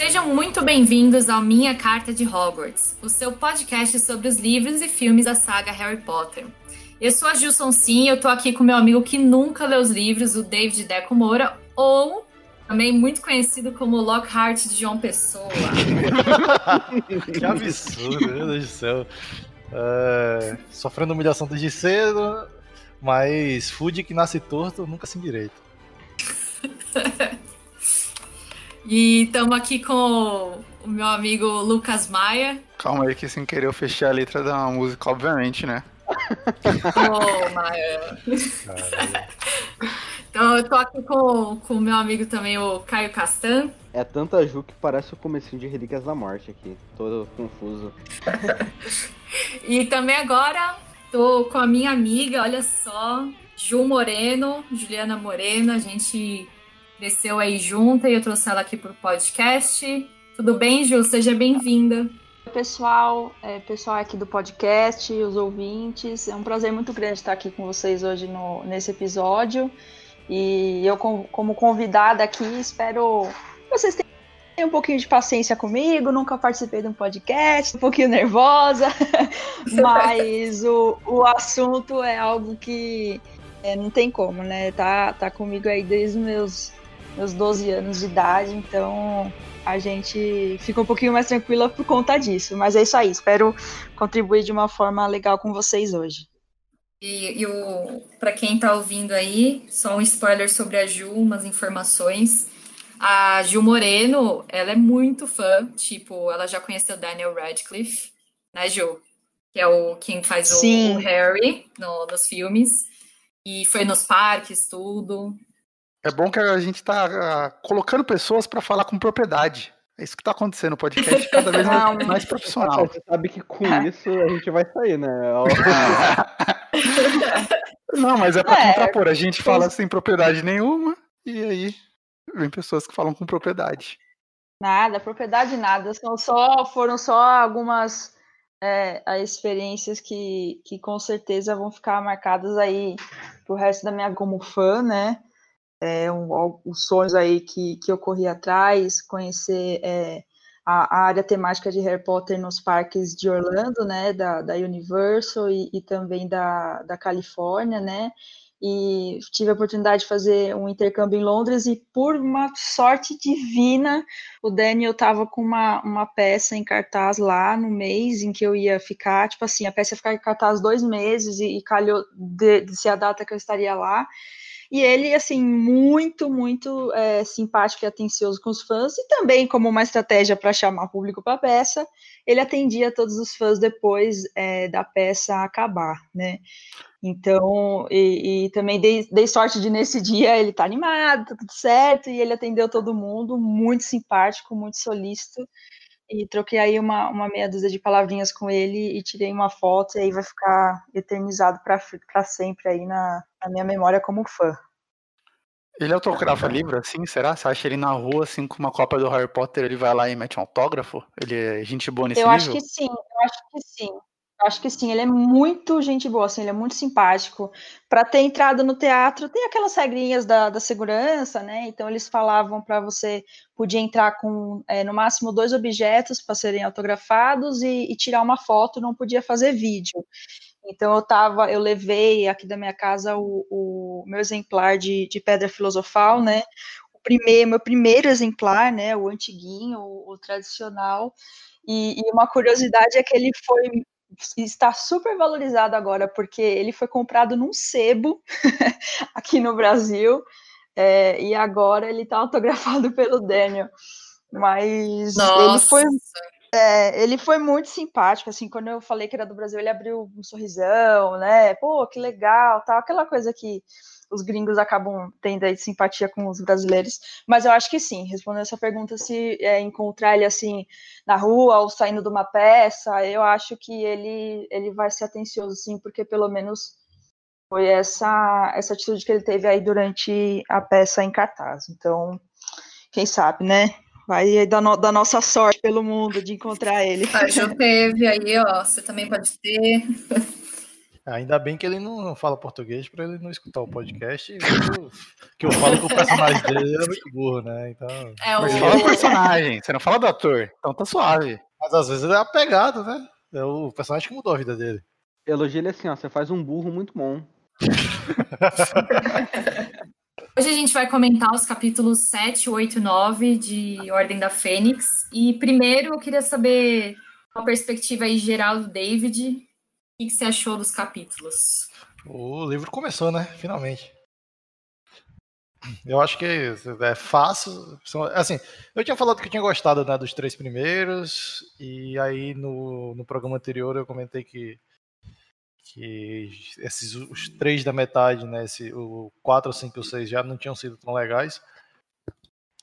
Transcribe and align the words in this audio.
Sejam 0.00 0.34
muito 0.34 0.64
bem-vindos 0.64 1.28
ao 1.28 1.42
Minha 1.42 1.74
Carta 1.74 2.10
de 2.10 2.26
Hogwarts, 2.26 2.96
o 3.02 3.08
seu 3.10 3.32
podcast 3.32 4.00
sobre 4.00 4.28
os 4.28 4.38
livros 4.38 4.80
e 4.80 4.88
filmes 4.88 5.26
da 5.26 5.34
saga 5.34 5.70
Harry 5.72 5.98
Potter. 5.98 6.46
Eu 6.98 7.12
sou 7.12 7.28
a 7.28 7.34
Gilson 7.34 7.70
Sim, 7.70 8.08
eu 8.08 8.18
tô 8.18 8.26
aqui 8.26 8.50
com 8.50 8.64
meu 8.64 8.76
amigo 8.76 9.02
que 9.02 9.18
nunca 9.18 9.66
leu 9.66 9.78
os 9.78 9.90
livros, 9.90 10.36
o 10.36 10.42
David 10.42 10.84
Deco 10.84 11.14
Moura, 11.14 11.54
ou 11.76 12.26
também 12.66 12.92
muito 12.92 13.20
conhecido 13.20 13.72
como 13.72 13.98
Lockhart 13.98 14.68
de 14.68 14.74
João 14.74 14.96
Pessoa. 14.96 15.50
que 17.38 17.44
absurdo, 17.44 18.26
meu 18.26 18.46
Deus 18.46 18.64
do 18.64 18.70
céu. 18.70 19.06
É, 19.70 20.56
sofrendo 20.70 21.12
humilhação 21.12 21.46
desde 21.46 21.70
cedo, 21.70 22.48
mas 23.02 23.68
food 23.68 24.02
que 24.02 24.14
nasce 24.14 24.40
torto 24.40 24.86
nunca 24.86 25.06
se 25.06 25.18
endireita. 25.18 25.52
e 28.86 29.24
estamos 29.24 29.56
aqui 29.56 29.78
com 29.78 30.62
o 30.84 30.88
meu 30.88 31.06
amigo 31.06 31.46
Lucas 31.46 32.08
Maia. 32.08 32.62
Calma 32.78 33.06
aí 33.06 33.14
que 33.14 33.28
sem 33.28 33.44
querer 33.44 33.66
eu 33.66 33.72
fechei 33.72 34.08
a 34.08 34.12
letra 34.12 34.42
da 34.42 34.66
música, 34.66 35.10
obviamente, 35.10 35.66
né? 35.66 35.82
oh, 36.96 37.50
Maia. 37.54 38.18
então 40.30 40.56
eu 40.56 40.68
tô 40.68 40.74
aqui 40.74 41.02
com 41.02 41.60
o 41.68 41.80
meu 41.80 41.94
amigo 41.94 42.26
também, 42.26 42.58
o 42.58 42.80
Caio 42.80 43.10
Castan. 43.10 43.70
É 43.92 44.04
tanta 44.04 44.46
Ju 44.46 44.62
que 44.62 44.74
parece 44.80 45.12
o 45.12 45.16
comecinho 45.16 45.60
de 45.60 45.66
Relíquias 45.66 46.04
da 46.04 46.14
Morte 46.14 46.50
aqui. 46.50 46.76
Todo 46.96 47.28
confuso. 47.36 47.92
e 49.66 49.84
também 49.86 50.16
agora 50.16 50.76
tô 51.10 51.44
com 51.46 51.58
a 51.58 51.66
minha 51.66 51.90
amiga, 51.90 52.42
olha 52.42 52.62
só, 52.62 53.26
Ju 53.56 53.84
Moreno, 53.84 54.64
Juliana 54.72 55.16
Moreno. 55.16 55.72
A 55.72 55.78
gente 55.78 56.48
cresceu 57.00 57.38
aí 57.38 57.56
junta 57.56 58.10
e 58.10 58.12
eu 58.12 58.20
trouxe 58.20 58.50
ela 58.50 58.60
aqui 58.60 58.76
pro 58.76 58.92
podcast. 58.92 60.06
Tudo 60.36 60.52
bem, 60.58 60.84
Ju? 60.84 61.02
Seja 61.02 61.34
bem-vinda. 61.34 62.06
Pessoal, 62.52 63.34
é, 63.42 63.58
pessoal 63.58 63.96
aqui 63.96 64.18
do 64.18 64.26
podcast, 64.26 65.10
os 65.10 65.34
ouvintes, 65.34 66.28
é 66.28 66.34
um 66.34 66.42
prazer 66.42 66.70
muito 66.70 66.92
grande 66.92 67.14
estar 67.14 67.32
aqui 67.32 67.50
com 67.50 67.64
vocês 67.64 68.02
hoje 68.02 68.26
no, 68.26 68.62
nesse 68.64 68.90
episódio. 68.90 69.70
E 70.28 70.86
eu, 70.86 70.98
como 70.98 71.54
convidada 71.54 72.22
aqui, 72.22 72.44
espero 72.60 73.26
que 73.64 73.70
vocês 73.70 73.96
tenham 74.54 74.68
um 74.68 74.70
pouquinho 74.70 74.98
de 74.98 75.08
paciência 75.08 75.56
comigo. 75.56 76.12
Nunca 76.12 76.36
participei 76.36 76.82
de 76.82 76.88
um 76.88 76.92
podcast, 76.92 77.78
um 77.78 77.80
pouquinho 77.80 78.10
nervosa, 78.10 78.88
mas 79.72 80.62
o, 80.64 80.98
o 81.06 81.24
assunto 81.24 82.02
é 82.02 82.18
algo 82.18 82.56
que 82.56 83.18
é, 83.62 83.74
não 83.74 83.88
tem 83.88 84.10
como, 84.10 84.42
né? 84.42 84.70
Tá, 84.72 85.14
tá 85.14 85.30
comigo 85.30 85.66
aí 85.66 85.82
desde 85.82 86.18
os 86.18 86.24
meus, 86.24 86.72
meus 87.16 87.32
12 87.32 87.70
anos 87.70 88.00
de 88.00 88.06
idade, 88.06 88.54
então 88.54 89.32
a 89.64 89.78
gente 89.78 90.56
fica 90.60 90.80
um 90.80 90.86
pouquinho 90.86 91.12
mais 91.12 91.26
tranquila 91.26 91.68
por 91.68 91.84
conta 91.84 92.18
disso. 92.18 92.56
Mas 92.56 92.76
é 92.76 92.82
isso 92.82 92.96
aí, 92.96 93.10
espero 93.10 93.54
contribuir 93.96 94.42
de 94.42 94.52
uma 94.52 94.68
forma 94.68 95.06
legal 95.06 95.38
com 95.38 95.52
vocês 95.52 95.94
hoje. 95.94 96.28
E, 97.02 97.42
e 97.42 97.46
para 98.18 98.32
quem 98.32 98.56
está 98.56 98.74
ouvindo 98.74 99.12
aí, 99.12 99.66
só 99.70 99.96
um 99.96 100.02
spoiler 100.02 100.52
sobre 100.52 100.76
a 100.76 100.86
Ju, 100.86 101.10
umas 101.12 101.44
informações. 101.44 102.48
A 102.98 103.42
Gil 103.42 103.62
Moreno, 103.62 104.44
ela 104.46 104.72
é 104.72 104.76
muito 104.76 105.26
fã, 105.26 105.66
tipo, 105.74 106.30
ela 106.30 106.46
já 106.46 106.60
conheceu 106.60 106.98
Daniel 106.98 107.34
Radcliffe, 107.34 108.12
né, 108.54 108.68
Ju? 108.68 109.00
Que 109.54 109.60
é 109.60 109.66
o 109.66 109.96
quem 109.96 110.22
faz 110.22 110.52
o, 110.52 110.66
o 110.66 110.98
Harry 110.98 111.64
no, 111.78 112.06
nos 112.06 112.26
filmes. 112.26 112.70
E 113.46 113.64
foi 113.64 113.86
nos 113.86 114.04
parques, 114.04 114.68
tudo. 114.68 115.34
É 116.02 116.10
bom 116.10 116.30
que 116.30 116.38
a 116.38 116.58
gente 116.58 116.76
está 116.76 117.04
ah, 117.04 117.50
colocando 117.50 118.02
pessoas 118.02 118.46
para 118.46 118.60
falar 118.60 118.84
com 118.84 118.98
propriedade. 118.98 119.74
É 119.98 120.04
isso 120.04 120.16
que 120.16 120.22
está 120.22 120.30
acontecendo 120.30 120.70
no 120.70 120.76
podcast, 120.78 121.28
cada 121.28 121.52
vez 121.52 121.66
mais, 121.66 122.06
mais 122.06 122.24
profissional. 122.24 122.86
Você 122.86 123.02
sabe 123.06 123.28
que 123.28 123.42
com 123.42 123.66
isso 123.84 124.08
a 124.08 124.28
gente 124.28 124.50
vai 124.50 124.64
sair, 124.72 124.96
né? 124.96 125.08
Não, 127.92 128.16
mas 128.16 128.34
é 128.34 128.42
para 128.42 128.58
é, 128.58 128.72
contrapor. 128.72 129.08
A 129.08 129.14
gente 129.14 129.42
fala 129.42 129.68
sem 129.68 129.86
propriedade 129.86 130.42
nenhuma 130.42 130.96
e 131.26 131.44
aí 131.44 131.74
vem 132.34 132.48
pessoas 132.48 132.86
que 132.86 132.94
falam 132.94 133.12
com 133.12 133.26
propriedade. 133.26 133.98
Nada, 134.62 135.00
propriedade 135.00 135.54
nada. 135.58 135.92
São 135.92 136.16
só, 136.16 136.64
foram 136.64 136.96
só 136.96 137.20
algumas 137.20 138.16
é, 138.62 139.22
experiências 139.22 140.00
que, 140.00 140.62
que 140.64 140.78
com 140.78 140.98
certeza 140.98 141.54
vão 141.54 141.70
ficar 141.70 142.00
marcadas 142.00 142.56
aí 142.56 142.96
pro 143.44 143.54
resto 143.54 143.84
da 143.84 143.92
minha 143.92 144.14
como 144.14 144.42
fã, 144.42 144.82
né? 144.82 145.22
É, 145.80 146.12
um, 146.12 146.60
os 146.64 146.86
sonhos 146.86 147.14
aí 147.14 147.40
que, 147.40 147.76
que 147.76 147.90
eu 147.90 147.98
corri 147.98 148.26
atrás, 148.26 149.00
conhecer 149.00 149.80
é, 149.82 150.22
a, 150.64 150.98
a, 150.98 151.06
área 151.06 151.22
temática 151.22 151.70
de 151.72 151.80
Harry 151.80 152.02
Potter 152.02 152.38
nos 152.38 152.60
parques 152.60 153.14
de 153.14 153.30
Orlando, 153.30 153.84
né, 153.86 154.12
da, 154.12 154.42
da 154.42 154.54
Universal 154.54 155.50
e, 155.50 155.70
e 155.72 155.80
também 155.80 156.28
da, 156.28 156.82
da 156.82 156.98
Califórnia, 156.98 157.80
né, 157.80 158.12
e 158.62 159.18
tive 159.32 159.50
a 159.50 159.54
oportunidade 159.54 160.02
de 160.02 160.08
fazer 160.08 160.54
um 160.54 160.68
intercâmbio 160.68 161.18
em 161.18 161.24
Londres 161.24 161.64
e 161.64 161.76
por 161.94 162.16
uma 162.16 162.52
sorte 162.54 163.18
divina 163.18 164.04
o 164.42 164.50
Daniel 164.50 164.90
estava 164.90 165.26
com 165.26 165.40
uma, 165.40 165.80
uma 165.82 166.04
peça 166.04 166.54
em 166.54 166.62
cartaz 166.62 167.16
lá 167.16 167.56
no 167.56 167.70
mês 167.70 168.22
em 168.22 168.32
que 168.32 168.44
eu 168.44 168.54
ia 168.54 168.78
ficar, 168.78 169.30
tipo 169.30 169.46
assim, 169.46 169.64
a 169.64 169.72
peça 169.72 169.94
ia 169.94 169.96
ficar 169.96 170.12
em 170.12 170.18
cartaz 170.18 170.60
dois 170.60 170.82
meses 170.82 171.40
e, 171.40 171.56
e 171.56 171.62
calhou 171.62 172.04
de, 172.14 172.60
de 172.60 172.76
ser 172.78 172.90
a 172.90 172.96
data 172.96 173.24
que 173.24 173.32
eu 173.32 173.38
estaria 173.38 173.74
lá 173.74 174.06
e 174.70 174.80
ele, 174.80 175.12
assim, 175.12 175.42
muito, 175.42 176.30
muito 176.30 176.92
é, 176.92 177.24
simpático 177.24 177.84
e 177.84 177.88
atencioso 177.88 178.40
com 178.40 178.50
os 178.50 178.62
fãs, 178.62 178.96
e 178.96 179.08
também 179.08 179.46
como 179.46 179.68
uma 179.68 179.82
estratégia 179.82 180.36
para 180.36 180.52
chamar 180.52 180.88
público 180.88 181.20
para 181.22 181.34
a 181.34 181.38
peça, 181.38 181.86
ele 182.24 182.38
atendia 182.38 182.94
todos 182.94 183.16
os 183.18 183.34
fãs 183.34 183.58
depois 183.58 184.22
é, 184.36 184.68
da 184.68 184.84
peça 184.84 185.42
acabar, 185.42 186.00
né? 186.14 186.38
Então, 187.02 187.86
e, 187.90 188.44
e 188.44 188.50
também 188.50 188.80
dei, 188.80 189.08
dei, 189.10 189.26
sorte 189.26 189.60
de 189.60 189.70
nesse 189.70 190.00
dia 190.00 190.38
ele 190.38 190.52
tá 190.52 190.64
animado, 190.64 191.24
tá 191.26 191.36
tudo 191.36 191.52
certo, 191.52 192.10
e 192.10 192.20
ele 192.20 192.32
atendeu 192.32 192.68
todo 192.68 192.94
mundo, 192.94 193.38
muito 193.38 193.82
simpático, 193.82 194.54
muito 194.54 194.78
solícito, 194.78 195.48
e 196.10 196.26
troquei 196.26 196.58
aí 196.58 196.78
uma, 196.78 197.08
uma 197.08 197.28
meia 197.28 197.48
dúzia 197.48 197.70
de 197.70 197.78
palavrinhas 197.78 198.32
com 198.32 198.50
ele 198.50 198.98
e 198.98 199.02
tirei 199.02 199.32
uma 199.32 199.48
foto, 199.48 199.96
e 199.96 200.00
aí 200.00 200.10
vai 200.10 200.22
ficar 200.22 200.84
eternizado 200.92 201.60
para 201.62 202.24
sempre 202.24 202.68
aí 202.68 202.84
na, 202.84 203.22
na 203.42 203.50
minha 203.50 203.64
memória 203.64 204.00
como 204.00 204.26
fã. 204.26 204.56
Ele 205.80 205.94
autografa 205.94 206.46
livro 206.46 206.76
assim, 206.76 207.06
será? 207.06 207.34
Você 207.34 207.48
acha 207.48 207.66
ele 207.66 207.76
na 207.76 207.92
rua, 207.92 208.24
assim, 208.24 208.46
com 208.46 208.58
uma 208.58 208.70
cópia 208.70 208.98
do 208.98 209.08
Harry 209.08 209.28
Potter, 209.28 209.64
ele 209.64 209.76
vai 209.76 209.94
lá 209.94 210.10
e 210.10 210.16
mete 210.16 210.38
um 210.38 210.42
autógrafo? 210.42 211.02
Ele 211.18 211.34
é 211.34 211.64
gente 211.64 211.90
boa 211.90 212.06
nesse 212.06 212.20
eu 212.20 212.30
nível? 212.30 212.52
Eu 212.52 212.52
acho 212.52 212.52
que 212.52 212.60
sim, 212.60 212.86
eu 212.86 213.20
acho 213.24 213.38
que 213.50 213.60
sim. 213.62 213.90
Acho 214.42 214.60
que 214.62 214.70
sim, 214.70 214.90
ele 214.90 215.02
é 215.02 215.06
muito 215.06 215.82
gente 215.82 216.08
boa, 216.08 216.24
assim, 216.24 216.40
ele 216.40 216.50
é 216.50 216.52
muito 216.52 216.74
simpático. 216.74 217.52
Para 217.90 218.04
ter 218.06 218.20
entrado 218.20 218.64
no 218.64 218.74
teatro, 218.74 219.28
tem 219.28 219.44
aquelas 219.44 219.74
regrinhas 219.76 220.24
da, 220.24 220.48
da 220.48 220.58
segurança, 220.58 221.42
né? 221.42 221.66
Então 221.68 221.90
eles 221.90 222.08
falavam 222.08 222.62
para 222.62 222.80
você 222.80 223.22
podia 223.54 223.80
entrar 223.80 224.12
com 224.18 224.64
é, 224.66 224.82
no 224.82 224.94
máximo 224.94 225.30
dois 225.30 225.52
objetos 225.52 226.22
para 226.22 226.34
serem 226.34 226.62
autografados 226.62 227.60
e, 227.62 227.92
e, 227.92 227.96
tirar 227.96 228.22
uma 228.22 228.38
foto, 228.38 228.80
não 228.80 228.94
podia 228.94 229.20
fazer 229.20 229.52
vídeo. 229.52 230.06
Então 230.66 230.94
eu 230.94 231.02
tava, 231.02 231.50
eu 231.52 231.60
levei 231.60 232.26
aqui 232.28 232.46
da 232.46 232.56
minha 232.56 232.74
casa 232.74 233.16
o, 233.18 233.46
o 233.50 234.04
meu 234.06 234.20
exemplar 234.20 234.78
de, 234.78 235.06
de 235.08 235.20
pedra 235.20 235.48
filosofal, 235.50 236.22
né? 236.22 236.42
O 236.94 236.98
primeiro, 237.02 237.50
meu 237.50 237.60
primeiro 237.60 238.08
exemplar, 238.08 238.72
né? 238.72 238.96
O 238.96 239.08
antiguinho, 239.08 239.80
o, 239.80 240.12
o 240.12 240.18
tradicional. 240.18 241.14
E, 241.66 242.00
e, 242.00 242.10
uma 242.12 242.26
curiosidade 242.26 242.96
é 242.98 243.02
que 243.02 243.16
ele 243.16 243.30
foi 243.44 243.84
está 244.36 244.72
super 244.72 245.16
valorizado 245.16 245.76
agora, 245.76 246.08
porque 246.08 246.42
ele 246.42 246.72
foi 246.72 246.88
comprado 246.88 247.36
num 247.36 247.52
sebo 247.52 248.22
aqui 249.14 249.40
no 249.40 249.54
Brasil, 249.54 250.22
é, 250.74 251.20
e 251.20 251.34
agora 251.34 251.88
ele 251.88 252.02
está 252.02 252.16
autografado 252.18 252.92
pelo 252.92 253.20
Daniel. 253.20 253.68
Mas 254.32 255.14
Nossa. 255.16 255.42
ele 255.42 255.58
foi. 255.58 255.84
É, 256.52 257.02
ele 257.02 257.16
foi 257.16 257.38
muito 257.38 257.68
simpático, 257.68 258.28
assim, 258.28 258.48
quando 258.48 258.68
eu 258.68 258.80
falei 258.80 259.06
que 259.06 259.14
era 259.14 259.24
do 259.24 259.36
Brasil, 259.36 259.60
ele 259.60 259.68
abriu 259.68 260.10
um 260.16 260.22
sorrisão, 260.22 261.16
né? 261.16 261.54
Pô, 261.54 261.86
que 261.86 262.00
legal, 262.00 262.62
tal, 262.66 262.78
aquela 262.78 263.06
coisa 263.06 263.32
que 263.32 263.62
os 264.10 264.22
gringos 264.22 264.58
acabam 264.58 265.12
tendo 265.22 265.44
aí 265.44 265.56
simpatia 265.56 266.08
com 266.08 266.28
os 266.28 266.40
brasileiros, 266.40 267.00
mas 267.26 267.44
eu 267.44 267.52
acho 267.52 267.70
que 267.70 267.78
sim, 267.78 268.04
respondendo 268.04 268.42
essa 268.42 268.58
pergunta, 268.58 268.98
se 268.98 269.38
é, 269.40 269.60
encontrar 269.60 270.16
ele 270.16 270.24
assim 270.24 270.66
na 271.06 271.16
rua 271.16 271.60
ou 271.60 271.70
saindo 271.70 272.02
de 272.02 272.08
uma 272.08 272.24
peça, 272.24 273.06
eu 273.06 273.22
acho 273.22 273.56
que 273.56 273.84
ele, 273.84 274.46
ele 274.50 274.72
vai 274.72 274.90
ser 274.90 275.04
atencioso, 275.04 275.54
sim, 275.54 275.78
porque 275.78 276.04
pelo 276.04 276.28
menos 276.28 276.80
foi 277.48 277.66
essa, 277.66 278.52
essa 278.54 278.74
atitude 278.74 279.04
que 279.04 279.12
ele 279.12 279.24
teve 279.24 279.46
aí 279.46 279.60
durante 279.60 280.42
a 280.48 280.60
peça 280.60 281.02
em 281.02 281.10
cartaz. 281.10 281.68
Então, 281.68 282.20
quem 282.92 283.04
sabe, 283.04 283.44
né? 283.44 283.74
Vai 284.06 284.46
dar 284.46 284.60
no, 284.60 284.76
da 284.76 284.90
nossa 284.90 285.20
sorte 285.20 285.60
pelo 285.60 285.82
mundo 285.82 286.22
de 286.22 286.32
encontrar 286.32 286.84
ele. 286.84 287.08
Ah, 287.12 287.28
Já 287.28 287.48
teve 287.48 288.06
aí, 288.06 288.38
ó, 288.38 288.64
você 288.64 288.82
também 288.82 289.08
pode 289.08 289.38
ter. 289.38 289.84
Ainda 291.10 291.38
bem 291.38 291.56
que 291.56 291.66
ele 291.66 291.78
não 291.78 292.14
fala 292.14 292.36
português 292.36 292.88
para 292.88 293.04
ele 293.04 293.18
não 293.18 293.30
escutar 293.30 293.60
o 293.60 293.68
podcast. 293.68 294.32
Eu, 294.32 294.90
que 295.38 295.46
eu 295.46 295.52
falo 295.52 295.78
que 295.78 295.86
o 295.86 295.88
personagem 295.88 296.42
dele 296.42 296.76
é 296.76 296.86
muito 296.86 297.10
burro, 297.12 297.42
né? 297.42 297.70
Então. 297.70 298.14
É 298.24 298.38
o... 298.38 298.42
Mas 298.42 298.58
fala 298.58 298.76
o 298.76 298.84
personagem, 298.84 299.60
você 299.60 299.72
não 299.72 299.80
fala 299.80 299.98
do 299.98 300.06
ator, 300.06 300.50
então 300.58 300.74
tá 300.74 300.84
suave. 300.84 301.40
Mas 301.60 301.74
às 301.74 301.88
vezes 301.88 302.04
ele 302.04 302.12
é 302.12 302.16
apegado, 302.16 302.84
né? 302.84 303.06
É 303.34 303.44
o 303.44 303.72
personagem 303.72 304.08
que 304.08 304.14
mudou 304.14 304.34
a 304.34 304.38
vida 304.38 304.56
dele. 304.56 304.80
Elogia 305.26 305.60
ele 305.60 305.68
assim, 305.68 305.88
ó. 305.88 305.96
Você 305.96 306.08
faz 306.08 306.30
um 306.30 306.42
burro 306.42 306.72
muito 306.72 306.92
bom. 306.94 307.22
Hoje 310.38 310.48
a 310.48 310.52
gente 310.52 310.72
vai 310.72 310.88
comentar 310.88 311.34
os 311.34 311.44
capítulos 311.44 312.08
7, 312.08 312.48
8 312.48 312.78
e 312.78 312.80
9 312.80 313.36
de 313.36 313.90
Ordem 313.90 314.18
da 314.18 314.30
Fênix. 314.30 314.86
E 315.12 315.34
primeiro 315.34 315.94
eu 315.94 315.98
queria 315.98 316.22
saber 316.22 316.96
uma 317.34 317.44
perspectiva 317.44 318.04
aí 318.04 318.16
geral 318.16 318.60
do 318.60 318.68
David. 318.68 319.49
O 320.00 320.02
que 320.02 320.08
você 320.08 320.24
achou 320.24 320.56
dos 320.56 320.70
capítulos? 320.70 321.68
O 322.06 322.48
livro 322.48 322.70
começou, 322.70 323.12
né? 323.12 323.24
Finalmente. 323.36 323.92
Eu 325.84 326.00
acho 326.00 326.16
que 326.16 326.24
é 326.24 326.94
fácil. 326.94 327.52
Assim, 328.14 328.40
eu 328.74 328.82
tinha 328.82 328.96
falado 328.96 329.20
que 329.20 329.26
eu 329.26 329.30
tinha 329.30 329.42
gostado 329.42 329.84
né, 329.84 329.98
dos 329.98 330.14
três 330.14 330.34
primeiros, 330.34 331.42
e 331.60 331.98
aí 331.98 332.32
no, 332.32 332.94
no 332.94 333.04
programa 333.04 333.36
anterior 333.36 333.76
eu 333.76 333.84
comentei 333.84 334.24
que, 334.24 334.58
que 335.62 336.30
esses 336.60 336.94
os 336.94 337.28
três 337.28 337.62
da 337.62 337.72
metade, 337.74 338.24
né? 338.26 338.44
Esse, 338.46 338.72
o 338.72 339.12
4, 339.22 339.50
o 339.50 339.52
5 339.52 339.78
e 339.78 339.80
o 339.80 339.84
6 339.84 340.08
já 340.08 340.22
não 340.22 340.38
tinham 340.38 340.54
sido 340.56 340.78
tão 340.78 340.94
legais. 340.94 341.42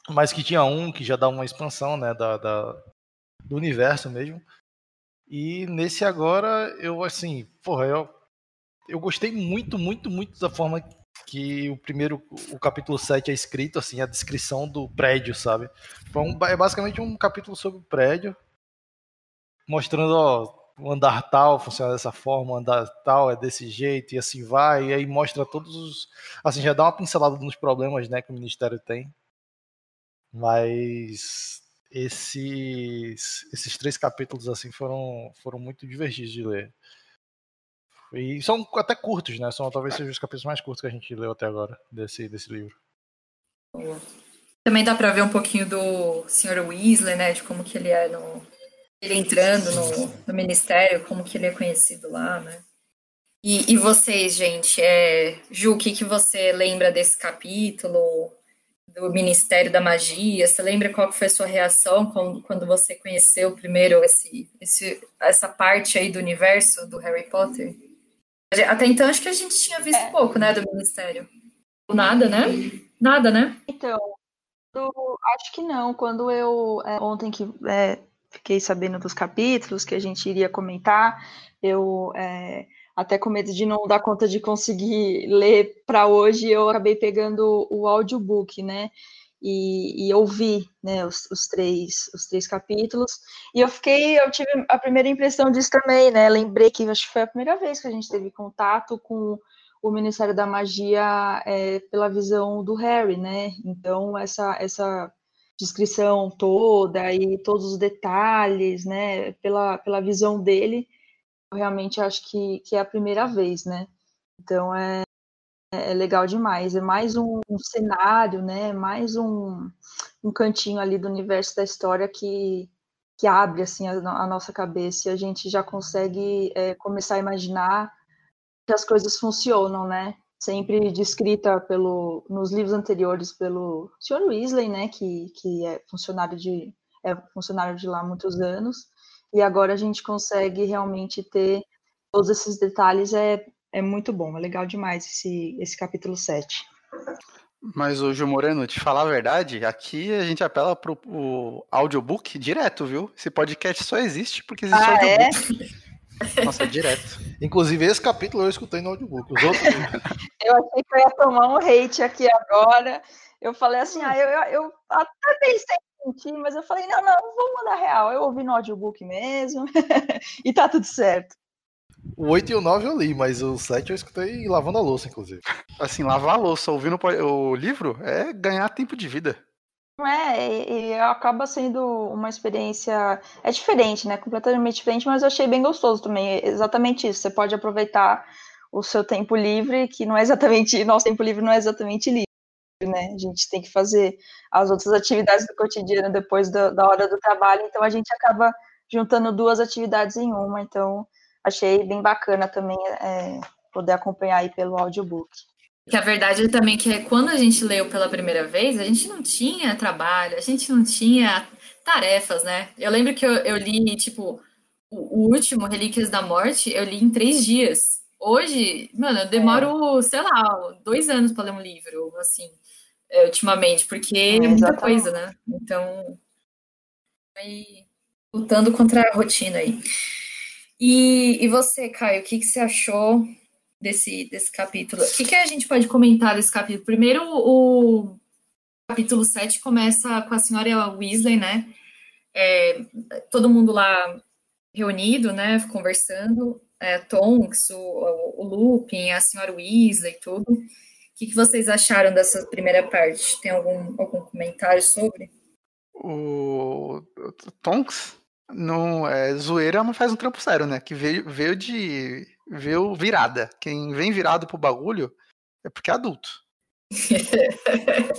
Mas 0.10 0.34
que 0.34 0.44
tinha 0.44 0.64
um 0.64 0.92
que 0.92 1.04
já 1.04 1.16
dá 1.16 1.28
uma 1.28 1.46
expansão 1.46 1.98
né, 1.98 2.16
da, 2.16 2.38
da- 2.38 2.84
do 3.44 3.56
universo 3.56 4.10
mesmo. 4.10 4.42
E 5.30 5.66
nesse 5.68 6.06
agora, 6.06 6.70
eu 6.80 7.04
assim, 7.04 7.46
porra, 7.62 7.86
eu, 7.86 8.10
eu 8.88 9.00
gostei 9.00 9.32
muito, 9.32 9.78
muito, 9.78 10.10
muito 10.10 10.40
da 10.40 10.50
forma 10.50 10.82
que 11.26 11.70
o 11.70 11.78
primeiro, 11.78 12.22
o 12.52 12.60
capítulo 12.60 12.98
7 12.98 13.32
é 13.32 13.34
escrito, 13.34 13.80
assim, 13.80 14.00
a 14.00 14.06
descrição 14.06 14.68
do 14.68 14.88
prédio, 14.90 15.36
sabe? 15.36 15.70
É 16.50 16.56
basicamente 16.56 17.02
um 17.02 17.18
capítulo 17.18 17.56
sobre 17.56 17.80
o 17.80 17.84
prédio, 17.84 18.36
mostrando, 19.68 20.14
ó, 20.16 20.58
o 20.80 20.92
andar 20.92 21.30
tal 21.30 21.60
funciona 21.60 21.92
dessa 21.92 22.12
forma, 22.12 22.54
o 22.54 22.56
andar 22.58 22.88
tal 23.04 23.30
é 23.32 23.36
desse 23.36 23.70
jeito, 23.70 24.16
e 24.16 24.18
assim 24.18 24.44
vai, 24.46 24.86
e 24.86 24.94
aí 24.94 25.06
mostra 25.06 25.46
todos 25.46 25.76
os. 25.76 26.08
Assim, 26.44 26.62
já 26.62 26.74
dá 26.74 26.84
uma 26.84 26.96
pincelada 26.96 27.38
nos 27.38 27.56
problemas, 27.56 28.08
né, 28.08 28.22
que 28.22 28.32
o 28.32 28.34
Ministério 28.36 28.80
tem. 28.80 29.14
Mas 30.32 31.62
esses, 31.92 33.46
esses 33.54 33.78
três 33.78 33.98
capítulos, 33.98 34.48
assim, 34.48 34.72
foram, 34.72 35.32
foram 35.42 35.60
muito 35.60 35.88
divertidos 35.88 36.32
de 36.32 36.44
ler. 36.44 36.74
E 38.14 38.42
são 38.42 38.66
até 38.76 38.96
curtos, 38.96 39.38
né? 39.40 39.52
São 39.52 39.70
talvez 39.70 39.96
sejam 39.96 40.12
os 40.12 40.20
capítulos 40.20 40.46
mais 40.46 40.62
curtos 40.62 40.82
que 40.82 40.88
a 40.88 40.92
gente 40.92 41.14
leu 41.14 41.32
até 41.32 41.46
agora 41.46 41.78
desse, 41.92 42.30
desse 42.30 42.52
livro. 42.52 42.76
Também 44.64 44.84
dá 44.84 44.96
pra 44.96 45.12
ver 45.12 45.24
um 45.24 45.30
pouquinho 45.30 45.68
do 45.68 46.26
Sr. 46.28 46.66
Weasley, 46.68 47.16
né? 47.16 47.34
De 47.34 47.44
como 47.44 47.64
que 47.64 47.78
ele 47.78 47.90
é 47.90 48.08
no. 48.08 48.46
Ele 49.02 49.14
entrando 49.14 49.70
no, 49.72 50.08
no 50.28 50.34
ministério, 50.34 51.06
como 51.06 51.24
que 51.24 51.38
ele 51.38 51.46
é 51.46 51.52
conhecido 51.52 52.10
lá, 52.10 52.40
né? 52.40 52.64
E, 53.44 53.72
e 53.72 53.78
vocês, 53.78 54.34
gente? 54.34 54.82
É, 54.82 55.40
Ju, 55.52 55.74
o 55.74 55.78
que, 55.78 55.94
que 55.94 56.04
você 56.04 56.52
lembra 56.52 56.92
desse 56.92 57.18
capítulo? 57.18 58.32
Do 59.00 59.12
Ministério 59.12 59.72
da 59.72 59.80
Magia? 59.80 60.48
Você 60.48 60.62
lembra 60.64 60.92
qual 60.92 61.12
foi 61.12 61.28
a 61.28 61.30
sua 61.30 61.46
reação 61.46 62.10
quando, 62.10 62.42
quando 62.42 62.66
você 62.66 62.96
conheceu 62.96 63.56
primeiro 63.56 64.04
esse, 64.04 64.50
esse, 64.60 65.00
essa 65.22 65.48
parte 65.48 66.00
aí 66.00 66.12
do 66.12 66.18
universo 66.18 66.88
do 66.90 66.98
Harry 66.98 67.30
Potter? 67.30 67.76
Até 68.68 68.88
então, 68.88 69.08
acho 69.08 69.22
que 69.22 69.30
a 69.30 69.34
gente 69.34 69.56
tinha 69.56 69.80
visto 69.82 70.10
pouco, 70.12 70.40
né, 70.40 70.52
do 70.52 70.68
Ministério. 70.72 71.30
Nada, 71.94 72.28
né? 72.28 72.46
Nada, 73.00 73.30
né? 73.30 73.56
Então, 73.68 74.00
eu 74.74 75.18
acho 75.36 75.54
que 75.54 75.62
não. 75.62 75.94
Quando 75.94 76.32
eu, 76.32 76.82
é, 76.84 77.00
ontem 77.00 77.30
que 77.30 77.48
é, 77.68 78.00
fiquei 78.32 78.60
sabendo 78.60 78.98
dos 78.98 79.14
capítulos 79.14 79.86
que 79.86 79.94
a 79.94 80.00
gente 80.00 80.28
iria 80.28 80.50
comentar, 80.50 81.24
eu, 81.62 82.12
é, 82.16 82.66
até 82.98 83.20
com 83.20 83.30
medo 83.30 83.54
de 83.54 83.64
não 83.64 83.86
dar 83.88 84.00
conta 84.00 84.28
de 84.28 84.40
conseguir 84.40 85.28
ler 85.28 85.84
para 85.86 86.08
hoje, 86.08 86.50
eu 86.50 86.68
acabei 86.68 86.96
pegando 86.96 87.68
o 87.70 87.88
audiobook, 87.88 88.64
né? 88.64 88.90
E, 89.40 90.08
e 90.08 90.14
ouvi 90.16 90.68
né, 90.82 91.06
os, 91.06 91.30
os, 91.30 91.46
três, 91.46 92.10
os 92.12 92.26
três 92.26 92.48
capítulos. 92.48 93.12
E 93.54 93.62
eu 93.62 93.68
fiquei, 93.68 94.20
eu 94.20 94.32
tive 94.32 94.50
a 94.68 94.80
primeira 94.80 95.08
impressão 95.08 95.52
disso 95.52 95.70
também, 95.70 96.10
né? 96.10 96.28
Lembrei 96.28 96.72
que 96.72 96.90
acho 96.90 97.06
que 97.06 97.14
foi 97.14 97.22
a 97.22 97.28
primeira 97.28 97.56
vez 97.56 97.80
que 97.80 97.88
a 97.88 97.92
gente 97.92 98.10
teve 98.10 98.32
contato 98.32 98.98
com 98.98 99.38
o 99.80 99.92
Ministério 99.92 100.34
da 100.34 100.48
Magia 100.48 101.44
é, 101.46 101.80
pela 101.92 102.10
visão 102.10 102.64
do 102.64 102.74
Harry, 102.74 103.16
né? 103.16 103.52
Então, 103.64 104.18
essa, 104.18 104.58
essa 104.60 105.14
descrição 105.56 106.32
toda 106.32 107.14
e 107.14 107.38
todos 107.44 107.74
os 107.74 107.78
detalhes, 107.78 108.86
né? 108.86 109.34
Pela, 109.34 109.78
pela 109.78 110.02
visão 110.02 110.42
dele, 110.42 110.88
realmente 111.54 112.02
acho 112.02 112.30
que, 112.30 112.60
que 112.60 112.76
é 112.76 112.80
a 112.80 112.86
primeira 112.86 113.28
vez, 113.28 113.66
né? 113.66 113.88
Então, 114.40 114.74
é, 114.76 115.04
é 115.72 115.94
legal 115.94 116.26
demais. 116.26 116.76
É 116.76 116.82
mais 116.82 117.16
um, 117.16 117.42
um 117.50 117.58
cenário, 117.58 118.42
né? 118.42 118.74
Mais 118.74 119.16
um, 119.16 119.70
um 120.24 120.32
cantinho 120.32 120.80
ali 120.80 120.98
do 120.98 121.08
universo 121.08 121.56
da 121.56 121.64
história 121.64 122.08
que, 122.08 122.70
que 123.18 123.28
abre, 123.28 123.62
assim, 123.62 123.88
a, 123.88 123.94
a 123.94 124.28
nossa 124.28 124.52
cabeça 124.52 125.10
e 125.10 125.12
a 125.12 125.16
gente 125.16 125.50
já 125.50 125.64
consegue 125.64 126.52
é, 126.56 126.76
começar 126.76 127.16
a 127.16 127.20
imaginar 127.20 127.92
que 128.66 128.74
as 128.74 128.86
coisas 128.86 129.18
funcionam, 129.18 129.88
né? 129.88 130.16
Sempre 130.40 130.92
descrita 130.92 131.60
pelo, 131.60 132.26
nos 132.30 132.52
livros 132.52 132.74
anteriores 132.74 133.34
pelo 133.34 133.92
Sr. 134.00 134.24
Weasley, 134.28 134.70
né? 134.70 134.88
Que, 134.90 135.32
que 135.36 135.66
é 135.66 135.82
funcionário 135.90 136.38
de 136.38 136.74
é 137.06 137.16
funcionário 137.34 137.78
de 137.78 137.88
lá 137.88 138.02
há 138.02 138.04
muitos 138.04 138.42
anos 138.42 138.88
e 139.34 139.42
agora 139.42 139.74
a 139.74 139.78
gente 139.78 140.02
consegue 140.02 140.66
realmente 140.66 141.24
ter 141.24 141.62
todos 142.12 142.30
esses 142.30 142.60
detalhes 142.60 143.14
é, 143.14 143.46
é 143.72 143.82
muito 143.82 144.12
bom, 144.14 144.38
é 144.38 144.42
legal 144.42 144.66
demais 144.66 145.06
esse, 145.06 145.58
esse 145.60 145.78
capítulo 145.78 146.16
7. 146.16 146.66
Mas 147.76 148.02
o 148.02 148.14
Gil 148.14 148.28
Moreno, 148.28 148.68
te 148.68 148.80
falar 148.80 149.02
a 149.02 149.06
verdade, 149.06 149.66
aqui 149.66 150.14
a 150.14 150.24
gente 150.24 150.44
apela 150.44 150.76
pro 150.76 150.98
o 151.06 151.66
audiobook 151.72 152.38
direto, 152.38 152.86
viu? 152.86 153.12
Esse 153.18 153.30
podcast 153.30 153.84
só 153.84 153.98
existe 153.98 154.44
porque 154.44 154.66
existe 154.66 154.84
ah, 154.84 154.94
audiobook. 154.94 155.76
É? 156.40 156.46
Nossa, 156.46 156.68
direto. 156.68 157.20
Inclusive, 157.42 157.86
esse 157.86 158.02
capítulo 158.02 158.44
eu 158.44 158.50
escutei 158.50 158.80
no 158.82 158.90
audiobook. 158.90 159.34
Os 159.34 159.44
outros... 159.44 159.64
eu 160.44 160.56
achei 160.56 160.84
que 160.84 160.96
eu 160.96 161.00
ia 161.00 161.10
tomar 161.12 161.48
um 161.48 161.58
hate 161.58 162.02
aqui 162.04 162.28
agora. 162.32 163.02
Eu 163.42 163.54
falei 163.54 163.82
assim, 163.82 164.02
ah, 164.04 164.18
eu, 164.18 164.28
eu, 164.28 164.64
eu 164.64 164.74
até 164.90 165.40
pensei 165.40 165.78
em 166.08 166.14
mentir, 166.14 166.34
mas 166.34 166.56
eu 166.56 166.64
falei, 166.64 166.88
não, 166.88 167.02
não, 167.04 167.16
vou 167.36 167.54
mandar 167.56 167.76
real. 167.76 168.12
Eu 168.12 168.24
ouvi 168.24 168.44
no 168.44 168.54
audiobook 168.54 169.04
mesmo 169.06 169.66
e 170.44 170.54
tá 170.54 170.70
tudo 170.70 170.86
certo. 170.86 171.36
O 172.16 172.30
8 172.30 172.52
e 172.52 172.56
o 172.56 172.62
9 172.62 172.88
eu 172.88 172.98
li, 172.98 173.14
mas 173.14 173.42
o 173.42 173.58
7 173.58 173.90
eu 173.90 173.96
escutei 173.96 174.48
lavando 174.48 174.78
a 174.78 174.82
louça, 174.82 175.08
inclusive. 175.08 175.42
Assim, 175.80 176.04
lavar 176.04 176.36
a 176.36 176.38
louça 176.38 176.72
ouvindo 176.72 176.98
o 177.24 177.56
livro 177.56 177.98
é 178.02 178.32
ganhar 178.34 178.70
tempo 178.70 178.96
de 178.96 179.08
vida. 179.08 179.38
É, 180.00 180.48
e, 180.48 180.90
e 180.90 180.94
acaba 181.00 181.48
sendo 181.48 181.84
uma 182.10 182.30
experiência. 182.30 183.20
É 183.44 183.52
diferente, 183.52 184.08
né? 184.08 184.16
Completamente 184.16 184.76
diferente, 184.76 185.08
mas 185.08 185.24
eu 185.24 185.28
achei 185.28 185.48
bem 185.48 185.62
gostoso 185.62 186.04
também. 186.04 186.28
É 186.28 186.48
exatamente 186.48 187.08
isso. 187.08 187.20
Você 187.20 187.32
pode 187.32 187.56
aproveitar 187.56 188.24
o 188.72 188.84
seu 188.84 189.04
tempo 189.04 189.36
livre, 189.36 189.88
que 189.88 190.06
não 190.06 190.16
é 190.16 190.22
exatamente. 190.22 190.84
Nosso 190.86 191.06
tempo 191.06 191.24
livre 191.24 191.44
não 191.44 191.52
é 191.52 191.58
exatamente 191.58 192.12
livre, 192.12 192.27
né? 192.86 193.14
A 193.16 193.18
gente 193.18 193.50
tem 193.50 193.62
que 193.62 193.72
fazer 193.72 194.18
as 194.52 194.70
outras 194.70 194.94
atividades 194.94 195.48
do 195.48 195.56
cotidiano 195.56 196.12
depois 196.12 196.52
da, 196.52 196.70
da 196.70 196.88
hora 196.88 197.08
do 197.08 197.18
trabalho, 197.20 197.64
então 197.64 197.82
a 197.82 197.90
gente 197.90 198.14
acaba 198.14 198.54
juntando 198.92 199.32
duas 199.32 199.60
atividades 199.60 200.16
em 200.18 200.32
uma. 200.32 200.62
Então, 200.62 201.08
achei 201.44 201.84
bem 201.84 202.02
bacana 202.02 202.48
também 202.48 202.78
é, 203.02 203.40
poder 203.74 203.94
acompanhar 203.94 204.38
aí 204.38 204.50
pelo 204.50 204.78
audiobook. 204.78 205.30
Que 205.90 205.96
a 205.96 206.02
verdade 206.02 206.44
é 206.44 206.50
também 206.50 206.78
que 206.78 207.00
quando 207.04 207.30
a 207.30 207.38
gente 207.38 207.64
leu 207.64 207.90
pela 207.90 208.10
primeira 208.10 208.46
vez, 208.46 208.78
a 208.78 208.84
gente 208.84 209.08
não 209.08 209.24
tinha 209.24 209.76
trabalho, 209.76 210.38
a 210.38 210.42
gente 210.42 210.70
não 210.72 210.84
tinha 210.84 211.48
tarefas, 211.86 212.44
né? 212.44 212.70
Eu 212.78 212.92
lembro 212.92 213.16
que 213.16 213.26
eu, 213.26 213.32
eu 213.32 213.56
li, 213.56 213.96
tipo, 213.96 214.42
o, 214.92 215.22
o, 215.22 215.34
último, 215.34 215.66
Relíquias 215.66 216.10
da 216.10 216.22
Morte, 216.22 216.72
eu 216.74 216.84
li 216.84 217.02
em 217.02 217.10
três 217.10 217.46
dias. 217.46 218.02
Hoje, 218.20 218.90
mano, 218.94 219.20
eu 219.20 219.28
demoro, 219.28 220.00
é. 220.00 220.02
sei 220.02 220.22
lá, 220.22 220.76
dois 220.84 221.10
anos 221.10 221.32
para 221.32 221.46
ler 221.46 221.52
um 221.52 221.62
livro, 221.62 222.14
assim, 222.20 222.50
ultimamente, 223.26 223.86
porque 223.86 224.18
é, 224.18 224.36
é 224.38 224.48
muita 224.48 224.74
coisa, 224.76 225.12
né? 225.12 225.36
Então, 225.48 226.18
aí, 227.36 227.86
lutando 228.34 228.72
contra 228.72 229.02
a 229.02 229.14
rotina 229.14 229.58
aí. 229.58 229.80
E, 230.80 231.44
e 231.44 231.48
você, 231.48 231.90
Caio, 231.90 232.22
o 232.22 232.24
que, 232.24 232.40
que 232.40 232.46
você 232.46 232.60
achou 232.60 233.26
desse, 233.82 234.26
desse 234.30 234.52
capítulo? 234.52 235.04
O 235.04 235.12
que, 235.12 235.26
que 235.26 235.36
a 235.36 235.46
gente 235.46 235.68
pode 235.68 235.88
comentar 235.88 236.36
desse 236.36 236.52
capítulo? 236.52 236.86
Primeiro, 236.86 237.24
o 237.24 238.18
capítulo 238.88 239.24
7 239.24 239.60
começa 239.60 240.22
com 240.24 240.36
a 240.36 240.40
senhora 240.40 240.90
Weasley, 240.90 241.38
né? 241.38 241.68
É, 242.34 242.86
todo 243.32 243.50
mundo 243.50 243.72
lá 243.72 244.22
reunido, 244.74 245.34
né? 245.34 245.60
Conversando. 245.72 246.62
é, 246.80 247.00
Tonks, 247.00 247.70
o, 247.72 248.34
o 248.38 248.44
Lupin, 248.44 249.10
a 249.10 249.20
senhora 249.20 249.54
Weasley 249.54 250.14
e 250.14 250.20
tudo. 250.20 250.46
O 251.18 251.20
que, 251.20 251.26
que 251.26 251.36
vocês 251.36 251.68
acharam 251.68 252.14
dessa 252.14 252.46
primeira 252.46 252.88
parte? 252.88 253.42
Tem 253.42 253.50
algum, 253.50 253.96
algum 254.00 254.22
comentário 254.22 254.84
sobre? 254.84 255.32
O, 255.92 257.02
o 257.18 257.52
Tonks 257.60 258.16
não 258.52 259.08
é 259.08 259.34
zoeira, 259.34 259.84
mas 259.84 259.98
faz 259.98 260.12
um 260.12 260.16
trampo 260.16 260.40
sério, 260.40 260.68
né? 260.68 260.80
Que 260.80 260.94
veio, 260.94 261.28
veio 261.28 261.56
de. 261.56 262.24
veio 262.48 262.94
virada. 262.94 263.50
Quem 263.60 263.96
vem 263.96 264.12
virado 264.12 264.46
pro 264.46 264.60
bagulho 264.60 265.12
é 265.66 265.72
porque 265.72 265.90
é 265.90 265.96
adulto. 265.96 266.30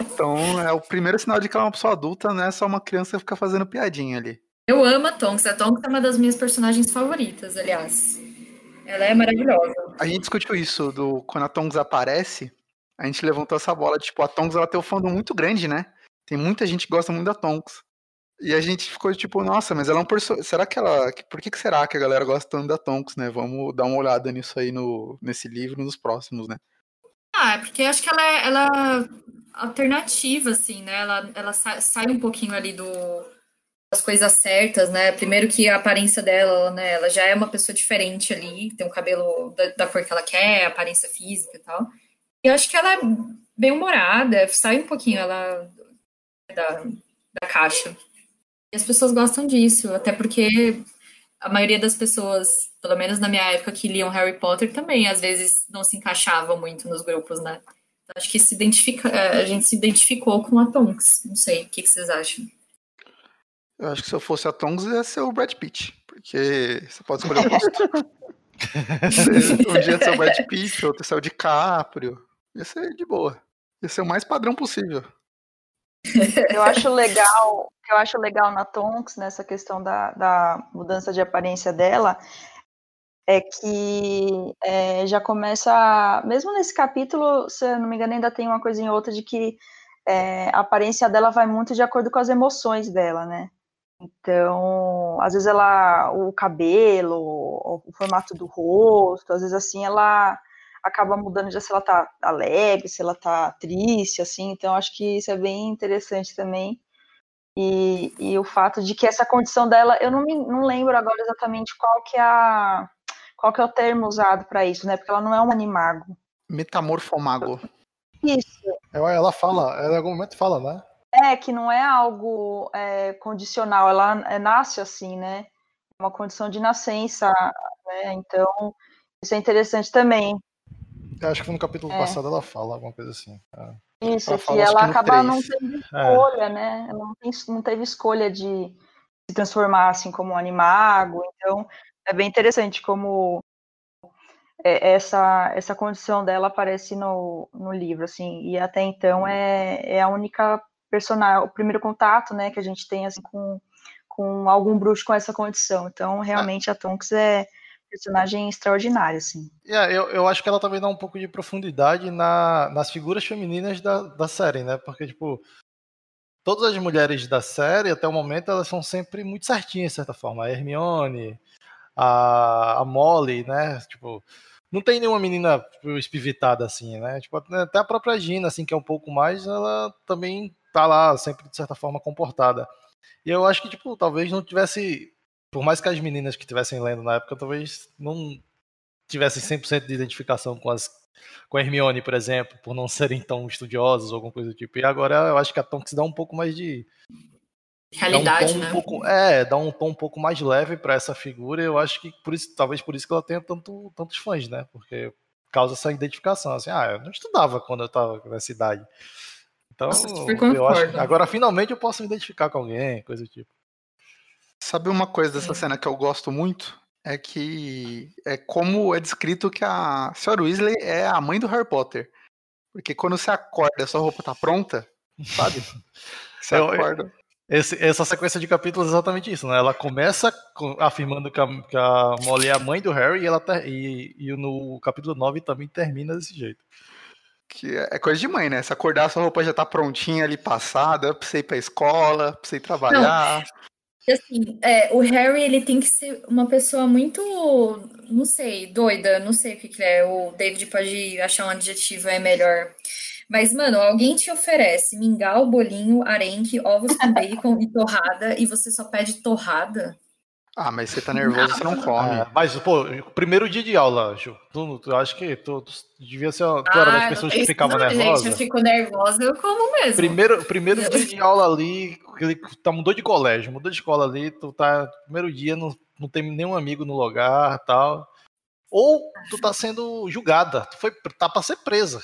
então 0.01 0.61
é 0.61 0.73
o 0.73 0.81
primeiro 0.81 1.21
sinal 1.21 1.39
de 1.39 1.49
que 1.49 1.57
ela 1.57 1.67
é 1.67 1.67
uma 1.67 1.73
pessoa 1.73 1.93
adulta, 1.93 2.35
não 2.35 2.43
é 2.43 2.51
só 2.51 2.67
uma 2.67 2.81
criança 2.81 3.21
ficar 3.21 3.37
fazendo 3.37 3.65
piadinha 3.65 4.19
ali. 4.19 4.43
Eu 4.67 4.85
amo 4.85 5.07
a 5.07 5.13
Tonks. 5.13 5.47
A 5.47 5.55
Tonks 5.55 5.85
é 5.85 5.89
uma 5.89 6.01
das 6.01 6.19
minhas 6.19 6.35
personagens 6.35 6.91
favoritas, 6.91 7.57
aliás. 7.57 8.21
Ela 8.85 9.05
é 9.05 9.15
maravilhosa. 9.15 9.73
A 10.01 10.05
gente 10.05 10.19
discutiu 10.19 10.57
isso 10.57 10.91
do 10.91 11.23
quando 11.23 11.45
a 11.45 11.49
Tonks 11.49 11.77
aparece, 11.77 12.53
a 12.99 13.07
gente 13.07 13.25
levantou 13.25 13.57
essa 13.57 13.75
bola, 13.75 13.99
tipo, 13.99 14.23
a 14.23 14.29
Tonks 14.29 14.57
ela 14.57 14.67
tem 14.67 14.79
um 14.79 14.83
fandom 14.83 15.11
muito 15.11 15.33
grande, 15.35 15.69
né? 15.69 15.87
Tem 16.27 16.37
muita 16.37 16.67
gente 16.67 16.87
que 16.87 16.93
gosta 16.93 17.13
muito 17.13 17.27
da 17.27 17.35
Tonks. 17.35 17.83
E 18.41 18.55
a 18.55 18.61
gente 18.61 18.91
ficou 18.91 19.13
tipo, 19.15 19.43
nossa, 19.43 19.75
mas 19.75 19.89
ela 19.89 20.01
é 20.01 20.03
um 20.03 20.07
personagem. 20.07 20.45
Será 20.45 20.67
que 20.67 20.79
ela. 20.79 21.11
Por 21.31 21.41
que, 21.41 21.51
que 21.51 21.59
será 21.59 21.87
que 21.87 21.97
a 21.97 22.01
galera 22.01 22.25
gosta 22.25 22.49
tanto 22.49 22.69
da 22.69 22.79
Tonks, 22.79 23.17
né? 23.17 23.31
Vamos 23.31 23.75
dar 23.75 23.85
uma 23.85 23.97
olhada 23.97 24.31
nisso 24.31 24.59
aí 24.59 24.71
no, 24.71 25.19
nesse 25.23 25.49
livro 25.49 25.83
nos 25.83 25.97
próximos, 25.97 26.47
né? 26.49 26.57
Ah, 27.35 27.55
é 27.55 27.59
porque 27.59 27.83
acho 27.83 28.03
que 28.03 28.09
ela 28.09 28.23
é, 28.23 28.47
ela 28.47 28.67
é 28.67 29.09
alternativa, 29.55 30.51
assim, 30.51 30.83
né? 30.83 31.01
Ela, 31.01 31.31
ela 31.35 31.53
sai, 31.53 31.81
sai 31.81 32.07
um 32.07 32.21
pouquinho 32.21 32.55
ali 32.55 32.73
do, 32.73 32.87
das 33.91 34.01
coisas 34.01 34.33
certas, 34.33 34.91
né? 34.91 35.13
Primeiro 35.13 35.49
que 35.49 35.69
a 35.69 35.77
aparência 35.77 36.23
dela, 36.23 36.71
né? 36.71 36.93
Ela 36.93 37.09
já 37.09 37.25
é 37.25 37.35
uma 37.35 37.49
pessoa 37.49 37.75
diferente 37.75 38.33
ali, 38.33 38.75
tem 38.77 38.87
o 38.87 38.91
cabelo 38.91 39.51
da, 39.57 39.67
da 39.71 39.87
cor 39.87 40.05
que 40.05 40.13
ela 40.13 40.23
quer, 40.23 40.67
aparência 40.67 41.09
física 41.09 41.57
e 41.57 41.61
tal. 41.61 41.89
E 42.45 42.49
eu 42.49 42.55
acho 42.55 42.69
que 42.69 42.77
ela 42.77 42.95
é 42.95 42.99
bem 43.57 43.73
humorada, 43.73 44.47
sai 44.49 44.79
um 44.79 44.87
pouquinho 44.87 45.19
ela 45.19 45.71
da, 46.55 46.85
da 47.41 47.47
caixa. 47.49 47.97
E 48.73 48.77
as 48.77 48.85
pessoas 48.85 49.13
gostam 49.13 49.47
disso, 49.47 49.93
até 49.95 50.13
porque 50.13 50.83
a 51.41 51.49
maioria 51.49 51.79
das 51.79 51.95
pessoas, 51.95 52.49
pelo 52.81 52.97
menos 52.97 53.19
na 53.19 53.29
minha 53.29 53.53
época, 53.53 53.73
que 53.73 53.89
liam 53.89 54.09
Harry 54.09 54.39
Potter 54.39 54.73
também, 54.73 55.09
às 55.09 55.21
vezes 55.21 55.65
não 55.71 55.83
se 55.83 55.97
encaixavam 55.97 56.59
muito 56.59 56.89
nos 56.89 57.03
grupos, 57.03 57.41
né? 57.43 57.61
Então, 58.05 58.15
acho 58.17 58.31
que 58.31 58.39
se 58.39 58.55
identifica, 58.55 59.11
a 59.11 59.45
gente 59.45 59.67
se 59.67 59.77
identificou 59.77 60.43
com 60.45 60.59
a 60.59 60.71
Tonks. 60.71 61.23
Não 61.25 61.37
sei, 61.37 61.65
o 61.65 61.69
que, 61.69 61.83
que 61.83 61.89
vocês 61.89 62.09
acham? 62.09 62.47
Eu 63.79 63.89
acho 63.89 64.03
que 64.03 64.09
se 64.09 64.15
eu 64.15 64.21
fosse 64.21 64.49
a 64.49 64.53
Tonks, 64.53 64.85
ia 64.85 65.05
ser 65.05 65.21
o 65.21 65.33
Brad 65.33 65.53
Pitt, 65.55 65.95
porque 66.07 66.83
você 66.89 67.03
pode 67.05 67.23
escolher 67.23 67.47
o 67.47 67.49
rosto. 67.49 67.71
um 69.71 69.81
dia 69.81 69.99
ser 69.99 70.11
o 70.11 70.17
Brad 70.17 70.37
Pitt, 70.47 70.87
outro 70.87 71.05
ser 71.05 71.15
o 71.15 71.21
DiCaprio. 71.21 72.28
Ia 72.55 72.65
ser 72.65 72.95
de 72.95 73.05
boa. 73.05 73.41
Ia 73.83 73.89
ser 73.89 74.01
o 74.01 74.07
mais 74.07 74.25
padrão 74.25 74.55
possível. 74.55 75.03
Eu 76.55 76.63
acho 76.63 76.89
legal, 76.89 77.69
eu 77.91 77.97
acho 77.97 78.19
legal 78.19 78.53
na 78.53 78.65
Tonks, 78.65 79.17
nessa 79.17 79.43
questão 79.43 79.83
da, 79.83 80.13
da 80.13 80.69
mudança 80.73 81.13
de 81.13 81.21
aparência 81.21 81.73
dela, 81.73 82.17
é 83.27 83.41
que 83.41 84.55
é, 84.65 85.07
já 85.07 85.21
começa, 85.21 86.23
mesmo 86.25 86.53
nesse 86.55 86.73
capítulo, 86.73 87.49
se 87.51 87.65
eu 87.67 87.79
não 87.79 87.89
me 87.89 87.97
engano, 87.97 88.15
ainda 88.15 88.31
tem 88.31 88.47
uma 88.47 88.61
coisinha 88.61 88.91
ou 88.91 88.97
outra 88.97 89.13
de 89.13 89.23
que 89.23 89.59
é, 90.07 90.49
a 90.51 90.61
aparência 90.61 91.09
dela 91.11 91.31
vai 91.31 91.47
muito 91.47 91.75
de 91.75 91.83
acordo 91.83 92.11
com 92.11 92.19
as 92.19 92.31
emoções 92.31 92.89
dela, 92.89 93.27
né? 93.27 93.51
Então, 94.01 95.21
às 95.21 95.33
vezes 95.33 95.47
ela, 95.47 96.11
o 96.13 96.33
cabelo, 96.33 97.17
o 97.87 97.93
formato 97.93 98.35
do 98.35 98.47
rosto, 98.47 99.33
às 99.33 99.41
vezes 99.41 99.55
assim, 99.55 99.85
ela 99.85 100.39
acaba 100.89 101.17
mudando 101.17 101.51
já 101.51 101.61
se 101.61 101.71
ela 101.73 101.81
tá 101.81 102.11
alegre, 102.23 102.89
se 102.89 103.03
ela 103.03 103.15
tá 103.15 103.53
triste, 103.53 104.21
assim, 104.23 104.51
então 104.51 104.75
acho 104.75 104.97
que 104.97 105.19
isso 105.19 105.31
é 105.31 105.37
bem 105.37 105.69
interessante 105.69 106.35
também. 106.35 106.81
E, 107.57 108.15
e 108.19 108.39
o 108.39 108.45
fato 108.45 108.83
de 108.83 108.95
que 108.95 109.07
essa 109.07 109.27
condição 109.27 109.69
dela, 109.69 109.99
eu 110.01 110.11
não, 110.11 110.23
me, 110.23 110.35
não 110.35 110.63
lembro 110.63 110.97
agora 110.97 111.21
exatamente 111.21 111.77
qual 111.77 112.03
que 112.05 112.17
é 112.17 112.21
a 112.21 112.89
qual 113.37 113.53
que 113.53 113.61
é 113.61 113.65
o 113.65 113.73
termo 113.73 114.07
usado 114.07 114.45
para 114.47 114.65
isso, 114.65 114.87
né? 114.87 114.97
Porque 114.97 115.11
ela 115.11 115.21
não 115.21 115.33
é 115.33 115.41
um 115.41 115.51
animago. 115.51 116.17
Metamorfomago. 116.51 117.61
Isso. 118.23 118.61
Ela 118.93 119.31
fala, 119.31 119.77
ela 119.81 119.95
em 119.95 119.97
algum 119.97 120.11
momento 120.11 120.37
fala, 120.37 120.59
né? 120.61 120.83
É, 121.13 121.37
que 121.37 121.53
não 121.53 121.71
é 121.71 121.83
algo 121.83 122.71
é, 122.75 123.13
condicional, 123.15 123.89
ela 123.89 124.25
é, 124.29 124.39
nasce 124.39 124.81
assim, 124.81 125.17
né? 125.17 125.47
É 125.99 126.03
uma 126.03 126.11
condição 126.11 126.51
de 126.51 126.61
nascença, 126.61 127.33
né? 127.87 128.13
Então, 128.15 128.75
isso 129.23 129.35
é 129.35 129.39
interessante 129.39 129.91
também. 129.91 130.39
Eu 131.21 131.29
acho 131.31 131.43
que 131.43 131.51
no 131.51 131.59
capítulo 131.59 131.93
é. 131.93 131.99
passado 131.99 132.29
ela 132.29 132.43
fala 132.43 132.75
alguma 132.75 132.93
coisa 132.93 133.11
assim. 133.11 133.41
É. 133.57 134.15
Isso, 134.15 134.31
ela 134.31 134.39
que 134.39 134.45
fala, 134.45 134.61
ela 134.63 134.85
acaba 134.85 135.23
3. 135.23 135.25
não 135.25 135.41
tendo 135.43 135.75
é. 135.75 135.79
escolha, 135.79 136.49
né? 136.49 136.87
Ela 136.89 136.99
não, 136.99 137.15
tem, 137.15 137.31
não 137.49 137.63
teve 137.63 137.83
escolha 137.83 138.31
de 138.31 138.73
se 139.29 139.35
transformar 139.35 139.91
assim 139.91 140.11
como 140.11 140.33
um 140.33 140.39
animago, 140.39 141.23
então 141.35 141.67
é 142.07 142.13
bem 142.13 142.29
interessante 142.29 142.81
como 142.81 143.43
é, 144.65 144.93
essa, 144.93 145.53
essa 145.55 145.75
condição 145.75 146.25
dela 146.25 146.49
aparece 146.49 146.97
no, 146.97 147.49
no 147.53 147.73
livro, 147.73 148.05
assim, 148.05 148.43
e 148.43 148.59
até 148.59 148.83
então 148.83 149.27
é, 149.27 149.81
é 149.85 150.01
a 150.01 150.09
única 150.09 150.63
personagem, 150.91 151.45
o 151.45 151.49
primeiro 151.49 151.81
contato, 151.81 152.35
né, 152.35 152.51
que 152.51 152.59
a 152.59 152.63
gente 152.63 152.89
tem, 152.89 153.07
assim, 153.07 153.21
com, 153.21 153.61
com 154.09 154.49
algum 154.49 154.79
bruxo 154.79 155.05
com 155.05 155.15
essa 155.15 155.33
condição. 155.33 155.89
Então, 155.89 156.21
realmente, 156.21 156.71
a 156.71 156.75
Tonks 156.75 157.13
é 157.13 157.47
personagem 157.91 158.49
extraordinário, 158.49 159.19
assim. 159.19 159.51
Yeah, 159.67 159.93
eu, 159.93 160.09
eu 160.11 160.29
acho 160.29 160.43
que 160.43 160.49
ela 160.49 160.61
também 160.61 160.81
dá 160.81 160.89
um 160.89 160.97
pouco 160.97 161.19
de 161.19 161.29
profundidade 161.29 162.11
na, 162.11 162.71
nas 162.71 162.91
figuras 162.91 163.25
femininas 163.25 163.81
da, 163.81 164.03
da 164.03 164.29
série, 164.29 164.63
né, 164.63 164.77
porque, 164.79 165.07
tipo, 165.07 165.41
todas 166.45 166.73
as 166.73 166.79
mulheres 166.79 167.27
da 167.27 167.41
série, 167.41 167.91
até 167.91 168.07
o 168.07 168.13
momento, 168.13 168.51
elas 168.51 168.69
são 168.69 168.83
sempre 168.83 169.25
muito 169.25 169.47
certinhas, 169.47 169.93
de 169.93 169.97
certa 169.97 170.13
forma. 170.13 170.45
A 170.45 170.51
Hermione, 170.51 171.39
a, 171.97 172.81
a 172.81 172.85
Molly, 172.85 173.47
né, 173.47 173.81
tipo 173.89 174.23
não 174.71 174.83
tem 174.83 175.01
nenhuma 175.01 175.19
menina 175.19 175.59
tipo, 175.61 175.97
espivitada 175.99 176.65
assim, 176.65 176.99
né? 177.01 177.21
Tipo, 177.21 177.39
até 177.39 177.79
a 177.79 177.85
própria 177.85 178.19
Gina, 178.19 178.49
assim, 178.49 178.65
que 178.65 178.75
é 178.75 178.77
um 178.77 178.83
pouco 178.83 179.11
mais, 179.11 179.47
ela 179.47 179.93
também 180.07 180.55
tá 180.73 180.87
lá 180.87 181.17
sempre 181.17 181.49
de 181.49 181.57
certa 181.57 181.75
forma 181.75 181.99
comportada. 181.99 182.69
E 183.25 183.31
eu 183.31 183.47
acho 183.47 183.63
que, 183.63 183.71
tipo, 183.71 183.97
talvez 183.97 184.31
não 184.31 184.43
tivesse, 184.43 185.13
por 185.51 185.63
mais 185.63 185.81
que 185.81 185.89
as 185.89 186.01
meninas 186.01 186.37
que 186.37 186.43
estivessem 186.43 186.81
lendo 186.81 187.03
na 187.03 187.15
época, 187.15 187.37
talvez 187.37 187.89
não 187.99 188.41
tivessem 189.09 189.43
100% 189.43 189.87
de 189.87 189.95
identificação 189.95 190.59
com 190.59 190.71
as 190.71 190.91
com 191.49 191.57
a 191.57 191.61
Hermione, 191.61 192.03
por 192.03 192.15
exemplo, 192.15 192.57
por 192.63 192.75
não 192.75 192.87
serem 192.87 193.21
tão 193.21 193.47
estudiosas 193.47 194.11
ou 194.11 194.17
alguma 194.17 194.33
coisa 194.33 194.51
do 194.51 194.55
tipo. 194.55 194.79
E 194.79 194.85
agora 194.85 195.15
eu 195.29 195.39
acho 195.39 195.53
que 195.53 195.59
a 195.59 195.65
Tonks 195.65 195.93
dá 195.93 196.03
um 196.03 196.13
pouco 196.13 196.37
mais 196.37 196.55
de 196.55 196.87
realidade, 197.93 198.55
um 198.55 198.59
né? 198.59 198.69
Um 198.69 198.73
pouco, 198.73 199.05
é, 199.05 199.45
dá 199.45 199.57
um 199.57 199.73
tom 199.73 199.89
um 199.89 199.95
pouco 199.95 200.21
mais 200.21 200.41
leve 200.41 200.77
para 200.77 200.95
essa 200.95 201.15
figura. 201.15 201.63
Eu 201.63 201.79
acho 201.79 202.01
que 202.01 202.13
por 202.23 202.35
isso, 202.35 202.55
talvez 202.55 202.81
por 202.83 202.95
isso 202.95 203.07
que 203.07 203.13
ela 203.13 203.23
tenha 203.23 203.41
tanto, 203.41 203.93
tantos 203.97 204.19
fãs, 204.19 204.49
né? 204.49 204.67
Porque 204.73 205.13
causa 205.51 205.75
essa 205.75 205.91
identificação, 205.91 206.53
assim, 206.53 206.71
ah, 206.71 206.93
eu 206.93 207.01
não 207.01 207.11
estudava 207.11 207.61
quando 207.61 207.81
eu 207.81 207.87
estava 207.87 208.23
nessa 208.27 208.53
idade. 208.53 208.87
Então, 209.73 209.89
Nossa, 209.89 210.09
eu 210.09 210.69
acho, 210.69 210.99
agora 210.99 211.27
finalmente 211.27 211.71
eu 211.71 211.77
posso 211.77 212.03
me 212.03 212.07
identificar 212.07 212.51
com 212.51 212.59
alguém, 212.59 213.03
coisa 213.03 213.23
do 213.23 213.29
tipo. 213.29 213.49
Sabe 214.63 214.89
uma 214.89 215.07
coisa 215.07 215.33
dessa 215.33 215.55
cena 215.55 215.79
que 215.79 215.87
eu 215.87 215.97
gosto 215.97 216.31
muito? 216.31 216.79
É 217.05 217.17
que 217.17 218.11
é 218.27 218.37
como 218.37 218.95
é 218.95 219.01
descrito 219.01 219.51
que 219.51 219.65
a 219.65 220.13
Sra. 220.15 220.43
Weasley 220.43 220.75
é 220.81 221.07
a 221.07 221.21
mãe 221.21 221.39
do 221.39 221.47
Harry 221.47 221.65
Potter. 221.65 222.11
Porque 222.73 222.95
quando 222.95 223.17
você 223.17 223.31
acorda, 223.31 223.87
sua 223.87 224.01
roupa 224.01 224.23
tá 224.23 224.35
pronta, 224.35 224.87
sabe? 225.25 225.63
Você 226.41 226.55
eu, 226.55 226.71
acorda. 226.71 227.13
Esse, 227.49 227.83
essa 227.83 228.05
sequência 228.05 228.39
de 228.39 228.47
capítulos 228.47 228.89
é 228.89 228.91
exatamente 228.91 229.33
isso, 229.33 229.49
né? 229.49 229.57
Ela 229.57 229.73
começa 229.73 230.31
com, 230.55 230.77
afirmando 230.79 231.31
que 231.31 231.41
a, 231.41 231.47
que 231.63 231.77
a, 231.77 232.15
Molly 232.23 232.49
é 232.49 232.53
a 232.53 232.59
mãe 232.59 232.81
do 232.81 232.93
Harry 232.93 233.23
e, 233.23 233.27
ela 233.27 233.41
ter, 233.41 233.67
e, 233.67 234.15
e, 234.19 234.37
no 234.37 234.79
capítulo 234.81 235.15
9 235.15 235.41
também 235.41 235.67
termina 235.67 236.15
desse 236.15 236.35
jeito. 236.35 236.63
Que 237.49 237.75
é, 237.75 237.89
é 237.93 237.99
coisa 237.99 238.21
de 238.21 238.29
mãe, 238.29 238.51
né? 238.51 238.63
Se 238.63 238.71
acordar, 238.73 239.09
sua 239.09 239.23
roupa 239.23 239.43
já 239.43 239.55
tá 239.55 239.65
prontinha 239.65 240.25
ali 240.25 240.37
passada, 240.37 241.15
pra 241.15 241.27
você 241.27 241.39
ir 241.39 241.43
pra 241.43 241.57
escola, 241.57 242.33
pra 242.33 242.41
você 242.43 242.57
ir 242.57 242.61
trabalhar. 242.61 243.43
Assim, 244.11 244.59
é, 244.63 244.93
o 244.95 245.01
Harry, 245.01 245.43
ele 245.43 245.61
tem 245.65 245.81
que 245.81 245.87
ser 245.87 246.23
uma 246.29 246.47
pessoa 246.49 246.87
muito, 246.87 247.21
não 248.11 248.25
sei, 248.25 248.67
doida, 248.67 249.19
não 249.19 249.33
sei 249.33 249.55
o 249.55 249.59
que, 249.59 249.69
que 249.69 249.83
é. 249.83 250.05
O 250.05 250.33
David 250.33 250.67
pode 250.67 251.21
achar 251.21 251.47
um 251.47 251.51
adjetivo 251.51 252.09
é 252.09 252.19
melhor. 252.19 252.75
Mas, 253.29 253.53
mano, 253.53 253.79
alguém 253.81 254.17
te 254.17 254.31
oferece 254.31 254.99
mingau, 254.99 255.51
bolinho, 255.51 256.03
arenque, 256.07 256.61
ovos 256.61 256.97
com 256.97 257.13
bacon 257.13 257.59
e 257.61 257.71
torrada, 257.71 258.39
e 258.41 258.47
você 258.47 258.71
só 258.71 258.85
pede 258.85 259.23
torrada? 259.23 259.99
Ah, 260.61 260.73
mas 260.73 260.91
você 260.91 261.01
tá 261.01 261.15
nervoso, 261.15 261.55
você 261.55 261.63
não 261.63 261.81
come. 261.81 262.11
É, 262.11 262.27
mas, 262.35 262.53
pô, 262.57 262.85
primeiro 263.15 263.49
dia 263.49 263.63
de 263.63 263.77
aula, 263.77 264.17
Ju, 264.17 264.37
tu, 264.53 264.81
tu 264.81 264.97
acho 264.97 265.17
que 265.17 265.37
tu, 265.37 265.61
tu 265.61 265.73
devia 266.01 266.33
ser 266.33 266.43
tu 266.47 266.65
ah, 266.67 266.81
era 266.81 266.91
das 266.91 267.09
pessoas 267.11 267.33
que 267.33 267.47
ficavam 267.47 267.79
nervosas. 267.79 268.25
Gente, 268.25 268.33
eu 268.33 268.37
fico 268.37 268.59
nervosa, 268.59 269.23
eu 269.23 269.37
como 269.37 269.73
mesmo. 269.75 269.95
Primeiro, 269.95 270.45
primeiro 270.45 270.91
dia 270.91 271.07
de 271.07 271.17
aula 271.21 271.47
ali, 271.47 271.97
tá, 272.61 272.73
mudou 272.73 272.93
de 272.93 273.03
colégio, 273.03 273.53
mudou 273.53 273.71
de 273.71 273.77
escola 273.77 274.05
ali, 274.05 274.33
tu 274.33 274.53
tá, 274.53 274.91
primeiro 275.05 275.33
dia, 275.33 275.55
não, 275.55 275.73
não 275.97 276.09
tem 276.09 276.25
nenhum 276.25 276.57
amigo 276.57 276.85
no 276.85 276.97
lugar 277.01 277.57
tal. 277.61 278.05
ou 278.69 279.01
tu 279.31 279.39
tá 279.39 279.53
sendo 279.53 280.11
julgada, 280.11 280.63
tu 280.63 280.77
foi, 280.77 280.91
tá 281.17 281.29
pra 281.29 281.41
ser 281.41 281.59
presa. 281.59 282.03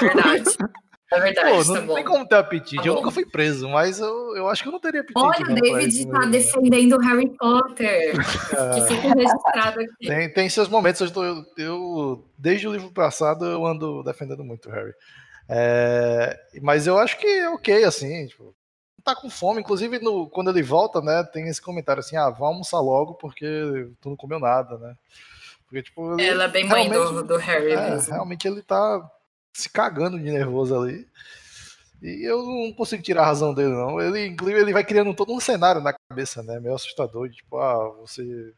Verdade. 0.00 0.44
É 1.16 1.20
verdade, 1.20 1.50
Pô, 1.50 1.64
tá 1.74 1.80
não 1.80 1.86
bom. 1.86 1.94
tem 1.94 2.04
como 2.04 2.26
ter 2.26 2.34
apetite. 2.36 2.76
Tá 2.82 2.86
eu 2.88 2.94
nunca 2.94 3.10
fui 3.10 3.24
preso, 3.26 3.68
mas 3.68 3.98
eu, 4.00 4.36
eu 4.36 4.48
acho 4.48 4.62
que 4.62 4.68
eu 4.68 4.72
não 4.72 4.80
teria 4.80 5.00
apetite. 5.02 5.18
Olha, 5.24 5.44
o 5.44 5.48
não, 5.48 5.54
pra 5.54 5.78
David 5.78 6.06
tá 6.10 6.20
defendendo 6.26 6.98
Harry 6.98 7.28
Potter. 7.36 8.14
Que 8.74 8.80
fica 8.94 9.14
registrado 9.14 9.80
aqui. 9.80 10.06
Tem, 10.06 10.32
tem 10.32 10.48
seus 10.48 10.68
momentos, 10.68 11.00
eu, 11.00 11.10
tô- 11.10 11.24
eu- 11.24 11.44
eu- 11.56 12.24
desde 12.38 12.66
o 12.68 12.72
livro 12.72 12.90
passado 12.92 13.44
eu 13.44 13.64
ando 13.66 14.02
defendendo 14.02 14.44
muito 14.44 14.68
o 14.68 14.72
Harry. 14.72 14.92
É, 15.48 16.38
mas 16.62 16.86
eu 16.86 16.98
acho 16.98 17.18
que 17.18 17.26
é 17.26 17.48
ok, 17.50 17.84
assim, 17.84 18.26
tipo, 18.26 18.54
tá 19.04 19.14
com 19.14 19.28
fome, 19.28 19.60
inclusive 19.60 19.98
no- 19.98 20.28
quando 20.30 20.50
ele 20.50 20.62
volta, 20.62 21.00
né, 21.02 21.22
tem 21.32 21.46
esse 21.48 21.60
comentário 21.60 22.00
assim, 22.00 22.16
ah, 22.16 22.30
vamos 22.30 22.46
almoçar 22.48 22.80
logo 22.80 23.14
porque 23.14 23.88
tu 24.00 24.08
não 24.08 24.16
comeu 24.16 24.40
nada, 24.40 24.78
né? 24.78 24.94
Porque, 25.66 25.82
tipo, 25.82 26.14
ele- 26.14 26.26
Ela 26.28 26.44
é 26.44 26.48
bem 26.48 26.66
mãe 26.66 26.88
do, 26.90 27.22
do 27.22 27.36
Harry 27.36 27.72
é, 27.72 27.90
mesmo. 27.90 28.12
realmente 28.14 28.46
ele 28.48 28.62
tá 28.62 29.02
se 29.54 29.70
cagando 29.70 30.18
de 30.18 30.24
nervoso 30.30 30.78
ali. 30.78 31.06
E 32.02 32.22
eu 32.28 32.42
não 32.44 32.72
consigo 32.74 33.02
tirar 33.02 33.22
a 33.22 33.26
razão 33.26 33.54
dele, 33.54 33.70
não. 33.70 33.98
Ele, 33.98 34.26
inclusive, 34.26 34.60
ele 34.60 34.72
vai 34.74 34.84
criando 34.84 35.14
todo 35.14 35.32
um 35.32 35.40
cenário 35.40 35.80
na 35.80 35.94
cabeça, 36.10 36.42
né? 36.42 36.60
Meio 36.60 36.74
assustador. 36.74 37.30
Tipo, 37.30 37.58
ah, 37.58 37.88
você. 38.00 38.52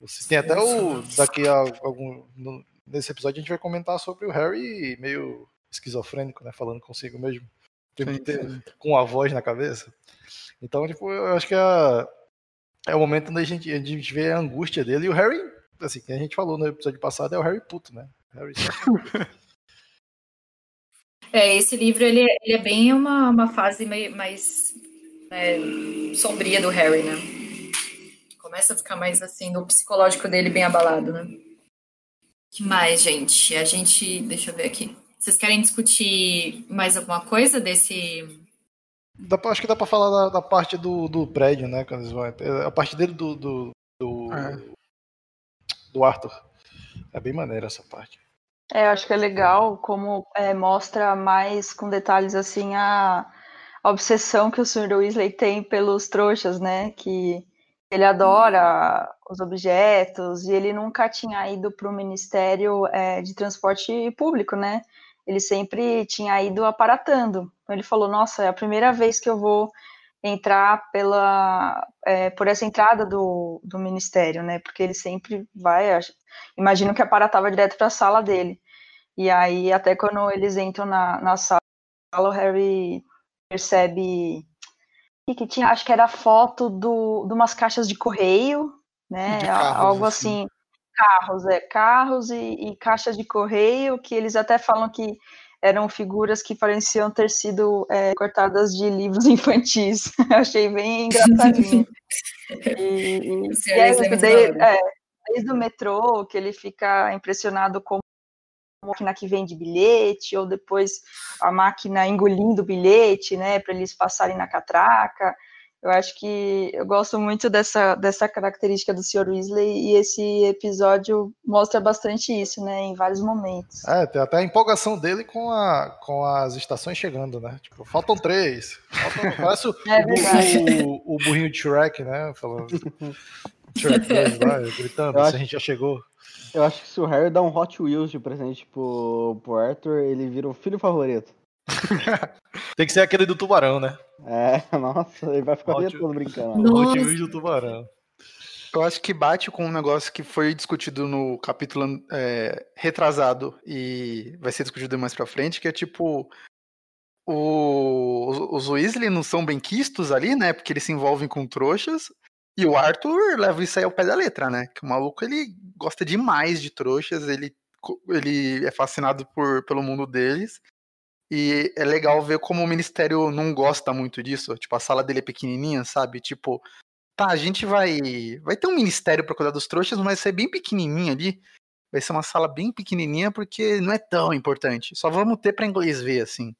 Você 0.00 0.28
tem 0.28 0.38
até 0.38 0.56
o. 0.56 1.02
Daqui 1.16 1.48
a 1.48 1.54
algum. 1.82 2.24
no- 2.36 2.64
nesse 2.86 3.10
episódio 3.10 3.38
a 3.38 3.40
gente 3.40 3.48
vai 3.48 3.58
comentar 3.58 3.98
sobre 3.98 4.26
o 4.26 4.30
Harry 4.30 4.96
meio 5.00 5.48
esquizofrênico, 5.70 6.44
né? 6.44 6.52
Falando 6.52 6.80
consigo 6.80 7.18
mesmo. 7.18 7.48
Sim, 7.98 8.62
Com 8.78 8.96
a 8.96 9.04
voz 9.04 9.32
na 9.32 9.42
cabeça. 9.42 9.92
Então, 10.60 10.86
tipo, 10.86 11.10
eu 11.10 11.34
acho 11.34 11.46
que 11.48 11.54
é, 11.54 12.06
é 12.88 12.94
o 12.94 12.98
momento 13.00 13.30
onde 13.30 13.40
a 13.40 13.44
gente, 13.44 13.72
a 13.72 13.78
gente 13.78 14.14
vê 14.14 14.30
a 14.30 14.38
angústia 14.38 14.84
dele. 14.84 15.06
E 15.06 15.08
o 15.08 15.12
Harry, 15.12 15.40
assim, 15.80 16.00
que 16.00 16.12
a 16.12 16.18
gente 16.18 16.36
falou 16.36 16.56
no 16.58 16.66
episódio 16.66 17.00
passado, 17.00 17.34
é 17.34 17.38
o 17.38 17.42
Harry 17.42 17.60
puto, 17.60 17.94
né? 17.94 18.08
Harry 18.34 18.52
É, 21.32 21.56
esse 21.56 21.76
livro 21.76 22.04
ele, 22.04 22.20
é- 22.22 22.36
ele 22.42 22.54
é 22.58 22.62
bem 22.62 22.92
uma, 22.92 23.30
uma 23.30 23.52
fase 23.52 23.86
meio, 23.86 24.14
mais 24.14 24.74
né, 25.30 26.14
sombria 26.14 26.60
do 26.60 26.68
Harry, 26.68 27.02
né? 27.02 27.12
Começa 28.40 28.74
a 28.74 28.76
ficar 28.76 28.96
mais 28.96 29.22
assim, 29.22 29.50
no 29.50 29.66
psicológico 29.66 30.28
dele 30.28 30.50
bem 30.50 30.64
abalado, 30.64 31.12
né? 31.12 31.26
que 32.54 32.62
mais, 32.62 33.00
gente? 33.02 33.56
A 33.56 33.64
gente. 33.64 34.20
Deixa 34.20 34.50
eu 34.50 34.54
ver 34.54 34.64
aqui. 34.66 34.94
Vocês 35.18 35.38
querem 35.38 35.62
discutir 35.62 36.66
mais 36.68 36.98
alguma 36.98 37.24
coisa 37.24 37.58
desse. 37.58 38.28
Dá 39.18 39.38
pra- 39.38 39.52
acho 39.52 39.60
que 39.62 39.66
dá 39.66 39.74
pra 39.74 39.86
falar 39.86 40.10
da, 40.10 40.28
da 40.34 40.42
parte 40.42 40.76
do, 40.76 41.08
do 41.08 41.26
prédio, 41.26 41.66
né? 41.66 41.82
Quando 41.84 42.00
eles 42.00 42.12
vão, 42.12 42.24
a 42.66 42.70
parte 42.70 42.94
dele 42.94 43.14
do, 43.14 43.34
do, 43.34 43.70
do, 43.98 44.28
É. 44.34 44.60
do 45.94 46.04
Arthur. 46.04 46.32
É 47.10 47.18
bem 47.20 47.32
maneira 47.32 47.68
essa 47.68 47.82
parte. 47.84 48.20
É, 48.74 48.88
acho 48.88 49.06
que 49.06 49.12
é 49.12 49.16
legal 49.16 49.76
como 49.76 50.26
é, 50.34 50.54
mostra 50.54 51.14
mais 51.14 51.74
com 51.74 51.90
detalhes 51.90 52.34
assim 52.34 52.74
a, 52.74 53.26
a 53.82 53.90
obsessão 53.90 54.50
que 54.50 54.62
o 54.62 54.64
Sr. 54.64 54.94
Weasley 54.94 55.30
tem 55.30 55.62
pelos 55.62 56.08
trouxas, 56.08 56.58
né? 56.58 56.90
Que 56.92 57.46
ele 57.90 58.04
adora 58.04 59.14
os 59.28 59.40
objetos 59.40 60.44
e 60.44 60.52
ele 60.52 60.72
nunca 60.72 61.06
tinha 61.06 61.50
ido 61.50 61.70
para 61.70 61.86
o 61.88 61.92
Ministério 61.92 62.86
é, 62.86 63.20
de 63.20 63.34
Transporte 63.34 64.10
Público, 64.12 64.56
né? 64.56 64.80
Ele 65.26 65.38
sempre 65.38 66.06
tinha 66.06 66.42
ido 66.42 66.64
aparatando. 66.64 67.52
Então 67.62 67.76
ele 67.76 67.82
falou: 67.82 68.08
Nossa, 68.08 68.44
é 68.44 68.48
a 68.48 68.54
primeira 68.54 68.90
vez 68.90 69.20
que 69.20 69.28
eu 69.28 69.38
vou 69.38 69.70
entrar 70.22 70.90
pela 70.92 71.86
é, 72.06 72.30
por 72.30 72.46
essa 72.48 72.64
entrada 72.64 73.04
do, 73.06 73.60
do 73.64 73.78
ministério, 73.78 74.42
né? 74.42 74.58
Porque 74.60 74.82
ele 74.82 74.94
sempre 74.94 75.46
vai, 75.54 75.92
acho- 75.94 76.12
imagino 76.56 76.94
que 76.94 77.02
aparatava 77.02 77.50
direto 77.50 77.76
para 77.76 77.88
a 77.88 77.90
sala 77.90 78.22
dele. 78.22 78.60
E 79.16 79.30
aí, 79.30 79.72
até 79.72 79.96
quando 79.96 80.30
eles 80.32 80.56
entram 80.56 80.86
na, 80.86 81.20
na 81.22 81.36
sala, 81.36 81.60
o 82.18 82.30
Harry 82.30 83.04
percebe 83.50 84.46
o 85.28 85.32
que, 85.32 85.34
que 85.34 85.46
tinha, 85.46 85.68
acho 85.68 85.84
que 85.84 85.92
era 85.92 86.08
foto 86.08 86.68
do, 86.68 87.26
de 87.26 87.34
umas 87.34 87.54
caixas 87.54 87.88
de 87.88 87.96
correio, 87.96 88.72
né? 89.10 89.38
De 89.38 89.46
a- 89.46 89.58
carros, 89.58 89.84
Algo 89.86 90.04
assim. 90.04 90.42
assim. 90.42 90.48
Carros, 90.94 91.46
é, 91.46 91.60
carros 91.60 92.30
e, 92.30 92.36
e 92.36 92.76
caixas 92.76 93.16
de 93.16 93.24
correio, 93.24 93.98
que 93.98 94.14
eles 94.14 94.36
até 94.36 94.58
falam 94.58 94.90
que 94.90 95.16
eram 95.62 95.88
figuras 95.88 96.42
que 96.42 96.56
pareciam 96.56 97.10
ter 97.10 97.30
sido 97.30 97.86
é, 97.88 98.12
cortadas 98.14 98.76
de 98.76 98.90
livros 98.90 99.24
infantis. 99.26 100.12
Achei 100.30 100.68
bem 100.68 101.06
engraçadinho. 101.06 101.86
E, 102.76 102.82
e, 102.82 103.48
e 103.48 103.70
é 103.70 103.94
desde, 103.94 104.26
hora. 104.26 104.64
é, 104.64 104.78
desde 105.28 105.52
o 105.52 105.56
metrô, 105.56 106.26
que 106.26 106.36
ele 106.36 106.52
fica 106.52 107.14
impressionado 107.14 107.80
com 107.80 107.98
a 108.82 108.86
máquina 108.86 109.14
que 109.14 109.28
vende 109.28 109.54
bilhete, 109.54 110.36
ou 110.36 110.44
depois 110.44 111.00
a 111.40 111.52
máquina 111.52 112.06
engolindo 112.08 112.62
o 112.62 112.64
bilhete, 112.64 113.36
né, 113.36 113.60
para 113.60 113.72
eles 113.72 113.94
passarem 113.94 114.36
na 114.36 114.48
catraca. 114.48 115.34
Eu 115.82 115.90
acho 115.90 116.14
que 116.14 116.70
eu 116.72 116.86
gosto 116.86 117.18
muito 117.18 117.50
dessa, 117.50 117.96
dessa 117.96 118.28
característica 118.28 118.94
do 118.94 119.02
Sr. 119.02 119.28
Weasley 119.28 119.90
e 119.90 119.96
esse 119.96 120.44
episódio 120.44 121.34
mostra 121.44 121.80
bastante 121.80 122.32
isso, 122.32 122.64
né, 122.64 122.82
em 122.82 122.94
vários 122.94 123.20
momentos. 123.20 123.84
É, 123.88 124.06
tem 124.06 124.22
até 124.22 124.36
a 124.36 124.42
empolgação 124.44 124.96
dele 124.96 125.24
com, 125.24 125.50
a, 125.50 125.90
com 126.00 126.24
as 126.24 126.54
estações 126.54 126.96
chegando, 126.96 127.40
né? 127.40 127.58
Tipo, 127.60 127.84
faltam 127.84 128.14
três. 128.14 128.78
Faltam, 128.90 129.32
parece 129.36 129.66
o, 129.68 129.74
É 129.88 130.04
o 130.04 130.06
verdade. 130.06 130.84
o, 130.84 131.14
o 131.14 131.18
burrinho 131.18 131.50
de 131.50 131.58
Shrek, 131.58 132.04
né? 132.04 132.32
Falando. 132.36 132.68
Shrek 133.76 134.06
2 134.06 134.38
lá, 134.38 134.58
gritando, 134.60 135.18
se 135.30 135.34
a 135.34 135.38
gente 135.38 135.52
já 135.52 135.58
chegou. 135.58 136.00
Eu 136.54 136.62
acho 136.62 136.82
que 136.82 136.88
se 136.88 137.00
o 137.00 137.06
Harry 137.06 137.30
dá 137.30 137.42
um 137.42 137.54
Hot 137.56 137.82
Wheels 137.82 138.10
de 138.10 138.20
presente 138.20 138.66
pro, 138.66 139.40
pro 139.42 139.56
Arthur, 139.56 140.00
ele 140.00 140.28
vira 140.28 140.48
o 140.48 140.54
filho 140.54 140.78
favorito. 140.78 141.32
Tem 142.76 142.86
que 142.86 142.92
ser 142.92 143.00
aquele 143.00 143.24
do 143.26 143.34
tubarão, 143.36 143.80
né? 143.80 143.96
É, 144.26 144.76
nossa, 144.76 145.26
ele 145.26 145.42
vai 145.42 145.56
ficar 145.56 145.76
o 145.76 145.80
dia 145.80 145.98
todo 145.98 146.14
brincando. 146.14 146.58
O 146.58 146.62
Nossa. 146.62 147.14
Do 147.16 147.30
tubarão. 147.30 147.88
Eu 148.74 148.82
acho 148.82 149.02
que 149.02 149.12
bate 149.12 149.50
com 149.50 149.66
um 149.66 149.72
negócio 149.72 150.12
que 150.12 150.22
foi 150.22 150.54
discutido 150.54 151.06
no 151.06 151.38
capítulo 151.38 152.02
é, 152.10 152.66
retrasado 152.74 153.58
e 153.66 154.36
vai 154.40 154.50
ser 154.50 154.62
discutido 154.62 154.98
mais 154.98 155.14
pra 155.14 155.26
frente, 155.26 155.60
que 155.60 155.68
é 155.68 155.72
tipo. 155.72 156.30
o- 157.26 158.30
os, 158.30 158.64
os 158.64 158.68
Weasley 158.70 159.10
não 159.10 159.22
são 159.22 159.44
bem 159.44 159.60
quistos 159.60 160.10
ali, 160.10 160.34
né? 160.34 160.52
Porque 160.52 160.72
eles 160.72 160.84
se 160.84 160.92
envolvem 160.92 161.28
com 161.28 161.46
trouxas. 161.46 162.04
E 162.56 162.66
o 162.66 162.76
Arthur 162.76 163.38
leva 163.38 163.62
isso 163.62 163.78
aí 163.78 163.84
ao 163.84 163.90
pé 163.90 164.04
da 164.04 164.14
letra, 164.14 164.50
né? 164.50 164.66
Que 164.74 164.84
o 164.84 164.88
maluco 164.88 165.24
ele 165.24 165.54
gosta 165.76 166.04
demais 166.04 166.60
de 166.60 166.70
trouxas, 166.70 167.26
ele, 167.28 167.54
ele 168.08 168.66
é 168.66 168.70
fascinado 168.70 169.26
por, 169.34 169.64
pelo 169.64 169.82
mundo 169.82 170.06
deles. 170.06 170.60
E 171.34 171.72
é 171.78 171.82
legal 171.82 172.20
ver 172.20 172.38
como 172.38 172.62
o 172.62 172.66
ministério 172.66 173.30
não 173.30 173.54
gosta 173.54 173.90
muito 173.90 174.22
disso. 174.22 174.54
Tipo, 174.58 174.76
a 174.76 174.80
sala 174.80 175.02
dele 175.02 175.20
é 175.20 175.22
pequenininha, 175.22 175.82
sabe? 175.82 176.20
Tipo, 176.20 176.62
tá, 177.16 177.28
a 177.28 177.36
gente 177.36 177.64
vai. 177.64 177.98
Vai 178.42 178.54
ter 178.54 178.66
um 178.66 178.74
ministério 178.74 179.24
pra 179.24 179.34
cuidar 179.34 179.50
dos 179.50 179.66
trouxas, 179.66 179.96
mas 179.96 180.04
vai 180.06 180.16
ser 180.16 180.32
bem 180.32 180.50
pequenininho 180.50 181.10
ali. 181.10 181.40
Vai 181.90 182.02
ser 182.02 182.12
uma 182.12 182.22
sala 182.22 182.46
bem 182.46 182.70
pequenininha 182.70 183.32
porque 183.32 183.80
não 183.80 183.94
é 183.94 183.98
tão 183.98 184.34
importante. 184.34 184.94
Só 184.94 185.08
vamos 185.08 185.38
ter 185.40 185.54
pra 185.54 185.64
inglês 185.64 186.02
ver, 186.02 186.20
assim. 186.20 186.54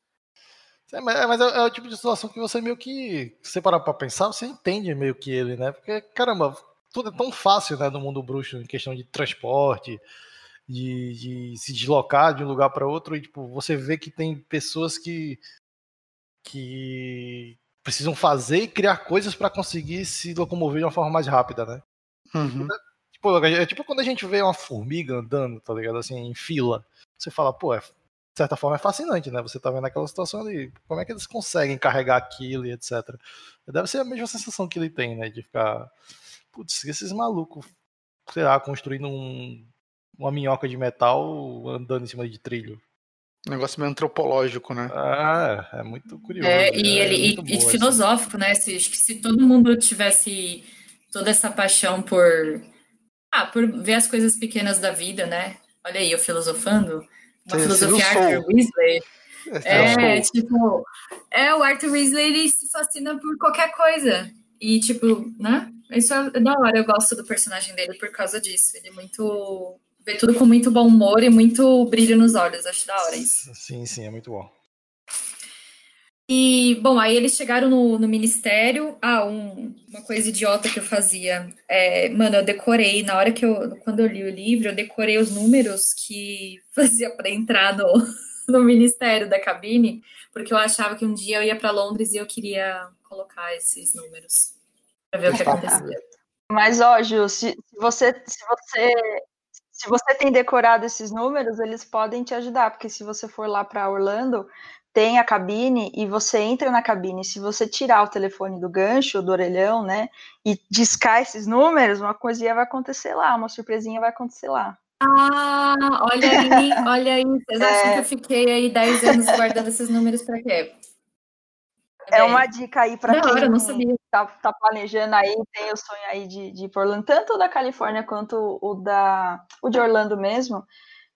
Mas 0.91 1.17
é, 1.17 1.27
mas 1.27 1.41
é- 1.43 1.59
é 1.59 1.65
o 1.65 1.71
tipo 1.71 1.87
de 1.87 1.97
situação 1.97 2.31
que 2.31 2.41
você 2.41 2.59
meio 2.63 2.77
que. 2.77 3.37
Se 3.43 3.53
você 3.53 3.61
parar 3.61 3.81
pra 3.81 3.93
pensar, 3.93 4.29
você 4.29 4.47
entende 4.47 4.95
meio 4.95 5.15
que 5.15 5.31
ele, 5.31 5.55
né? 5.55 5.71
Porque, 5.73 6.01
caramba, 6.01 6.57
tudo 6.95 7.11
é 7.11 7.13
tão 7.15 7.31
fácil, 7.31 7.77
né, 7.77 7.91
no 7.91 8.01
mundo 8.01 8.23
bruxo, 8.23 8.57
em 8.57 8.65
questão 8.65 8.95
de 8.95 9.05
transporte, 9.05 10.01
de, 10.73 11.13
de 11.13 11.59
se 11.59 11.73
deslocar 11.73 12.35
de 12.35 12.43
um 12.43 12.49
lugar 12.49 12.71
para 12.71 12.87
outro, 12.87 13.15
e 13.15 13.21
tipo, 13.21 13.47
você 13.49 13.77
vê 13.77 13.99
que 13.99 14.11
tem 14.11 14.35
pessoas 14.35 14.97
que. 14.97 15.39
que 16.43 17.59
precisam 17.83 18.15
fazer 18.15 18.63
e 18.63 18.69
criar 18.69 18.99
coisas 18.99 19.35
para 19.35 19.51
conseguir 19.51 20.07
se 20.07 20.33
locomover 20.35 20.79
de 20.79 20.85
uma 20.85 20.91
forma 20.91 21.11
mais 21.11 21.27
rápida, 21.27 21.67
né? 21.67 21.83
Uhum. 22.35 22.67
Tipo, 23.13 23.45
é 23.45 23.67
tipo 23.67 23.85
quando 23.85 24.01
a 24.01 24.05
gente 24.05 24.25
vê 24.25 24.41
uma 24.41 24.55
formiga 24.55 25.17
andando, 25.17 25.61
tá 25.61 25.75
ligado? 25.75 25.99
Assim, 25.99 26.17
em 26.17 26.35
fila. 26.35 26.87
Você 27.19 27.31
fala, 27.31 27.53
pô, 27.53 27.75
é, 27.75 27.81
de 27.81 27.87
certa 28.37 28.57
forma 28.57 28.77
é 28.77 28.79
fascinante, 28.79 29.31
né? 29.31 29.43
Você 29.43 29.61
tá 29.61 29.71
vendo 29.71 29.87
aquela 29.87 30.07
situação 30.09 30.41
ali, 30.41 30.73
como 30.89 31.01
é 31.01 31.05
que 31.05 31.13
eles 31.13 31.27
conseguem 31.27 31.77
carregar 31.77 32.17
aquilo 32.17 32.65
e 32.65 32.73
etc. 32.73 32.93
Deve 33.67 33.89
ser 33.89 33.99
a 33.99 34.05
mesma 34.05 34.27
sensação 34.27 34.67
que 34.69 34.79
ele 34.79 34.89
tem, 34.89 35.17
né? 35.17 35.29
De 35.29 35.43
ficar, 35.43 35.91
putz, 36.51 36.85
esses 36.85 37.13
malucos, 37.13 37.67
sei 38.33 38.45
lá, 38.45 38.59
construindo 38.61 39.09
um, 39.09 39.67
uma 40.19 40.31
minhoca 40.31 40.69
de 40.69 40.77
metal 40.77 41.69
andando 41.69 42.05
em 42.05 42.09
cima 42.09 42.29
de 42.29 42.39
trilho. 42.39 42.81
Negócio 43.49 43.81
meio 43.81 43.91
antropológico, 43.91 44.73
né? 44.73 44.89
Ah, 44.95 45.69
é 45.73 45.83
muito 45.83 46.19
curioso. 46.21 46.49
É, 46.49 46.71
né? 46.71 46.79
e 46.79 46.99
ele 46.99 47.17
e, 47.17 47.35
muito 47.35 47.41
e 47.41 47.43
boa 47.45 47.57
essa- 47.57 47.71
filosófico, 47.71 48.39
né? 48.39 48.55
Se, 48.55 48.77
acho 48.77 48.91
que 48.91 48.97
se 48.97 49.17
todo 49.17 49.47
mundo 49.47 49.77
tivesse 49.77 50.65
toda 51.11 51.31
essa 51.31 51.51
paixão 51.51 52.01
por 52.01 52.63
ah, 53.33 53.47
por 53.47 53.67
ver 53.83 53.95
as 53.95 54.07
coisas 54.07 54.37
pequenas 54.37 54.79
da 54.79 54.93
vida, 54.93 55.27
né? 55.27 55.57
Olha 55.85 55.99
aí, 55.99 56.13
eu 56.13 56.19
filosofando. 56.19 56.99
Uma 57.45 57.59
você 57.59 57.63
filosofia? 57.63 58.07
Arthur 58.07 58.47
Weasley. 58.47 59.03
É, 59.65 60.19
é 60.19 60.21
tipo, 60.21 60.85
é, 61.31 61.53
o 61.53 61.63
Arthur 61.65 61.91
Weasley 61.91 62.27
ele 62.27 62.49
se 62.49 62.71
fascina 62.71 63.19
por 63.19 63.37
qualquer 63.39 63.73
coisa. 63.73 64.31
E, 64.61 64.79
tipo, 64.79 65.33
né? 65.37 65.69
Isso 65.91 66.15
é 66.15 66.31
da 66.31 66.53
hora, 66.53 66.79
eu 66.79 66.85
gosto 66.85 67.17
do 67.17 67.25
personagem 67.25 67.75
dele 67.75 67.95
por 67.99 68.11
causa 68.13 68.41
disso. 68.41 68.77
Ele 68.77 68.89
é 68.89 68.93
muito. 68.93 69.81
Vê 70.05 70.17
tudo 70.17 70.35
com 70.35 70.45
muito 70.47 70.71
bom 70.71 70.87
humor 70.87 71.23
e 71.23 71.31
muito 71.31 71.85
brilho 71.87 72.17
nos 72.17 72.35
olhos. 72.35 72.67
Acho 72.67 72.87
da 72.87 72.97
hora 73.03 73.17
isso. 73.17 73.51
Sim, 73.55 73.85
sim, 73.87 74.07
é 74.07 74.11
muito 74.11 74.31
bom. 74.31 74.51
E, 76.29 76.77
bom, 76.81 76.99
aí 76.99 77.15
eles 77.17 77.35
chegaram 77.35 77.69
no, 77.69 77.99
no 77.99 78.09
ministério. 78.09 78.97
Ah, 79.03 79.25
um- 79.27 79.75
uma 79.89 80.03
coisa 80.03 80.29
idiota 80.29 80.69
que 80.69 80.79
eu 80.79 80.83
fazia. 80.83 81.53
É, 81.69 82.09
mano, 82.09 82.37
eu 82.37 82.45
decorei, 82.45 83.03
na 83.03 83.17
hora 83.19 83.33
que 83.33 83.45
eu. 83.45 83.77
Quando 83.81 84.01
eu 84.01 84.07
li 84.07 84.23
o 84.25 84.31
livro, 84.31 84.69
eu 84.69 84.75
decorei 84.75 85.19
os 85.19 85.31
números 85.31 85.93
que 85.93 86.59
fazia 86.75 87.11
pra 87.17 87.29
entrar 87.29 87.77
no, 87.77 87.93
no 88.49 88.65
ministério 88.65 89.29
da 89.29 89.39
cabine, 89.41 90.03
porque 90.33 90.53
eu 90.53 90.57
achava 90.59 90.95
que 90.97 91.05
um 91.05 91.13
dia 91.13 91.39
eu 91.39 91.43
ia 91.43 91.57
pra 91.57 91.71
Londres 91.71 92.13
e 92.13 92.17
eu 92.17 92.27
queria 92.27 92.89
colocar 93.09 93.55
esses 93.55 93.95
números 93.95 94.55
pra 95.11 95.21
ver 95.21 95.33
o 95.33 95.37
que 95.37 95.43
acontecia. 95.43 95.99
Mas, 96.51 96.81
ó, 96.81 97.03
Ju, 97.03 97.29
se, 97.29 97.51
se 97.51 97.77
você, 97.79 98.13
se 98.27 98.39
você 98.47 98.93
se 99.83 99.89
você 99.89 100.15
tem 100.15 100.31
decorado 100.31 100.87
esses 100.87 101.11
números, 101.11 101.59
eles 101.59 101.85
podem 101.85 102.23
te 102.23 102.33
ajudar, 102.35 102.71
porque 102.71 102.89
se 102.89 103.03
você 103.03 103.27
for 103.27 103.49
lá 103.49 103.65
para 103.65 103.91
Orlando, 103.91 104.47
tem 104.93 105.19
a 105.19 105.25
cabine 105.25 105.91
e 105.93 106.07
você 106.07 106.39
entra 106.39 106.71
na 106.71 106.81
cabine. 106.83 107.25
Se 107.25 107.41
você 107.41 107.67
tirar 107.67 108.05
o 108.05 108.09
telefone 108.09 108.61
do 108.61 108.69
gancho, 108.69 109.21
do 109.21 109.33
orelhão, 109.33 109.83
né, 109.83 110.09
e 110.45 110.57
discar 110.71 111.21
esses 111.21 111.47
números, 111.49 112.01
uma 112.01 112.15
coisinha 112.15 112.55
vai 112.55 112.63
acontecer 112.63 113.13
lá, 113.15 113.35
uma 113.35 113.49
surpresinha 113.49 114.01
vai 114.01 114.11
acontecer 114.11 114.49
lá. 114.49 114.79
Ah, 115.03 115.75
olha 116.13 116.31
aí, 116.31 116.71
olha 116.87 117.15
aí. 117.15 117.25
Vocês 117.25 117.61
acham 117.61 117.91
É. 117.91 117.93
que 117.95 117.99
eu 117.99 118.05
fiquei 118.05 118.51
aí 118.53 118.71
10 118.71 119.03
anos 119.03 119.27
guardando 119.35 119.67
esses 119.67 119.89
números 119.89 120.23
pra 120.23 120.41
quê? 120.41 120.75
É 122.11 122.23
uma 122.23 122.47
dica 122.47 122.83
aí 122.83 122.97
para 122.97 123.21
quem 123.21 123.31
hora, 123.31 123.49
não 123.49 123.59
sabia. 123.59 123.95
tá, 124.11 124.27
tá 124.27 124.53
planejando 124.53 125.15
aí, 125.15 125.35
tem 125.53 125.73
o 125.73 125.77
sonho 125.77 126.03
aí 126.11 126.27
de, 126.27 126.51
de 126.53 126.65
ir 126.65 126.69
para 126.69 126.83
Orlando, 126.83 127.05
tanto 127.05 127.35
o 127.35 127.39
da 127.39 127.49
Califórnia 127.49 128.03
quanto 128.03 128.59
o 128.61 128.75
da 128.75 129.45
o 129.63 129.69
de 129.71 129.79
Orlando 129.79 130.17
mesmo, 130.17 130.65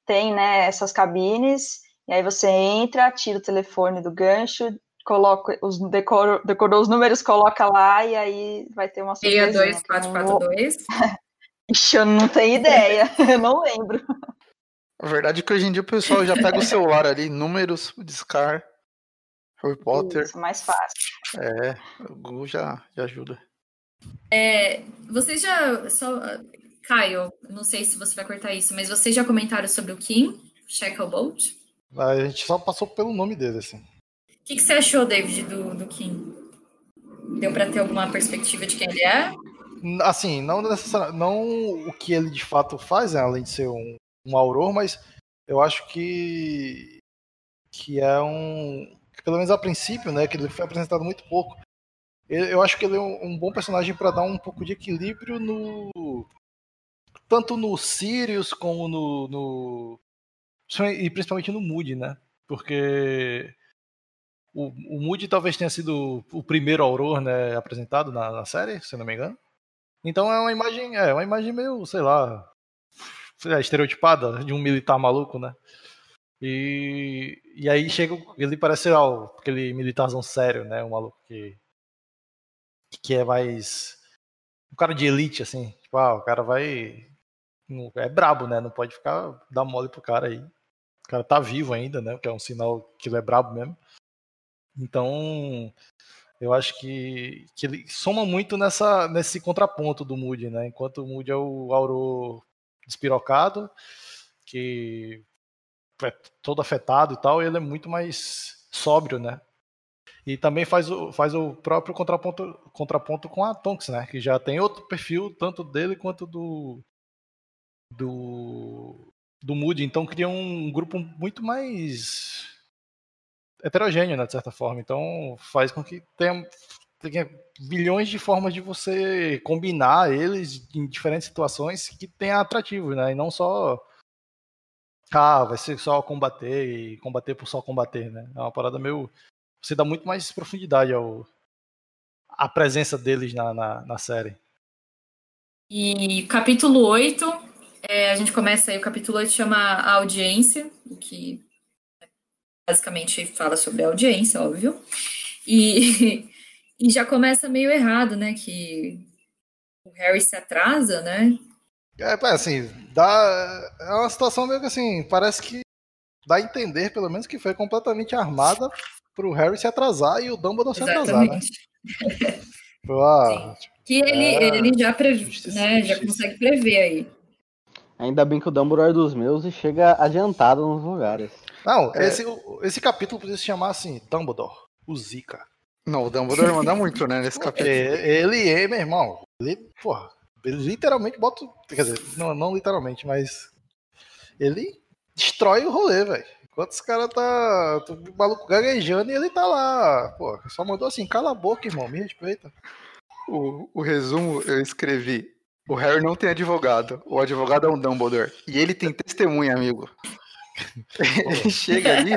tem, 0.05 0.33
né, 0.35 0.67
essas 0.67 0.93
cabines, 0.93 1.81
e 2.07 2.13
aí 2.15 2.23
você 2.23 2.49
entra, 2.49 3.11
tira 3.11 3.39
o 3.39 3.43
telefone 3.43 4.01
do 4.01 4.11
gancho, 4.13 4.69
coloca 5.05 5.59
os 5.63 5.79
decorou, 5.91 6.41
decorou 6.45 6.81
os 6.81 6.89
números, 6.89 7.23
coloca 7.23 7.67
lá 7.67 8.05
e 8.05 8.15
aí 8.15 8.67
vai 8.75 8.89
ter 8.89 9.03
uma 9.03 9.15
vou- 9.15 9.21
62442. 9.21 10.77
Ixi, 11.69 11.97
eu 11.97 12.05
não 12.05 12.29
tenho 12.29 12.61
ideia, 12.61 13.11
eu 13.35 13.39
não 13.39 13.61
lembro. 13.61 14.01
A 15.03 15.07
verdade 15.07 15.41
é 15.41 15.43
que 15.43 15.53
hoje 15.53 15.67
em 15.67 15.73
dia 15.73 15.83
o 15.83 15.85
pessoal 15.85 16.25
já 16.25 16.35
pega 16.35 16.59
o 16.59 16.63
celular 16.63 17.07
ali, 17.07 17.29
números, 17.29 17.93
discar, 17.99 18.63
Harry 19.63 19.79
Potter. 19.79 20.23
Isso, 20.23 20.39
mais 20.39 20.63
fácil. 20.63 21.13
É, 21.39 21.77
o 22.11 22.15
Google 22.15 22.47
já, 22.47 22.83
já 22.97 23.05
ajuda. 23.05 23.41
É, 24.31 24.83
vocês 25.11 25.41
já. 25.41 25.89
Só, 25.89 26.21
Caio, 26.83 27.33
não 27.49 27.65
sei 27.65 27.85
se 27.85 27.99
você 27.99 28.15
vai 28.15 28.25
cortar 28.25 28.55
isso, 28.55 28.75
mas 28.75 28.89
vocês 28.89 29.15
já 29.15 29.25
comentaram 29.25 29.69
sobre 29.69 29.93
o 29.93 29.97
Kim, 29.97 30.41
Shacklebolt? 30.69 31.43
A 31.97 32.17
gente 32.21 32.45
só 32.45 32.59
passou 32.59 32.87
pelo 32.87 33.13
nome 33.13 33.35
dele, 33.35 33.59
assim. 33.59 33.79
O 33.79 34.45
que, 34.45 34.57
que 34.57 34.63
você 34.63 34.75
achou, 34.75 35.05
David, 35.05 35.43
do, 35.45 35.75
do 35.75 35.87
Kim? 35.87 36.35
Deu 37.41 37.53
pra 37.53 37.71
ter 37.71 37.81
alguma 37.81 38.11
perspectiva 38.11 38.67
de 38.67 38.77
quem 38.77 38.89
ele 38.89 39.03
é? 39.03 39.33
Assim, 40.03 40.41
não 40.41 40.63
necessariamente, 40.63 41.19
não 41.19 41.89
o 41.89 41.93
que 41.93 42.13
ele 42.13 42.31
de 42.31 42.45
fato 42.45 42.79
faz, 42.79 43.13
né, 43.13 43.21
além 43.21 43.43
de 43.43 43.51
ser 43.51 43.69
um, 43.69 43.97
um 44.25 44.37
auror, 44.37 44.73
mas 44.73 44.99
eu 45.47 45.61
acho 45.61 45.87
que 45.89 46.99
que 47.73 48.01
é 48.01 48.21
um, 48.21 48.97
pelo 49.27 49.39
menos 49.39 49.51
a 49.51 49.59
princípio, 49.59 50.13
né, 50.13 50.29
que 50.29 50.37
ele 50.37 50.49
foi 50.49 50.65
apresentado 50.65 51.03
muito 51.03 51.25
pouco. 51.25 51.61
Eu, 52.29 52.63
acho 52.63 52.79
que 52.79 52.85
ele 52.85 52.97
é 52.97 53.01
um, 53.01 53.37
bom 53.37 53.51
personagem 53.51 53.93
para 53.93 54.13
dar 54.13 54.23
um 54.23 54.39
pouco 54.39 54.65
de 54.65 54.73
equilíbrio 54.73 55.41
no 55.41 56.25
tanto 57.29 57.57
no 57.57 57.77
Sirius 57.77 58.53
como 58.53 58.87
no, 58.87 59.29
no 59.29 60.01
e 60.93 61.11
principalmente 61.11 61.51
no 61.51 61.61
Moody, 61.61 61.97
né? 61.97 62.17
Porque 62.47 63.53
o, 64.55 64.69
o 64.69 65.01
Moody 65.01 65.27
talvez 65.27 65.57
tenha 65.57 65.71
sido 65.71 66.25
o 66.33 66.43
primeiro 66.43 66.85
auror, 66.85 67.21
né, 67.21 67.57
apresentado 67.57 68.13
na, 68.13 68.31
na 68.31 68.45
série, 68.45 68.81
se 68.81 68.97
não 68.97 69.05
me 69.05 69.15
engano. 69.15 69.37
Então 70.05 70.33
é 70.33 70.39
uma 70.39 70.53
imagem, 70.53 70.97
é 70.97 71.13
uma 71.13 71.25
imagem 71.25 71.53
meio, 71.53 71.85
sei 71.85 72.01
lá, 72.01 72.49
sei 73.39 73.51
lá, 73.51 73.61
estereotipada 73.61 74.45
de 74.45 74.53
um 74.53 74.59
militar 74.59 74.99
maluco, 74.99 75.37
né? 75.39 75.53
E, 76.41 77.41
e 77.55 77.69
aí 77.69 77.89
chega, 77.89 78.17
ele 78.37 78.57
parece 78.57 78.91
ó, 78.91 79.25
aquele 79.39 79.73
militarzão 79.73 80.23
sério, 80.23 80.65
né? 80.65 80.85
Um 80.85 80.91
maluco 80.91 81.19
que 81.27 81.59
que 83.03 83.15
é 83.15 83.25
mais 83.25 83.97
um 84.73 84.77
cara 84.77 84.95
de 84.95 85.07
elite 85.07 85.43
assim, 85.43 85.71
tipo, 85.83 85.97
ah, 85.99 86.15
o 86.15 86.23
cara 86.23 86.43
vai 86.43 87.07
é 87.97 88.09
brabo, 88.09 88.47
né? 88.47 88.61
Não 88.61 88.71
pode 88.71 88.95
ficar 88.95 89.41
dar 89.51 89.65
mole 89.65 89.89
pro 89.89 90.01
cara 90.01 90.29
aí. 90.29 90.39
O 90.39 91.09
cara 91.09 91.25
tá 91.25 91.41
vivo 91.41 91.73
ainda, 91.73 92.01
né? 92.01 92.19
Que 92.19 92.29
é 92.29 92.33
um 92.33 92.39
sinal 92.39 92.83
que 92.99 93.09
ele 93.09 93.17
é 93.17 93.23
brabo 93.23 93.55
mesmo. 93.55 93.77
Então, 94.79 95.73
eu 96.41 96.53
acho 96.53 96.79
que, 96.79 97.47
que 97.57 97.67
ele 97.67 97.89
soma 97.89 98.27
muito 98.27 98.57
nessa, 98.57 99.09
nesse 99.09 99.41
contraponto 99.41 100.05
do 100.05 100.17
Moody, 100.17 100.51
né? 100.51 100.67
Enquanto 100.67 100.99
o 101.03 101.07
Moody 101.07 101.31
é 101.31 101.37
o 101.37 101.73
Auro 101.73 102.43
despirocado, 102.87 103.71
que 104.45 105.25
todo 106.43 106.61
afetado 106.61 107.15
e 107.15 107.21
tal, 107.21 107.43
ele 107.43 107.57
é 107.57 107.61
muito 107.61 107.89
mais 107.89 108.67
sóbrio, 108.71 109.19
né? 109.19 109.41
E 110.27 110.37
também 110.37 110.65
faz 110.65 110.91
o, 110.91 111.13
faz 111.13 111.35
o 111.35 111.55
próprio 111.55 111.95
contraponto, 111.95 112.53
contraponto 112.73 113.29
com 113.29 113.45
a 113.45 113.55
Tonks, 113.55 113.89
né? 113.89 114.07
Que 114.07 114.21
já 114.21 114.39
tem 114.39 114.59
outro 114.59 114.87
perfil, 114.89 115.35
tanto 115.39 115.63
dele 115.63 115.95
quanto 115.95 116.27
do. 116.27 116.83
do. 117.93 119.13
do 119.43 119.55
Moody. 119.55 119.85
Então 119.85 120.05
cria 120.05 120.29
um 120.29 120.73
grupo 120.73 120.99
muito 120.99 121.45
mais 121.45 122.49
heterogêneo, 123.63 124.17
né, 124.17 124.27
de 124.27 124.33
certa 124.33 124.51
forma. 124.51 124.81
Então 124.81 125.37
faz 125.39 125.71
com 125.71 125.83
que 125.85 126.03
tenha, 126.17 126.45
tenha 127.01 127.31
bilhões 127.61 128.09
de 128.09 128.19
formas 128.19 128.53
de 128.53 128.61
você 128.61 129.39
combinar 129.41 130.13
eles 130.13 130.69
em 130.75 130.87
diferentes 130.89 131.29
situações 131.29 131.89
que 131.89 132.09
tenha 132.09 132.41
atrativo, 132.41 132.95
né? 132.97 133.13
E 133.13 133.15
não 133.15 133.31
só 133.31 133.81
ah, 135.13 135.45
vai 135.45 135.59
ser 135.59 135.79
só 135.79 136.03
combater 136.03 136.67
e 136.69 136.97
combater 136.99 137.35
por 137.35 137.47
só 137.47 137.63
combater, 137.63 138.11
né? 138.11 138.29
É 138.35 138.41
uma 138.41 138.53
parada 138.53 138.79
meio 138.79 139.11
você 139.63 139.75
dá 139.75 139.85
muito 139.85 140.07
mais 140.07 140.31
profundidade 140.31 140.93
ao 140.93 141.27
a 142.29 142.49
presença 142.49 142.99
deles 142.99 143.33
na, 143.33 143.55
na, 143.55 143.81
na 143.83 143.99
série. 143.99 144.37
E 145.71 146.23
capítulo 146.29 146.87
8, 146.87 147.25
é, 147.89 148.11
a 148.11 148.17
gente 148.17 148.33
começa 148.33 148.71
aí, 148.71 148.79
o 148.79 148.81
capítulo 148.81 149.19
8 149.19 149.31
chama 149.31 149.57
a 149.57 149.95
audiência, 149.95 150.71
que 151.01 151.43
basicamente 152.69 153.27
fala 153.27 153.57
sobre 153.57 153.83
a 153.83 153.89
audiência, 153.89 154.41
óbvio. 154.41 154.81
E, 155.47 156.29
e 156.79 156.91
já 156.91 157.05
começa 157.05 157.49
meio 157.49 157.71
errado, 157.71 158.17
né? 158.17 158.35
Que 158.35 159.01
o 159.85 159.91
Harry 159.93 160.21
se 160.21 160.37
atrasa, 160.37 161.01
né? 161.01 161.39
É, 161.99 162.13
assim, 162.29 162.71
dá, 162.93 163.71
é 163.81 163.95
uma 163.95 164.11
situação 164.11 164.47
meio 164.47 164.61
que 164.61 164.67
assim, 164.67 165.03
parece 165.05 165.41
que 165.43 165.61
dá 166.27 166.37
a 166.37 166.41
entender, 166.41 166.91
pelo 166.93 167.09
menos, 167.09 167.27
que 167.27 167.39
foi 167.39 167.55
completamente 167.55 168.15
armada 168.15 168.69
pro 169.15 169.33
Harry 169.33 169.57
se 169.57 169.67
atrasar 169.67 170.23
e 170.23 170.31
o 170.31 170.37
Dumbledore 170.37 170.77
se 170.77 170.83
atrasar, 170.83 171.25
né? 171.25 171.39
Exatamente. 171.41 171.59
Que 173.85 173.95
ele, 174.01 174.25
É, 174.25 174.57
ele 174.57 174.73
já, 174.79 174.93
pre, 174.93 175.15
justiça, 175.15 175.53
né, 175.59 175.83
já 175.83 175.99
consegue 175.99 176.39
prever 176.39 176.77
aí. 176.77 177.11
Ainda 177.99 178.25
bem 178.25 178.39
que 178.39 178.49
o 178.49 178.51
Dumbledore 178.51 178.91
é 178.91 178.93
dos 178.93 179.15
meus 179.15 179.45
e 179.45 179.51
chega 179.51 179.97
adiantado 179.99 180.67
nos 180.67 180.85
lugares. 180.85 181.31
Não, 181.65 181.93
É. 181.95 182.07
esse, 182.07 182.25
esse 182.63 182.81
capítulo 182.81 183.21
podia 183.21 183.37
se 183.37 183.43
chamar 183.45 183.71
assim, 183.71 184.01
Dumbledore, 184.11 184.55
o 184.87 184.95
Zika. 184.97 185.45
Não, 185.87 186.05
o 186.05 186.11
Dumbledore 186.11 186.53
manda 186.53 186.75
muito, 186.75 187.07
né, 187.07 187.21
nesse 187.21 187.39
Porque 187.41 187.63
capítulo. 187.65 188.07
ele 188.07 188.49
é, 188.49 188.69
meu 188.69 188.79
irmão, 188.79 189.23
ele, 189.41 189.57
porra, 189.83 190.09
ele 190.47 190.59
literalmente 190.59 191.19
bota, 191.19 191.45
quer 191.69 191.83
dizer, 191.83 192.01
não, 192.17 192.33
não 192.33 192.55
literalmente, 192.55 193.05
mas 193.05 193.51
ele 194.39 194.81
destrói 195.15 195.67
o 195.67 195.73
rolê, 195.73 196.05
velho. 196.05 196.25
Enquanto 196.45 196.71
os 196.71 196.81
caras 196.81 197.09
tá, 197.09 197.85
o 197.91 198.17
maluco 198.17 198.47
gaguejando 198.47 199.11
e 199.11 199.15
ele 199.15 199.29
tá 199.29 199.45
lá, 199.45 200.15
pô, 200.17 200.41
só 200.49 200.65
mandou 200.65 200.87
assim, 200.87 201.05
cala 201.05 201.33
a 201.33 201.35
boca, 201.35 201.67
irmão, 201.67 201.89
me 201.89 202.01
respeita. 202.01 202.51
O, 203.29 203.69
o 203.75 203.83
resumo 203.83 204.41
eu 204.43 204.61
escrevi. 204.63 205.29
O 205.69 205.75
Harry 205.75 206.01
não 206.01 206.15
tem 206.15 206.31
advogado. 206.31 207.03
O 207.05 207.19
advogado 207.19 207.67
é 207.67 207.69
um 207.71 207.79
Dumbledore. 207.79 208.33
E 208.47 208.57
ele 208.57 208.73
tem 208.73 208.93
testemunha, 208.93 209.53
amigo. 209.53 209.91
Ele 210.97 211.51
chega 211.51 211.99
ali. 211.99 212.13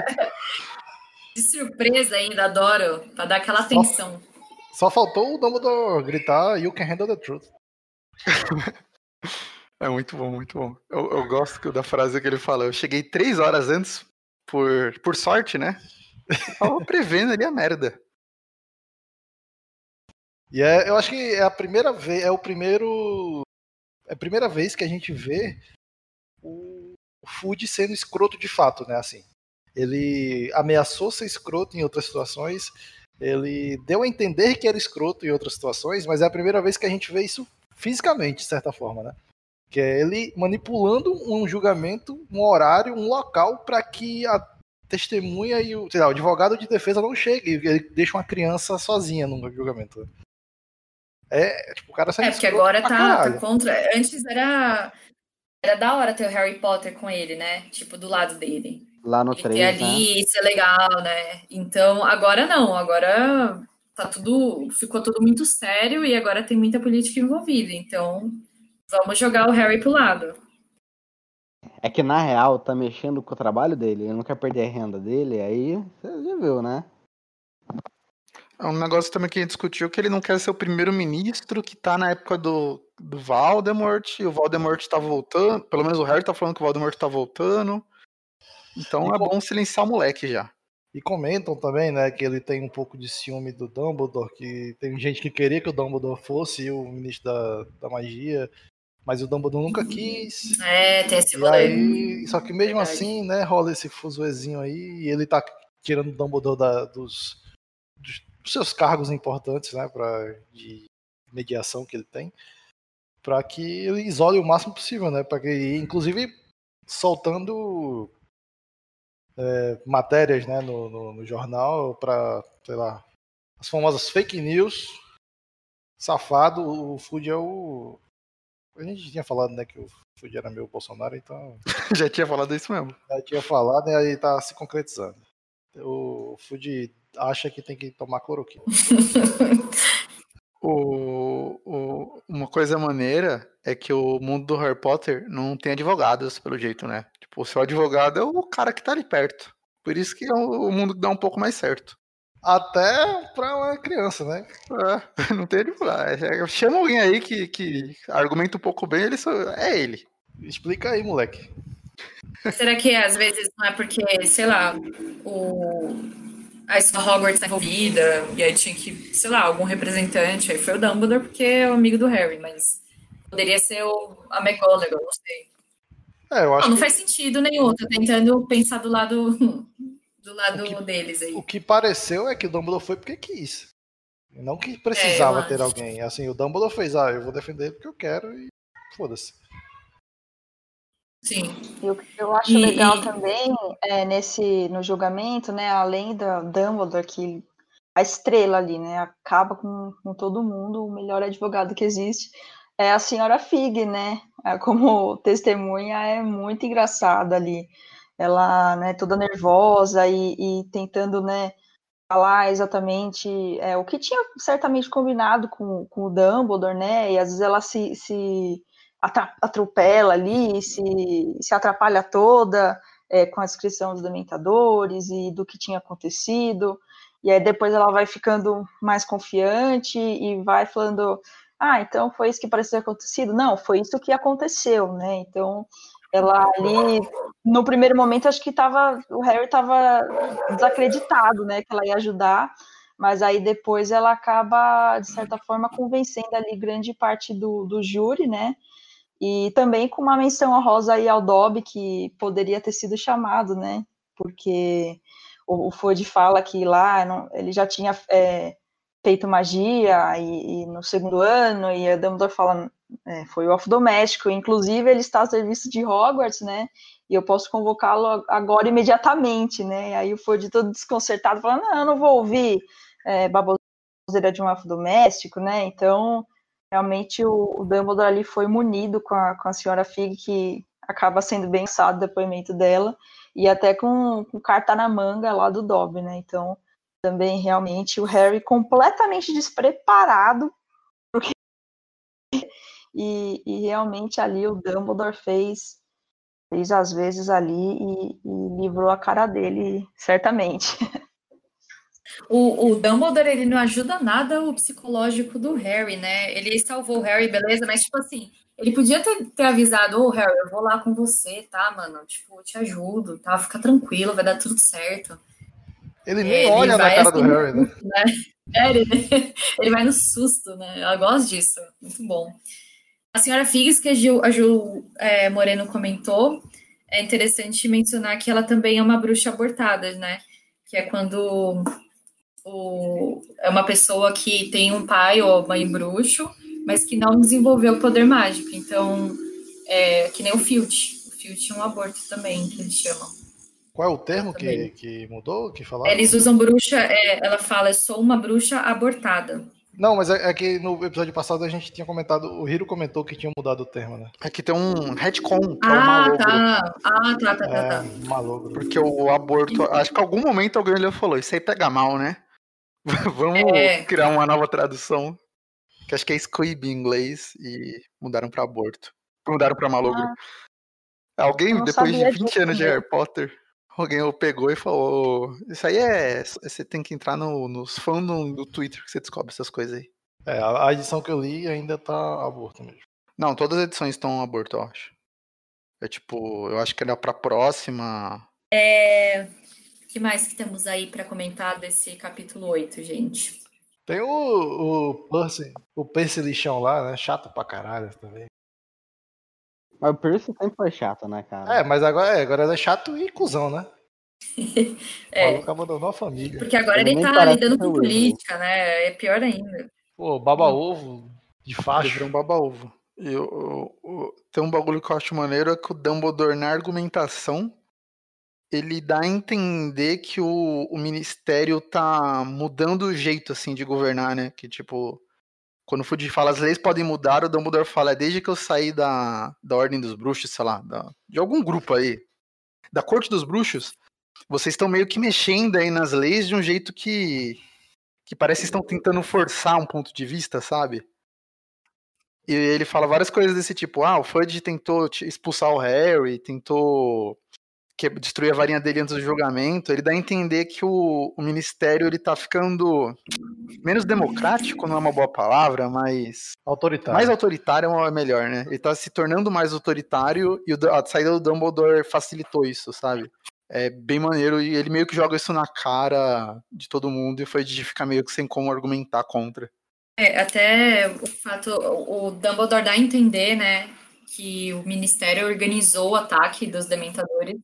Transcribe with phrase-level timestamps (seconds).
[1.36, 4.22] De surpresa ainda, adoro, pra dar aquela atenção.
[4.74, 7.44] Só faltou o Dumbledore gritar, you can handle the truth.
[9.82, 10.76] É muito bom, muito bom.
[10.90, 12.66] Eu, eu gosto da frase que ele fala.
[12.66, 14.06] Eu cheguei três horas antes,
[14.46, 15.82] por, por sorte, né?
[16.60, 17.98] Tava prevendo ali a merda.
[20.52, 23.42] E é, eu acho que é a primeira vez, é o primeiro.
[24.06, 25.58] É a primeira vez que a gente vê
[26.42, 26.94] o
[27.26, 28.96] Food sendo escroto de fato, né?
[28.96, 29.24] Assim.
[29.74, 32.70] Ele ameaçou ser escroto em outras situações.
[33.18, 36.76] Ele deu a entender que era escroto em outras situações, mas é a primeira vez
[36.76, 37.48] que a gente vê isso
[37.80, 39.16] fisicamente, de certa forma, né?
[39.72, 44.46] Que é ele manipulando um julgamento, um horário, um local para que a
[44.90, 47.54] testemunha e o, lá, o, advogado de defesa não chegue.
[47.54, 50.08] Ele deixa uma criança sozinha no julgamento.
[51.32, 53.74] É, tipo, o cara É, porque agora tá, tá, contra.
[53.96, 54.92] Antes era.
[55.64, 57.62] Era da hora ter o Harry Potter com ele, né?
[57.70, 58.88] Tipo, do lado dele.
[59.04, 60.20] Lá no 3, ali, né?
[60.22, 61.42] isso é legal, né?
[61.50, 62.76] Então, agora não.
[62.76, 63.62] Agora
[64.00, 64.70] tá tudo.
[64.72, 67.74] Ficou tudo muito sério e agora tem muita política envolvida.
[67.74, 68.32] Então,
[68.90, 70.34] vamos jogar o Harry pro lado.
[71.82, 74.70] É que na real tá mexendo com o trabalho dele, ele não quer perder a
[74.70, 76.84] renda dele, aí você já viu, né?
[78.58, 81.64] É um negócio também que a gente discutiu que ele não quer ser o primeiro-ministro
[81.64, 86.04] que tá na época do, do Voldemort, e o Voldemort tá voltando, pelo menos o
[86.04, 87.82] Harry tá falando que o Voldemort tá voltando.
[88.78, 90.52] Então e é bom silenciar o moleque já.
[90.94, 95.00] E comentam também, né, que ele tem um pouco de ciúme do Dumbledore, que tem
[95.00, 98.50] gente que queria que o Dumbledore fosse o ministro da, da magia,
[99.06, 100.60] mas o Dumbledore nunca quis.
[100.60, 102.90] É, tem esse aí, Só que mesmo Verdade.
[102.90, 105.44] assim, né, rola esse fuzuezinho aí, e ele tá
[105.84, 107.40] tirando o Dumbledore da, dos,
[107.96, 110.86] dos seus cargos importantes, né, pra, de
[111.32, 112.34] mediação que ele tem,
[113.22, 116.34] para que ele isole o máximo possível, né, para que, inclusive,
[116.88, 118.10] soltando
[119.40, 123.04] é, matérias, né, no, no, no jornal para, sei lá,
[123.58, 124.90] as famosas fake news,
[125.98, 128.00] safado, o Food é o
[128.78, 131.60] a gente tinha falado, né, que o Food era meu Bolsonaro, então.
[131.96, 132.96] Já tinha falado isso mesmo.
[133.10, 135.18] Já tinha falado e aí tá se concretizando.
[135.76, 138.64] O Food acha que tem que tomar cloroquina.
[140.62, 146.40] o, o, uma coisa maneira é que o mundo do Harry Potter não tem advogados,
[146.40, 147.06] pelo jeito, né?
[147.40, 149.56] O seu advogado é o cara que tá ali perto.
[149.82, 151.96] Por isso que é o mundo dá um pouco mais certo.
[152.44, 154.46] Até pra uma criança, né?
[155.18, 156.26] É, não tem advogado.
[156.26, 160.06] É, chama alguém aí que, que argumenta um pouco bem, ele só, é ele.
[160.42, 161.50] Explica aí, moleque.
[162.52, 164.76] Será que às vezes não é porque, sei lá,
[165.24, 165.96] o,
[166.68, 170.74] a escola Hogwarts tá envolvida, e aí tinha que, sei lá, algum representante, aí foi
[170.76, 172.82] o Dumbledore porque é o amigo do Harry, mas
[173.30, 175.49] poderia ser o, a McGonagall, não sei.
[176.32, 176.82] É, eu acho não, não que...
[176.82, 179.32] faz sentido nenhum, tô tentando pensar do lado,
[180.20, 181.34] do lado que, deles aí.
[181.34, 183.70] O que pareceu é que o Dumbledore foi porque quis.
[184.32, 186.02] Não que precisava é, ter alguém.
[186.02, 188.48] Assim, o Dumbledore fez, ah, eu vou defender porque eu quero e
[188.96, 189.34] foda-se.
[191.24, 191.44] Sim.
[191.84, 193.02] Eu, eu acho e, legal e...
[193.02, 195.70] também é, nesse no julgamento, né?
[195.70, 197.44] Além da Dumbledore que
[197.96, 199.00] a estrela ali, né?
[199.00, 202.30] Acaba com, com todo mundo, o melhor advogado que existe
[202.80, 204.22] é a senhora Fig, né?
[204.46, 207.68] É, como testemunha é muito engraçada ali.
[208.18, 211.52] Ela, né, toda nervosa e, e tentando, né,
[212.08, 217.12] falar exatamente é, o que tinha certamente combinado com, com o Dumbledore, né?
[217.12, 218.64] E às vezes ela se, se
[219.42, 220.82] atropela ali, se,
[221.42, 226.80] se atrapalha toda é, com a descrição dos dementadores e do que tinha acontecido.
[227.24, 231.22] E aí depois ela vai ficando mais confiante e vai falando,
[231.60, 233.34] ah, então foi isso que parecia ter acontecido?
[233.34, 235.18] Não, foi isso que aconteceu, né?
[235.18, 235.66] Então
[236.12, 237.00] ela ali,
[237.46, 240.02] no primeiro momento, acho que tava, o Harry estava
[240.50, 242.52] desacreditado, né, que ela ia ajudar,
[242.98, 248.28] mas aí depois ela acaba, de certa forma, convencendo ali grande parte do, do júri,
[248.28, 248.56] né,
[249.22, 253.84] e também com uma menção honrosa aí ao Dobby, que poderia ter sido chamado, né?
[254.16, 254.98] Porque
[255.46, 258.56] o, o Ford fala que lá não, ele já tinha é,
[259.04, 262.72] feito magia e, e, no segundo ano, e a Dumbledore fala,
[263.06, 266.68] é, foi o off doméstico, inclusive ele está a serviço de Hogwarts, né?
[267.10, 269.92] E eu posso convocá-lo agora imediatamente, né?
[269.92, 272.60] E aí o Ford todo desconcertado, falando, não, eu não vou ouvir
[273.06, 275.66] é, baboseira de um elfo doméstico, né?
[275.66, 276.26] Então,
[276.72, 281.22] realmente o, o Dumbledore ali foi munido com a, com a senhora Fig, que acaba
[281.22, 282.96] sendo bem usado o depoimento dela,
[283.36, 286.18] e até com, com carta na manga lá do Dobby, né?
[286.18, 286.58] Então,
[287.02, 290.54] também realmente o Harry completamente despreparado,
[291.12, 291.32] porque...
[292.94, 295.80] e, e realmente ali o Dumbledore fez
[296.50, 300.78] fez às vezes ali e, e livrou a cara dele, certamente.
[302.28, 306.36] O, o, Dumbledore, ele não ajuda nada o psicológico do Harry, né?
[306.36, 310.10] Ele salvou o Harry, beleza, mas, tipo assim, ele podia ter, ter avisado, ô, oh,
[310.10, 312.06] Harry, eu vou lá com você, tá, mano?
[312.06, 313.38] Tipo, eu te ajudo, tá?
[313.38, 315.20] Fica tranquilo, vai dar tudo certo.
[316.10, 317.72] Ele nem ele olha na cara do Harry, né?
[317.84, 318.04] né?
[318.56, 318.84] É, ele,
[319.62, 320.82] ele vai no susto, né?
[320.82, 321.60] Ela gosta disso.
[321.80, 322.34] Muito bom.
[323.14, 326.42] A senhora Figues, que a Gil, a Gil é, Moreno comentou,
[326.90, 330.20] é interessante mencionar que ela também é uma bruxa abortada, né?
[330.68, 331.64] Que é quando
[332.44, 336.28] o, é uma pessoa que tem um pai ou mãe bruxo,
[336.66, 338.50] mas que não desenvolveu o poder mágico.
[338.52, 339.16] Então,
[339.68, 340.74] é que nem o Filt.
[341.08, 343.19] O Filt é um aborto também, que eles chamam.
[343.80, 345.54] Qual é o termo que, que mudou?
[345.54, 345.90] Que falaram?
[345.90, 349.42] Eles usam bruxa, é, ela fala, sou uma bruxa abortada.
[349.74, 353.06] Não, mas é, é, que no episódio passado a gente tinha comentado, o Hiro comentou
[353.06, 354.12] que tinha mudado o termo, né?
[354.20, 356.18] Aqui tem um retcon, que ah, é o malogro.
[356.18, 356.76] Tá.
[356.84, 357.84] Ah, tá, tá, tá, é, tá.
[358.06, 358.52] Malogro.
[358.52, 361.70] Porque o aborto, acho que em algum momento alguém olhou e falou, isso aí pega
[361.70, 362.18] mal, né?
[363.16, 363.86] Vamos É.
[363.86, 365.18] criar uma nova tradução.
[365.88, 368.92] Que acho que é squib em inglês e mudaram pra aborto.
[369.26, 370.04] Mudaram pra malogro.
[371.18, 372.64] Alguém, eu não depois de sabia 20 disso anos de.
[372.64, 373.40] Harry Potter,
[373.78, 376.24] alguém pegou e falou: Isso aí é.
[376.24, 379.90] Você tem que entrar no, nos fandom do Twitter que você descobre essas coisas aí.
[380.26, 382.82] É, a, a edição que eu li ainda tá aborto mesmo.
[383.18, 384.94] Não, todas as edições estão aborto, eu acho.
[385.82, 388.28] É tipo, eu acho que era pra próxima.
[388.54, 393.42] É, O que mais que temos aí para comentar desse capítulo 8, gente?
[393.86, 396.98] Tem o, o Percy, o Percy lixão lá, né?
[396.98, 398.26] Chato pra caralho também.
[399.80, 401.60] Mas o Percy sempre foi chato, né, cara?
[401.60, 403.66] É, mas agora, é, agora ele é chato e cuzão, né?
[404.38, 404.76] O
[405.12, 406.40] É, maluco abandonou a família.
[406.40, 408.86] porque agora Ele ele tá lidando com o política, né?
[408.88, 409.70] É pior ainda.
[409.98, 411.10] Pô, baba-ovo
[411.44, 411.56] de
[411.90, 412.72] virou um baba-ovo.
[412.98, 413.24] E o-
[413.84, 417.52] o- o- tem um bagulho que eu acho maneiro é que o Dumbledore, na argumentação,
[418.52, 424.16] ele dá a entender que o, o ministério tá mudando o jeito, assim, de governar,
[424.16, 424.32] né?
[424.36, 425.02] Que, tipo,
[425.70, 428.36] quando o Fudge fala as leis podem mudar, o Dumbledore fala, é desde que eu
[428.36, 432.00] saí da, da Ordem dos Bruxos, sei lá, da- de algum grupo aí,
[432.74, 433.74] da Corte dos Bruxos,
[434.28, 437.40] vocês estão meio que mexendo aí nas leis de um jeito que,
[438.04, 440.84] que parece que estão tentando forçar um ponto de vista, sabe?
[442.28, 443.84] E ele fala várias coisas desse tipo.
[443.84, 447.16] Ah, o Fudge tentou te- expulsar o Harry, tentou
[447.80, 449.72] que- destruir a varinha dele antes do julgamento.
[449.72, 452.94] Ele dá a entender que o, o ministério ele tá ficando
[453.64, 456.94] menos democrático, não é uma boa palavra, mas Autoritário.
[456.94, 458.44] mais autoritário é melhor, né?
[458.48, 463.10] Ele tá se tornando mais autoritário e o a saída do Dumbledore facilitou isso, sabe?
[463.50, 467.26] É bem maneiro e ele meio que joga isso na cara de todo mundo e
[467.26, 469.50] foi de ficar meio que sem como argumentar contra.
[469.98, 473.70] É, até o fato, o o Dumbledore dá a entender, né,
[474.06, 477.38] que o Ministério organizou o ataque dos Dementadores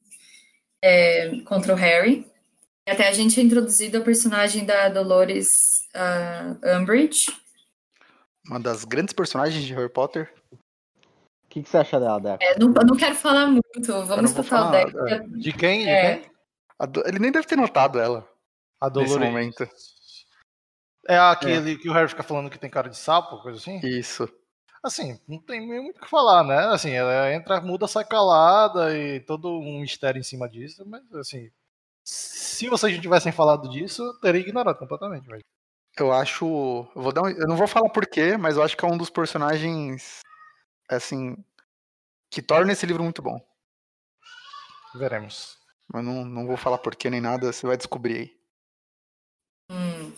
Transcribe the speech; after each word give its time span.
é, 0.85 1.39
contra 1.41 1.73
o 1.73 1.75
Harry. 1.75 2.27
E 2.87 2.91
até 2.91 3.07
a 3.07 3.11
gente 3.13 3.39
é 3.39 3.43
introduzido 3.43 3.97
a 3.97 4.01
personagem 4.01 4.63
da 4.63 4.89
Dolores 4.89 5.87
ah, 5.95 6.55
Umbridge. 6.79 7.25
Uma 8.47 8.59
das 8.59 8.85
grandes 8.85 9.13
personagens 9.13 9.63
de 9.63 9.73
Harry 9.73 9.89
Potter. 9.91 10.31
O 10.51 10.57
que, 11.49 11.63
que 11.63 11.69
você 11.69 11.77
acha 11.77 11.99
dela, 11.99 12.19
Deco? 12.19 12.43
É, 12.43 12.59
não, 12.59 12.67
eu 12.67 12.85
não 12.85 12.95
quero 12.97 13.15
falar 13.15 13.47
muito, 13.47 13.63
vamos 14.05 14.29
escutar 14.31 14.41
o 14.41 14.71
falar 14.71 14.85
Deco. 14.85 15.29
De 15.39 15.51
quem? 15.53 15.79
De 15.79 15.89
É. 15.89 16.17
quem? 16.19 16.31
Do- 16.91 17.07
Ele 17.07 17.17
nem 17.19 17.31
deve 17.31 17.47
ter 17.47 17.55
notado 17.55 17.99
ela. 17.99 18.29
A 18.79 18.87
Nesse 18.89 19.13
Dolores. 19.13 19.27
momento. 19.31 19.69
É 21.07 21.17
aquele 21.17 21.77
que 21.77 21.89
o 21.89 21.93
Harry 21.93 22.09
fica 22.09 22.23
falando 22.23 22.49
que 22.49 22.59
tem 22.59 22.69
cara 22.69 22.89
de 22.89 22.97
sapo, 22.97 23.41
coisa 23.41 23.57
assim? 23.57 23.79
Isso. 23.83 24.27
Assim, 24.85 25.19
não 25.27 25.39
tem 25.39 25.67
meio 25.67 25.81
muito 25.81 25.97
o 25.97 26.01
que 26.01 26.09
falar, 26.09 26.43
né? 26.43 26.57
Assim, 26.67 26.91
ela 26.91 27.33
entra, 27.33 27.59
muda, 27.59 27.87
sai 27.87 28.05
calada 28.05 28.95
e 28.95 29.19
todo 29.21 29.49
um 29.59 29.81
mistério 29.81 30.19
em 30.19 30.23
cima 30.23 30.47
disso, 30.47 30.85
mas 30.85 31.01
assim, 31.15 31.49
se 32.03 32.69
vocês 32.69 32.93
não 32.93 33.01
tivessem 33.01 33.31
falado 33.31 33.67
disso, 33.67 34.03
eu 34.03 34.19
teria 34.19 34.41
ignorado 34.41 34.77
completamente. 34.77 35.27
Mas... 35.27 35.41
Eu 35.97 36.11
acho. 36.13 36.45
Eu, 36.95 37.01
vou 37.01 37.11
dar 37.11 37.23
um- 37.23 37.29
eu 37.29 37.47
não 37.47 37.57
vou 37.57 37.67
falar 37.67 37.89
porquê, 37.89 38.37
mas 38.37 38.57
eu 38.57 38.63
acho 38.63 38.77
que 38.77 38.85
é 38.85 38.87
um 38.87 38.97
dos 38.97 39.09
personagens. 39.09 40.19
Assim. 40.87 41.35
Que 42.29 42.41
torna 42.41 42.71
esse 42.71 42.85
livro 42.85 43.01
muito 43.01 43.21
bom. 43.23 43.39
Veremos. 44.93 45.57
Mas 45.91 46.03
não, 46.05 46.23
não 46.25 46.45
vou 46.45 46.57
falar 46.57 46.77
porquê 46.77 47.09
nem 47.09 47.21
nada, 47.21 47.51
você 47.51 47.65
vai 47.65 47.75
descobrir 47.77 48.17
aí. 48.17 48.37
Hum. 49.71 50.13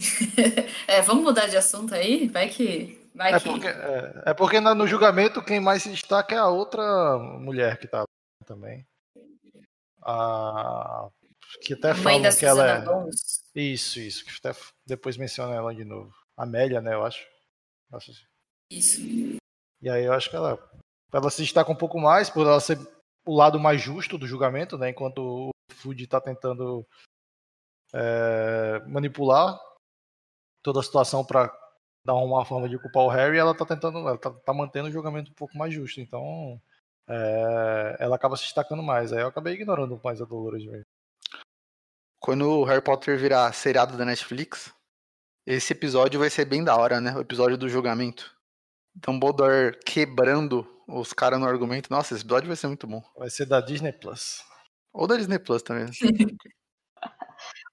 É, 0.86 1.00
vamos 1.00 1.22
mudar 1.24 1.46
de 1.46 1.56
assunto 1.56 1.94
aí? 1.94 2.28
Vai 2.28 2.48
que. 2.50 3.01
Vai 3.14 3.34
É 3.34 3.40
que. 3.40 3.48
porque, 3.48 3.66
é, 3.66 4.22
é 4.26 4.34
porque 4.34 4.60
no 4.60 4.86
julgamento 4.86 5.42
quem 5.42 5.60
mais 5.60 5.82
se 5.82 5.90
destaca 5.90 6.34
é 6.34 6.38
a 6.38 6.48
outra 6.48 7.18
mulher 7.18 7.78
que 7.78 7.86
tá 7.86 8.00
lá 8.00 8.06
também. 8.46 8.86
A... 10.02 11.08
Que 11.60 11.74
até 11.74 11.92
da 11.92 12.34
que 12.34 12.46
ela 12.46 12.66
é. 12.66 12.80
Bones. 12.80 13.44
Isso, 13.54 14.00
isso. 14.00 14.24
Que 14.24 14.32
até 14.42 14.58
depois 14.86 15.16
menciona 15.16 15.54
ela 15.54 15.74
de 15.74 15.84
novo. 15.84 16.12
Amélia, 16.36 16.80
né, 16.80 16.94
eu 16.94 17.04
acho. 17.04 17.24
Acho 17.92 18.10
assim. 18.10 18.24
Isso. 18.70 19.00
E 19.82 19.90
aí 19.90 20.04
eu 20.04 20.12
acho 20.12 20.30
que 20.30 20.36
ela, 20.36 20.58
ela 21.12 21.30
se 21.30 21.42
destaca 21.42 21.70
um 21.70 21.76
pouco 21.76 21.98
mais 21.98 22.30
por 22.30 22.46
ela 22.46 22.60
ser 22.60 22.78
o 23.26 23.34
lado 23.34 23.60
mais 23.60 23.80
justo 23.80 24.16
do 24.16 24.26
julgamento, 24.26 24.78
né? 24.78 24.90
Enquanto 24.90 25.18
o 25.18 25.50
Food 25.74 26.02
está 26.02 26.20
tentando 26.20 26.86
é, 27.92 28.80
manipular 28.86 29.60
toda 30.62 30.80
a 30.80 30.82
situação 30.82 31.24
para 31.24 31.52
dar 32.04 32.14
uma 32.14 32.44
forma 32.44 32.68
de 32.68 32.78
culpar 32.78 33.04
o 33.04 33.08
Harry, 33.08 33.38
ela 33.38 33.54
tá 33.54 33.64
tentando, 33.64 33.98
ela 33.98 34.18
tá, 34.18 34.30
tá 34.30 34.52
mantendo 34.52 34.88
o 34.88 34.90
julgamento 34.90 35.30
um 35.30 35.34
pouco 35.34 35.56
mais 35.56 35.72
justo. 35.72 36.00
Então 36.00 36.60
é, 37.08 37.96
ela 38.00 38.16
acaba 38.16 38.36
se 38.36 38.44
destacando 38.44 38.82
mais. 38.82 39.12
Aí 39.12 39.20
eu 39.20 39.28
acabei 39.28 39.54
ignorando 39.54 40.00
mais 40.02 40.20
a 40.20 40.24
Dolores 40.24 40.64
mesmo. 40.64 40.86
Quando 42.20 42.48
o 42.48 42.64
Harry 42.64 42.82
Potter 42.82 43.18
virar 43.18 43.52
seriado 43.52 43.96
da 43.96 44.04
Netflix, 44.04 44.72
esse 45.46 45.72
episódio 45.72 46.20
vai 46.20 46.30
ser 46.30 46.44
bem 46.44 46.62
da 46.62 46.76
hora, 46.76 47.00
né? 47.00 47.14
O 47.16 47.20
episódio 47.20 47.58
do 47.58 47.68
julgamento. 47.68 48.32
Dumbledore 48.94 49.78
quebrando 49.84 50.66
os 50.86 51.12
caras 51.12 51.40
no 51.40 51.46
argumento. 51.46 51.90
Nossa, 51.90 52.14
esse 52.14 52.22
episódio 52.22 52.46
vai 52.46 52.56
ser 52.56 52.68
muito 52.68 52.86
bom. 52.86 53.02
Vai 53.16 53.30
ser 53.30 53.46
da 53.46 53.60
Disney 53.60 53.92
Plus. 53.92 54.44
Ou 54.92 55.06
da 55.06 55.16
Disney 55.16 55.38
Plus 55.38 55.62
também. 55.62 55.86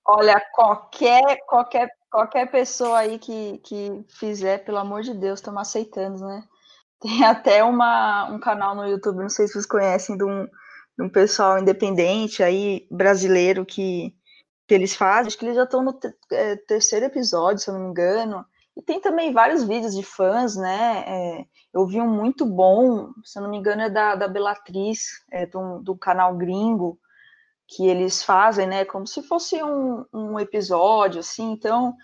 Olha, 0.05 0.41
qualquer, 0.53 1.45
qualquer, 1.45 1.87
qualquer 2.11 2.49
pessoa 2.51 2.99
aí 2.99 3.19
que, 3.19 3.59
que 3.59 4.03
fizer, 4.09 4.59
pelo 4.65 4.77
amor 4.77 5.01
de 5.01 5.13
Deus, 5.13 5.39
estamos 5.39 5.61
aceitando, 5.61 6.25
né? 6.25 6.43
Tem 7.01 7.23
até 7.23 7.63
uma, 7.63 8.29
um 8.31 8.39
canal 8.39 8.75
no 8.75 8.85
YouTube, 8.85 9.21
não 9.21 9.29
sei 9.29 9.47
se 9.47 9.53
vocês 9.53 9.65
conhecem, 9.65 10.17
de 10.17 10.23
um, 10.23 10.45
de 10.45 11.03
um 11.03 11.09
pessoal 11.09 11.59
independente 11.59 12.43
aí, 12.43 12.87
brasileiro, 12.91 13.65
que, 13.65 14.13
que 14.67 14.73
eles 14.75 14.95
fazem. 14.95 15.27
Acho 15.27 15.37
que 15.37 15.45
eles 15.45 15.55
já 15.55 15.63
estão 15.63 15.83
no 15.83 15.93
te- 15.93 16.13
é, 16.31 16.55
terceiro 16.57 17.05
episódio, 17.05 17.59
se 17.59 17.69
eu 17.69 17.75
não 17.75 17.81
me 17.85 17.89
engano. 17.89 18.45
E 18.75 18.81
tem 18.81 18.99
também 19.01 19.33
vários 19.33 19.63
vídeos 19.63 19.95
de 19.95 20.03
fãs, 20.03 20.55
né? 20.55 21.03
É, 21.07 21.45
eu 21.73 21.85
vi 21.87 22.01
um 22.01 22.07
muito 22.09 22.45
bom, 22.45 23.11
se 23.23 23.39
eu 23.39 23.43
não 23.43 23.49
me 23.49 23.57
engano, 23.57 23.81
é 23.83 23.89
da, 23.89 24.15
da 24.15 24.27
Belatriz, 24.27 25.07
é, 25.31 25.45
do, 25.45 25.79
do 25.81 25.97
canal 25.97 26.35
gringo 26.37 26.99
que 27.69 27.87
eles 27.87 28.23
fazem, 28.23 28.65
né, 28.67 28.83
como 28.83 29.05
se 29.05 29.21
fosse 29.21 29.61
um, 29.63 30.03
um 30.11 30.39
episódio, 30.39 31.19
assim, 31.19 31.51
então, 31.51 31.95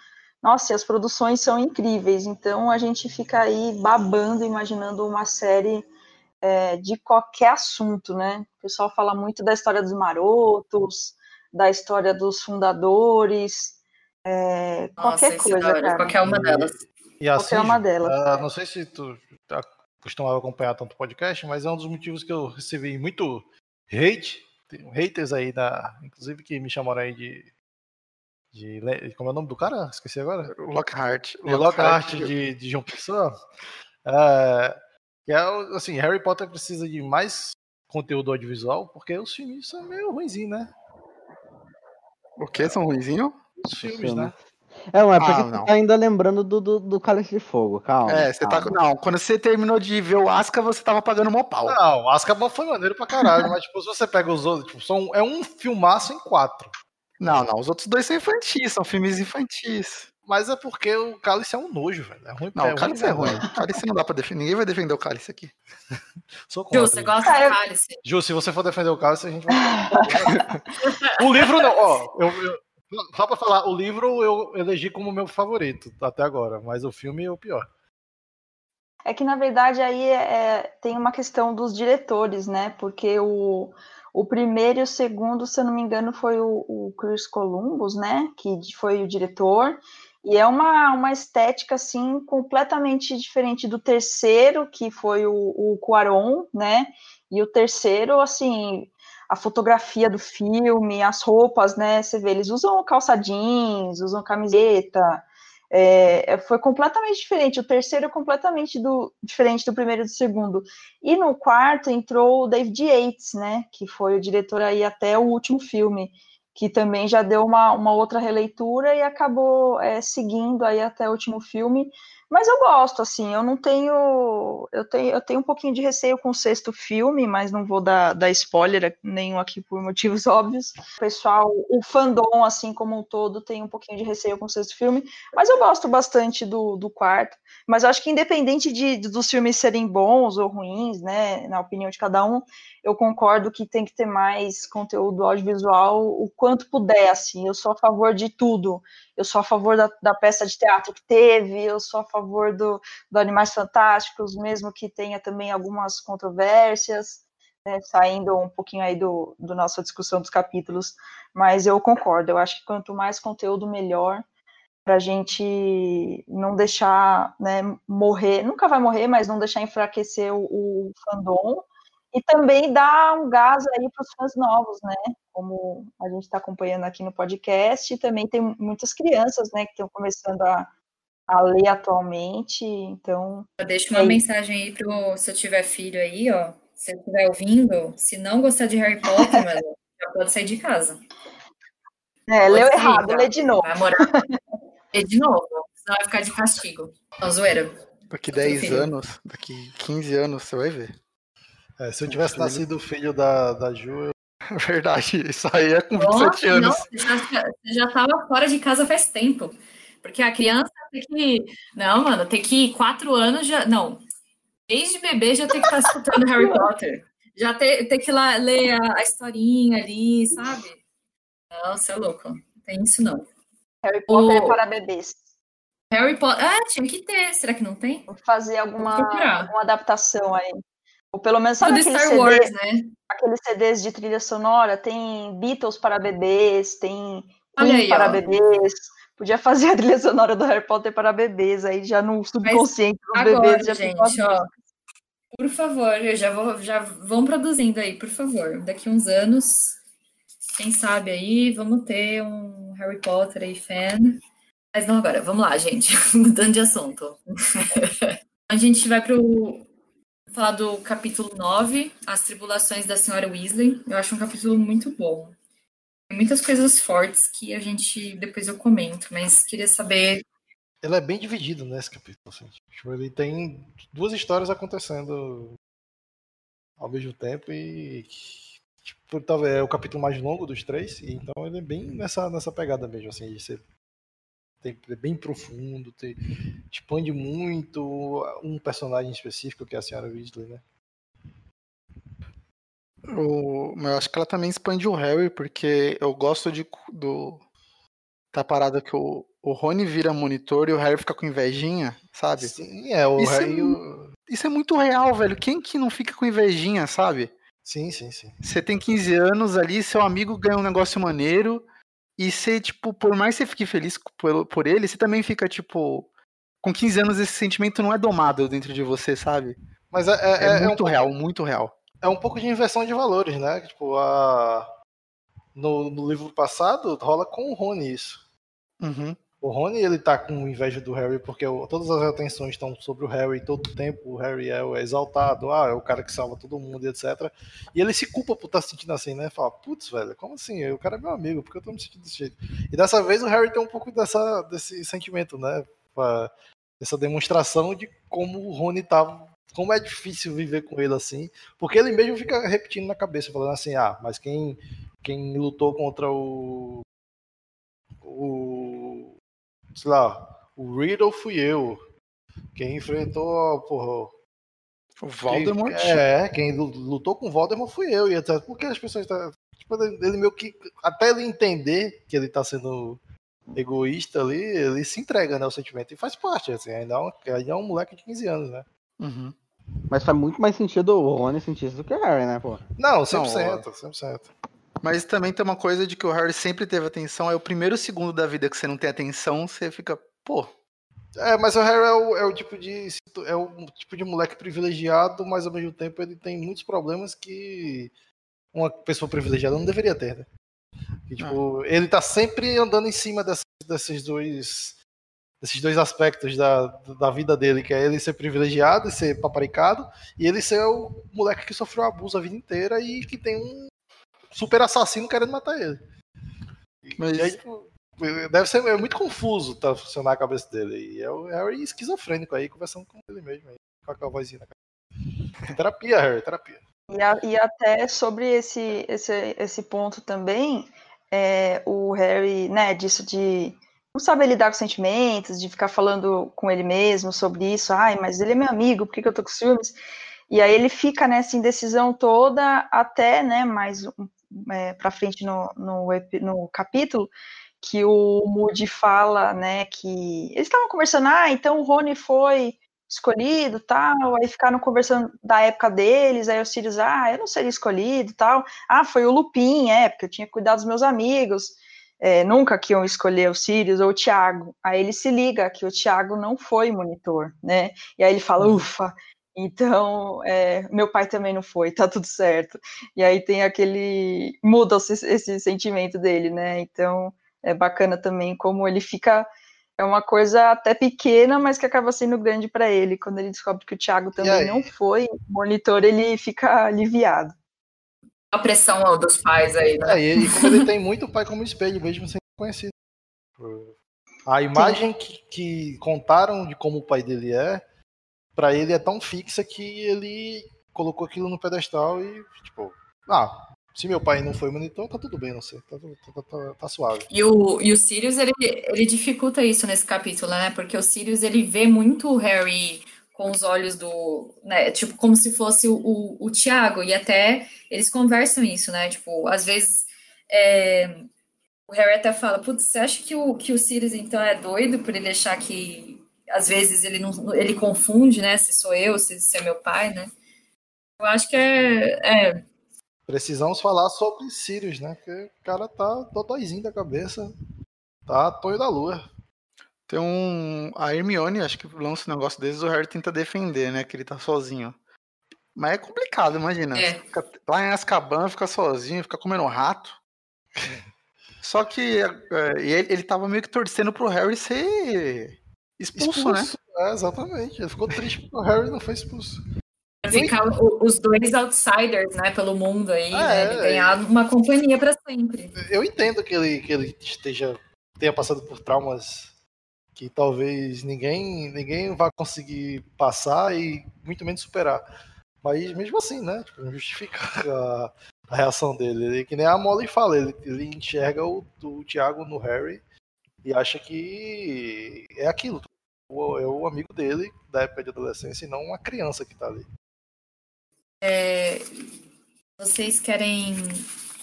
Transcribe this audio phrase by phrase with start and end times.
[0.41, 5.83] Nossa, as produções são incríveis, então a gente fica aí babando, imaginando uma série
[6.39, 8.45] é, de qualquer assunto, né?
[8.59, 11.15] O pessoal fala muito da história dos marotos,
[11.51, 13.73] da história dos fundadores,
[14.23, 15.95] é, qualquer Nossa, coisa, cara.
[15.95, 16.71] qualquer uma delas.
[17.19, 18.11] E assim, Qualquer uma delas.
[18.11, 19.17] ah, não sei se tu
[20.01, 23.41] costumava acompanhar tanto podcast, mas é um dos motivos que eu recebi muito
[23.91, 24.45] hate.
[24.67, 27.53] Tem haters aí, da, inclusive que me chamaram aí de,
[28.51, 28.81] de.
[29.15, 29.89] Como é o nome do cara?
[29.91, 30.55] Esqueci agora.
[30.57, 31.35] Lockhart.
[31.43, 33.35] De Lockhart de, de João Pessoa.
[34.07, 34.79] É,
[35.25, 35.37] que é,
[35.75, 37.51] assim, Harry Potter precisa de mais
[37.87, 40.73] conteúdo audiovisual, porque os filmes são meio ruinzinhos, né?
[42.37, 42.67] O que?
[42.69, 43.31] São ruizinhos?
[43.65, 44.21] Os filmes, filme.
[44.21, 44.33] né?
[44.93, 45.65] É, mas é porque Ah, não.
[45.65, 48.11] tá ainda lembrando do, do, do Cálice de Fogo, calma.
[48.11, 48.61] É, você tá.
[48.61, 48.71] calma.
[48.71, 51.65] Não, quando você terminou de ver o Asca, você tava pagando mó pau.
[51.65, 55.09] Não, Azkaban foi maneiro pra caralho, mas tipo, se você pega os outros, tipo, são,
[55.13, 56.69] é um filmaço em quatro.
[57.19, 60.07] Não, não, os outros dois são infantis, são filmes infantis.
[60.27, 62.27] Mas é porque o Cálice é um nojo, velho.
[62.27, 63.29] É ruim Não, é o Cálice é ruim.
[63.35, 64.39] O Cálice não dá pra defender.
[64.39, 65.51] Ninguém vai defender o Cálice aqui.
[66.49, 66.81] Sou Ju, contra.
[66.87, 67.87] você gosta Ah, eu- do cálice?
[68.03, 69.55] Ju, se você for defender o Cálice, a gente vai.
[71.21, 72.07] o livro não, ó.
[72.19, 72.57] Eu, eu-
[73.15, 77.25] só pra falar, o livro eu elegi como meu favorito até agora, mas o filme
[77.25, 77.65] é o pior.
[79.03, 82.71] É que, na verdade, aí é, tem uma questão dos diretores, né?
[82.79, 83.71] Porque o,
[84.11, 87.95] o primeiro e o segundo, se eu não me engano, foi o, o Chris Columbus,
[87.95, 88.31] né?
[88.35, 89.77] Que foi o diretor.
[90.23, 96.45] E é uma, uma estética, assim, completamente diferente do terceiro, que foi o, o Cuarón,
[96.51, 96.87] né?
[97.31, 98.89] E o terceiro, assim,
[99.29, 102.01] a fotografia do filme, as roupas, né?
[102.01, 105.23] Você vê, eles usam calça jeans, usam camiseta,
[105.71, 107.59] é, é, foi completamente diferente.
[107.59, 110.63] O terceiro é completamente do, diferente do primeiro e do segundo.
[111.01, 113.65] E no quarto entrou o David Yates, né?
[113.71, 116.11] Que foi o diretor aí até o último filme,
[116.53, 121.11] que também já deu uma, uma outra releitura e acabou é, seguindo aí até o
[121.11, 121.89] último filme.
[122.29, 124.67] Mas eu gosto, assim, eu não tenho.
[124.71, 127.79] Eu tenho, eu tenho um pouquinho de receio com o sexto filme, mas não vou
[127.79, 130.73] dar, dar spoiler nenhum aqui por motivos óbvios.
[130.97, 134.49] O pessoal, o fandom, assim como um todo, tem um pouquinho de receio com o
[134.49, 135.03] sexto filme,
[135.35, 137.37] mas eu gosto bastante do, do quarto.
[137.67, 141.89] Mas eu acho que independente de, dos filmes serem bons ou ruins, né, na opinião
[141.89, 142.41] de cada um,
[142.85, 147.47] eu concordo que tem que ter mais conteúdo audiovisual o quanto puder, assim.
[147.47, 148.79] Eu sou a favor de tudo.
[149.17, 152.55] Eu sou a favor da, da peça de teatro que teve, eu sou a favor
[152.55, 152.79] do,
[153.11, 157.25] do Animais Fantásticos, mesmo que tenha também algumas controvérsias,
[157.65, 160.93] né, saindo um pouquinho aí do, do nossa discussão dos capítulos,
[161.33, 162.31] mas eu concordo.
[162.31, 164.23] Eu acho que quanto mais conteúdo, melhor
[164.83, 170.43] para a gente não deixar né, morrer, nunca vai morrer, mas não deixar enfraquecer o,
[170.43, 171.63] o fandom
[172.15, 174.95] e também dar um gás aí para os fãs novos, né?
[175.33, 179.71] Como a gente está acompanhando aqui no podcast, e também tem muitas crianças, né, que
[179.71, 180.65] estão começando a,
[181.27, 183.45] a ler atualmente, então.
[183.59, 184.07] Eu deixo uma É isso.
[184.07, 186.53] mensagem aí pro se eu tiver filho aí, ó.
[186.73, 190.57] Se ele estiver ouvindo, se não gostar de Harry Potter, mano, já pode sair de
[190.57, 190.99] casa.
[192.29, 193.15] É, leu Pode ser, errado, tá?
[193.17, 193.61] lê de novo.
[193.61, 193.97] Vai morar
[194.93, 196.93] lê de novo, senão vai ficar de castigo.
[197.19, 197.69] Não, zoeira.
[198.09, 198.81] Daqui Tudo 10 filho.
[198.81, 200.95] anos, daqui 15 anos, você vai ver.
[201.79, 204.11] É, se eu tivesse nascido filho da, da Ju, eu...
[204.67, 206.61] Verdade, isso aí é com 27 Nossa, anos.
[206.67, 209.53] não, você já, já tava fora de casa faz tempo.
[210.01, 211.45] Porque a criança tem que.
[211.75, 213.65] Não, mano, tem que ir quatro anos já.
[213.65, 213.99] Não.
[214.69, 217.03] Desde bebê já tem que estar escutando Harry Potter.
[217.35, 220.63] Já tem, tem que ir lá ler a, a historinha ali, sabe?
[221.51, 222.29] Não, você é louco.
[222.29, 223.25] Não tem isso não.
[223.83, 225.15] Harry Potter O- é para bebês.
[225.91, 226.45] Harry Potter.
[226.45, 227.33] Ah, tinha que ter.
[227.33, 228.05] Será que não tem?
[228.05, 228.95] Vou fazer alguma,
[229.39, 230.51] alguma adaptação aí.
[231.15, 232.89] Ou pelo menos, Sabe aqueles Star Wars, CDs, né?
[233.07, 234.75] aqueles CDs de trilha sonora?
[234.75, 237.23] Tem Beatles para bebês, tem
[237.57, 238.09] Queen aí, para ó.
[238.09, 238.73] bebês.
[239.15, 243.23] Podia fazer a trilha sonora do Harry Potter para bebês, aí já no subconsciente dos
[243.23, 244.21] bebês já gente, ficou assim.
[244.23, 244.43] ó.
[245.37, 248.61] Por favor, eu já vou, já vão produzindo aí, por favor.
[248.65, 249.45] Daqui uns anos,
[250.57, 254.19] quem sabe aí, vamos ter um Harry Potter aí fan.
[254.75, 257.17] Mas não agora, vamos lá, gente, mudando de assunto.
[258.51, 259.64] A gente vai pro
[260.35, 263.81] falar do capítulo 9, As Tribulações da Senhora Weasley.
[263.87, 265.31] Eu acho um capítulo muito bom.
[266.09, 270.21] Tem muitas coisas fortes que a gente depois eu comento, mas queria saber
[270.83, 272.27] ele é bem dividido nesse capítulo.
[272.27, 272.47] Assim.
[272.69, 275.53] Tipo, ele tem duas histórias acontecendo
[276.77, 278.03] ao mesmo tempo e
[278.83, 282.51] tipo, talvez é o capítulo mais longo dos três, então ele é bem nessa, nessa
[282.51, 283.59] pegada mesmo, assim, de ser
[284.65, 286.15] tem, é bem profundo, tem,
[286.71, 290.59] expande muito um personagem específico que é a senhora Weasley, né?
[293.07, 297.39] O, mas eu acho que ela também expande o Harry, porque eu gosto de, do,
[298.31, 302.47] Tá parado que o, o Rony vira monitor e o Harry fica com invejinha, sabe?
[302.49, 303.61] Sim, é, o Isso é Harry.
[303.61, 305.35] o- Isso é muito real, velho.
[305.35, 307.31] Quem que não fica com invejinha, sabe?
[307.63, 308.33] Sim, sim, sim.
[308.41, 311.63] Você tem 15 anos ali, seu amigo ganha um negócio maneiro,
[312.17, 315.47] e você, tipo, por mais que você fique feliz por, por ele, você também fica,
[315.47, 316.09] tipo.
[316.61, 319.55] Com 15 anos, esse sentimento não é domado dentro de você, sabe?
[319.91, 321.79] Mas é, é, É, é- é um muito real, muito real.
[322.01, 323.61] é um pouco de inversão de valores, né?
[323.61, 324.67] Tipo, a...
[325.53, 328.19] no, no livro passado rola com o Rony isso.
[328.81, 329.15] Uhum.
[329.41, 333.05] O Rony, ele tá com inveja do Harry porque o- todas as atenções estão sobre
[333.05, 333.99] o Harry todo o tempo.
[334.13, 337.31] O Harry é o exaltado, ah, é o cara que salva todo mundo, etc.
[337.75, 339.29] E ele se culpa por estar se sentindo assim, né?
[339.29, 340.65] Fala, putz, velho, como assim?
[340.71, 342.35] O cara é meu amigo, por que eu tô me sentindo desse jeito?
[342.71, 345.63] E dessa vez o Harry tem um pouco dessa, desse sentimento, né?
[345.93, 346.31] Pra-
[346.81, 349.27] Essa demonstração de como o Rony tava.
[349.53, 351.29] Como é difícil viver com ele assim.
[351.57, 354.57] Porque ele mesmo fica repetindo na cabeça, falando assim, ah, mas quem,
[355.03, 356.81] quem lutou contra o.
[358.01, 358.74] O.
[359.75, 361.77] Sei lá, o Riddle fui eu.
[362.55, 364.09] Quem enfrentou, porra,
[365.01, 365.75] O Voldemort.
[365.75, 368.09] quem- é, quem lu- lutou com o Voldemort fui eu.
[368.09, 368.39] E etc.
[368.45, 369.05] Porque as pessoas.
[369.05, 370.53] Tá, tipo, ele, meio que.
[370.83, 372.97] Até ele entender que ele tá sendo
[373.55, 375.45] egoísta ali, ele se entrega, né?
[375.45, 375.93] O sentimento.
[375.93, 376.71] E faz parte, assim.
[376.71, 378.63] Ainda é um, ainda é um moleque de 15 anos, né?
[378.99, 379.33] Uhum.
[379.89, 382.57] Mas faz muito mais sentido o Rony sentir isso do que o Harry, né, pô?
[382.77, 383.71] Não, 100%.
[383.73, 384.19] 100%.
[384.81, 387.29] Mas também tem uma coisa de que o Harry sempre teve atenção.
[387.31, 390.47] É o primeiro segundo da vida que você não tem atenção, você fica, pô,
[391.17, 392.87] É, mas o Harry é o, é o tipo de.
[393.25, 397.89] É o tipo de moleque privilegiado, mas ao mesmo tempo ele tem muitos problemas que
[398.53, 400.25] uma pessoa privilegiada não deveria ter, né?
[401.07, 404.75] Que, tipo, ele tá sempre andando em cima dessas- desses dois.
[405.41, 406.65] Desses dois aspectos da,
[406.99, 411.03] da vida dele, que é ele ser privilegiado e ser paparicado, e ele ser o
[411.13, 413.67] moleque que sofreu abuso a vida inteira e que tem um
[414.35, 415.79] super assassino querendo matar ele.
[416.97, 417.67] Mas- E aí, tipo,
[418.31, 420.75] deve ser é muito confuso tá, funcionar a cabeça dele.
[420.97, 423.55] E é o Harry esquizofrênico aí, conversando com ele mesmo, aí,
[423.85, 425.55] com aquela vozinha na cabeça.
[425.55, 426.59] Terapia, Harry, terapia.
[426.91, 430.69] E, a- e até sobre esse, esse, esse ponto também,
[431.11, 433.55] é, o Harry, né, disso de
[433.95, 438.19] não saber lidar com sentimentos, de ficar falando com ele mesmo sobre isso, ai, mas
[438.19, 439.73] ele é meu amigo, por que, que eu tô com ciúmes?
[440.29, 444.07] E aí ele fica nessa indecisão toda até, né, mais um,
[444.51, 445.87] é, para frente no, no,
[446.21, 447.09] no capítulo,
[447.61, 452.53] que o Moody fala, né, que eles estavam conversando, ah, então o Rony foi
[452.87, 457.49] escolhido, tal, aí ficaram conversando da época deles, aí o Sirius, ah, eu não seria
[457.49, 461.55] escolhido, tal, ah, foi o Lupin, é, porque eu tinha cuidado dos meus amigos,
[461.99, 465.65] é, nunca que iam escolher o Sirius ou o Thiago, aí ele se liga que
[465.65, 468.93] o Thiago não foi monitor, né, e aí ele fala, ufa,
[469.35, 472.59] então, é, meu pai também não foi, tá tudo certo,
[472.95, 477.13] e aí tem aquele, muda esse, esse sentimento dele, né, então
[477.43, 479.25] é bacana também como ele fica
[479.77, 482.97] é uma coisa até pequena, mas que acaba sendo grande para ele.
[482.97, 487.33] Quando ele descobre que o Thiago também não foi monitor, ele fica aliviado.
[488.31, 490.01] A pressão ó, dos pais aí, né?
[490.01, 492.71] É, e, como ele tem muito pai como espelho, mesmo sendo conhecido.
[494.25, 497.61] A imagem que, que contaram de como o pai dele é,
[498.35, 502.71] pra ele é tão fixa que ele colocou aquilo no pedestal e, tipo,
[503.09, 503.31] ah,
[503.73, 506.67] se meu pai não foi monitor, tá tudo bem, não sei, tá, tá, tá, tá
[506.67, 507.05] suave.
[507.09, 510.49] E o, e o Sirius, ele, ele dificulta isso nesse capítulo, né?
[510.51, 512.81] Porque o Sirius, ele vê muito o Harry
[513.13, 514.33] com os olhos do...
[514.43, 514.71] Né?
[514.71, 516.83] Tipo, como se fosse o, o, o Tiago.
[516.83, 518.89] E até eles conversam isso, né?
[518.89, 519.85] Tipo, às vezes...
[520.29, 520.99] é,
[521.67, 524.79] o Harry até fala, putz, você acha que o, que o Sirius, então, é doido
[524.79, 525.94] por ele achar que...
[526.29, 528.37] Às vezes ele não ele confunde, né?
[528.37, 530.09] Se sou eu, se, se é meu pai, né?
[530.99, 532.29] Eu acho que é...
[532.29, 532.45] é
[533.05, 534.95] Precisamos falar sobre Sirius, né?
[534.95, 537.31] Porque o cara tá dodóizinho da cabeça,
[538.05, 539.07] tá tonho da lua.
[539.87, 540.71] Tem um.
[540.75, 543.83] A Hermione, acho que lança um negócio desses, o Harry tenta defender, né?
[543.83, 544.73] Que ele tá sozinho.
[545.53, 546.79] Mas é complicado, imagina.
[546.79, 546.95] É.
[546.95, 549.93] Fica lá em Azkaban, fica sozinho, fica comendo rato.
[551.41, 555.39] Só que é, e ele, ele tava meio que torcendo pro Harry ser
[555.79, 556.43] expulso, né?
[556.77, 557.61] É, exatamente.
[557.61, 559.41] Ele ficou triste porque o Harry não foi expulso.
[560.09, 563.41] Ficar o- os dois outsiders, né, pelo mundo aí, Ah, né?
[563.41, 565.51] é, Ele ganhar uma companhia pra sempre.
[565.69, 567.57] Eu entendo que ele, que ele esteja
[567.97, 569.33] tenha passado por traumas
[569.95, 574.83] que talvez ninguém ninguém vá conseguir passar e muito menos superar.
[575.41, 576.43] Mas mesmo assim, né?
[576.43, 577.17] Tipo, não justifica
[577.49, 577.91] a,
[578.29, 579.05] a reação dele.
[579.05, 582.81] Ele, que nem a Molly fala, ele, ele enxerga o, o Thiago no Harry
[583.45, 585.61] e acha que é aquilo.
[586.09, 589.65] É o amigo dele da época de adolescência e não uma criança que tá ali.
[591.01, 591.59] É,
[592.59, 593.55] vocês querem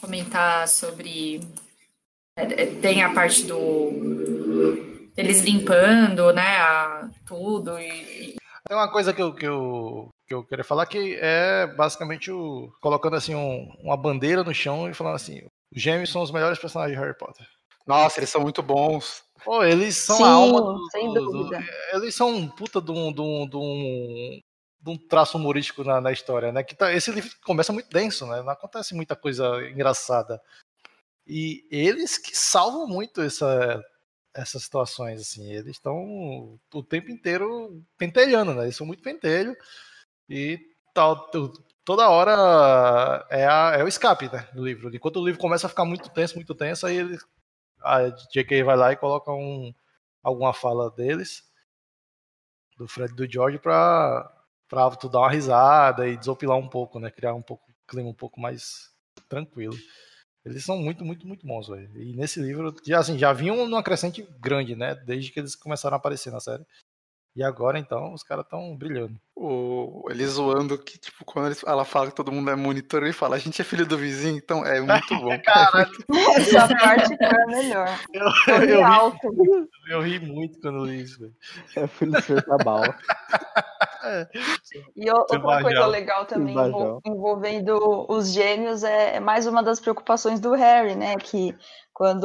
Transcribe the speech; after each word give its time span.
comentar 0.01 0.67
sobre 0.67 1.41
é, 2.37 2.67
tem 2.81 3.03
a 3.03 3.13
parte 3.13 3.45
do 3.45 4.91
eles 5.17 5.43
limpando, 5.43 6.33
né, 6.33 6.57
a, 6.57 7.11
tudo 7.27 7.79
e 7.79 8.37
tem 8.67 8.77
uma 8.77 8.91
coisa 8.91 9.13
que 9.13 9.21
eu, 9.21 9.35
que 9.35 9.47
eu, 9.47 10.09
que 10.27 10.33
eu 10.33 10.45
queria 10.45 10.65
falar 10.65 10.87
que 10.87 11.17
é 11.21 11.67
basicamente 11.67 12.31
o 12.31 12.73
colocando 12.81 13.17
assim 13.17 13.35
um, 13.35 13.71
uma 13.81 13.97
bandeira 13.97 14.43
no 14.43 14.55
chão 14.55 14.89
e 14.89 14.95
falando 14.95 15.17
assim, 15.17 15.43
os 15.75 15.83
gêmeos 15.83 16.11
são 16.11 16.23
os 16.23 16.31
melhores 16.31 16.59
personagens 16.59 16.97
de 16.97 17.05
Harry 17.05 17.17
Potter. 17.19 17.47
Nossa, 17.87 18.21
eles 18.21 18.31
são 18.31 18.41
muito 18.41 18.63
bons. 18.63 19.23
Pô, 19.45 19.63
eles 19.65 19.97
são 19.97 20.17
Sim, 20.19 20.23
a 20.25 20.31
alma 20.31 20.61
do, 20.63 20.91
sem 20.91 21.13
do- 21.13 21.31
dúvida. 21.33 21.59
do- 21.59 21.97
Eles 21.97 22.15
são 22.15 22.29
um 22.31 22.49
puta 22.49 22.81
de 22.81 22.91
um, 22.93 23.13
de 23.13 23.21
um, 23.21 23.49
de 23.49 23.57
um, 23.57 24.41
de 24.81 24.91
um 24.91 24.97
traço 24.97 25.37
humorístico 25.37 25.83
na, 25.83 26.01
na 26.01 26.13
história, 26.13 26.53
né? 26.53 26.63
Que 26.63 26.75
tá, 26.77 26.93
esse 26.93 27.11
livro 27.11 27.31
começa 27.45 27.73
muito 27.73 27.89
denso, 27.91 28.27
né? 28.27 28.41
Não 28.43 28.51
acontece 28.51 28.95
muita 28.95 29.17
coisa 29.17 29.61
engraçada. 29.69 30.41
E 31.27 31.67
eles 31.71 32.19
que 32.19 32.37
salvam 32.37 32.87
muito 32.87 33.21
essa, 33.21 33.83
essas 34.35 34.63
situações, 34.63 35.21
assim. 35.21 35.51
Eles 35.53 35.73
estão 35.77 36.59
o 36.73 36.83
tempo 36.83 37.11
inteiro 37.11 37.83
pentelhando, 37.99 38.55
né? 38.55 38.65
Eles 38.65 38.77
são 38.77 38.87
muito 38.87 39.03
pentelho. 39.03 39.57
E 40.29 40.61
tal, 40.95 41.29
toda 41.85 42.09
hora 42.09 43.27
é, 43.31 43.45
a- 43.47 43.75
é 43.79 43.83
o 43.85 43.89
escape, 43.89 44.31
né? 44.33 44.49
Do 44.55 44.65
livro. 44.65 44.95
Enquanto 44.95 45.17
o 45.21 45.25
livro 45.27 45.41
começa 45.41 45.67
a 45.67 45.71
ficar 45.71 45.85
muito 45.85 46.09
tenso, 46.11 46.37
muito 46.37 46.55
tenso, 46.55 46.87
aí 46.87 46.97
ele, 46.97 47.19
a 47.85 48.09
J.K. 48.33 48.63
vai 48.63 48.77
lá 48.77 48.93
e 48.93 48.97
coloca 48.97 49.33
um, 49.33 49.73
alguma 50.23 50.53
fala 50.53 50.91
deles, 50.91 51.43
do 52.77 52.89
Fred 52.89 53.13
e 53.13 53.17
do 53.17 53.31
George, 53.31 53.59
pra, 53.59 54.31
pra 54.69 54.91
tu 54.91 55.09
dar 55.09 55.21
uma 55.21 55.31
risada 55.31 56.09
e 56.09 56.17
desopilar 56.17 56.57
um 56.57 56.69
pouco, 56.69 56.99
né? 56.99 57.11
Criar 57.11 57.35
um 57.35 57.43
pouco, 57.43 57.65
clima 57.87 58.09
um 58.09 58.15
pouco 58.15 58.41
mais 58.41 58.91
tranquilo. 59.29 59.77
Eles 60.45 60.65
são 60.65 60.77
muito, 60.77 61.05
muito, 61.05 61.27
muito 61.27 61.47
bons, 61.47 61.69
velho. 61.69 61.97
E 62.03 62.17
nesse 62.17 62.41
livro, 62.41 62.75
já, 62.85 62.99
assim, 62.99 63.17
já 63.17 63.33
vinham 63.33 63.57
numa 63.69 63.83
crescente 63.83 64.23
grande, 64.41 64.75
né? 64.75 64.95
Desde 64.95 65.31
que 65.31 65.39
eles 65.39 65.55
começaram 65.55 65.95
a 65.95 65.99
aparecer 65.99 66.33
na 66.33 66.41
série. 66.41 66.65
E 67.35 67.43
agora, 67.43 67.79
então, 67.79 68.13
os 68.13 68.23
caras 68.23 68.45
estão 68.45 68.77
brilhando. 68.77 69.15
O, 69.35 70.05
ele 70.11 70.27
zoando 70.27 70.77
que, 70.77 70.99
tipo, 70.99 71.25
quando 71.25 71.47
ele- 71.47 71.57
ela 71.67 71.83
fala 71.85 72.09
que 72.09 72.15
todo 72.15 72.31
mundo 72.31 72.51
é 72.51 72.55
monitor, 72.55 73.03
ele 73.03 73.13
fala, 73.15 73.37
a 73.37 73.39
gente 73.39 73.61
é 73.61 73.65
filho 73.65 73.87
do 73.87 73.97
vizinho, 73.97 74.37
então 74.37 74.65
é 74.67 74.81
muito 74.81 75.17
bom. 75.19 75.41
Caralho, 75.43 75.91
Essa 76.37 76.69
parte 76.69 77.17
foi 77.17 77.27
a 77.27 77.47
melhor. 77.47 77.89
eu, 78.13 78.31
Foi 78.45 78.55
eu, 78.71 78.77
ri, 78.77 78.83
alto. 78.83 79.69
eu 79.89 80.03
ri 80.03 80.19
muito 80.21 80.61
quando 80.61 80.79
eu 80.79 80.85
li 80.85 81.01
isso, 81.03 81.19
velho. 81.21 81.35
É 81.77 81.87
filho 81.87 82.13
do 82.13 82.21
Sr. 82.21 82.43
Tabal. 82.45 82.83
E 84.97 85.09
outra 85.11 85.41
coisa 85.41 85.87
legal 85.87 86.27
também 86.27 86.57
envolvendo 87.07 88.07
os 88.09 88.33
gêmeos 88.33 88.83
é, 88.83 89.17
é 89.17 89.21
mais 89.21 89.47
uma 89.47 89.63
das 89.63 89.79
preocupações 89.79 90.41
do 90.41 90.53
Harry, 90.55 90.97
né? 90.97 91.15
Que 91.17 91.55
quando 91.95 92.25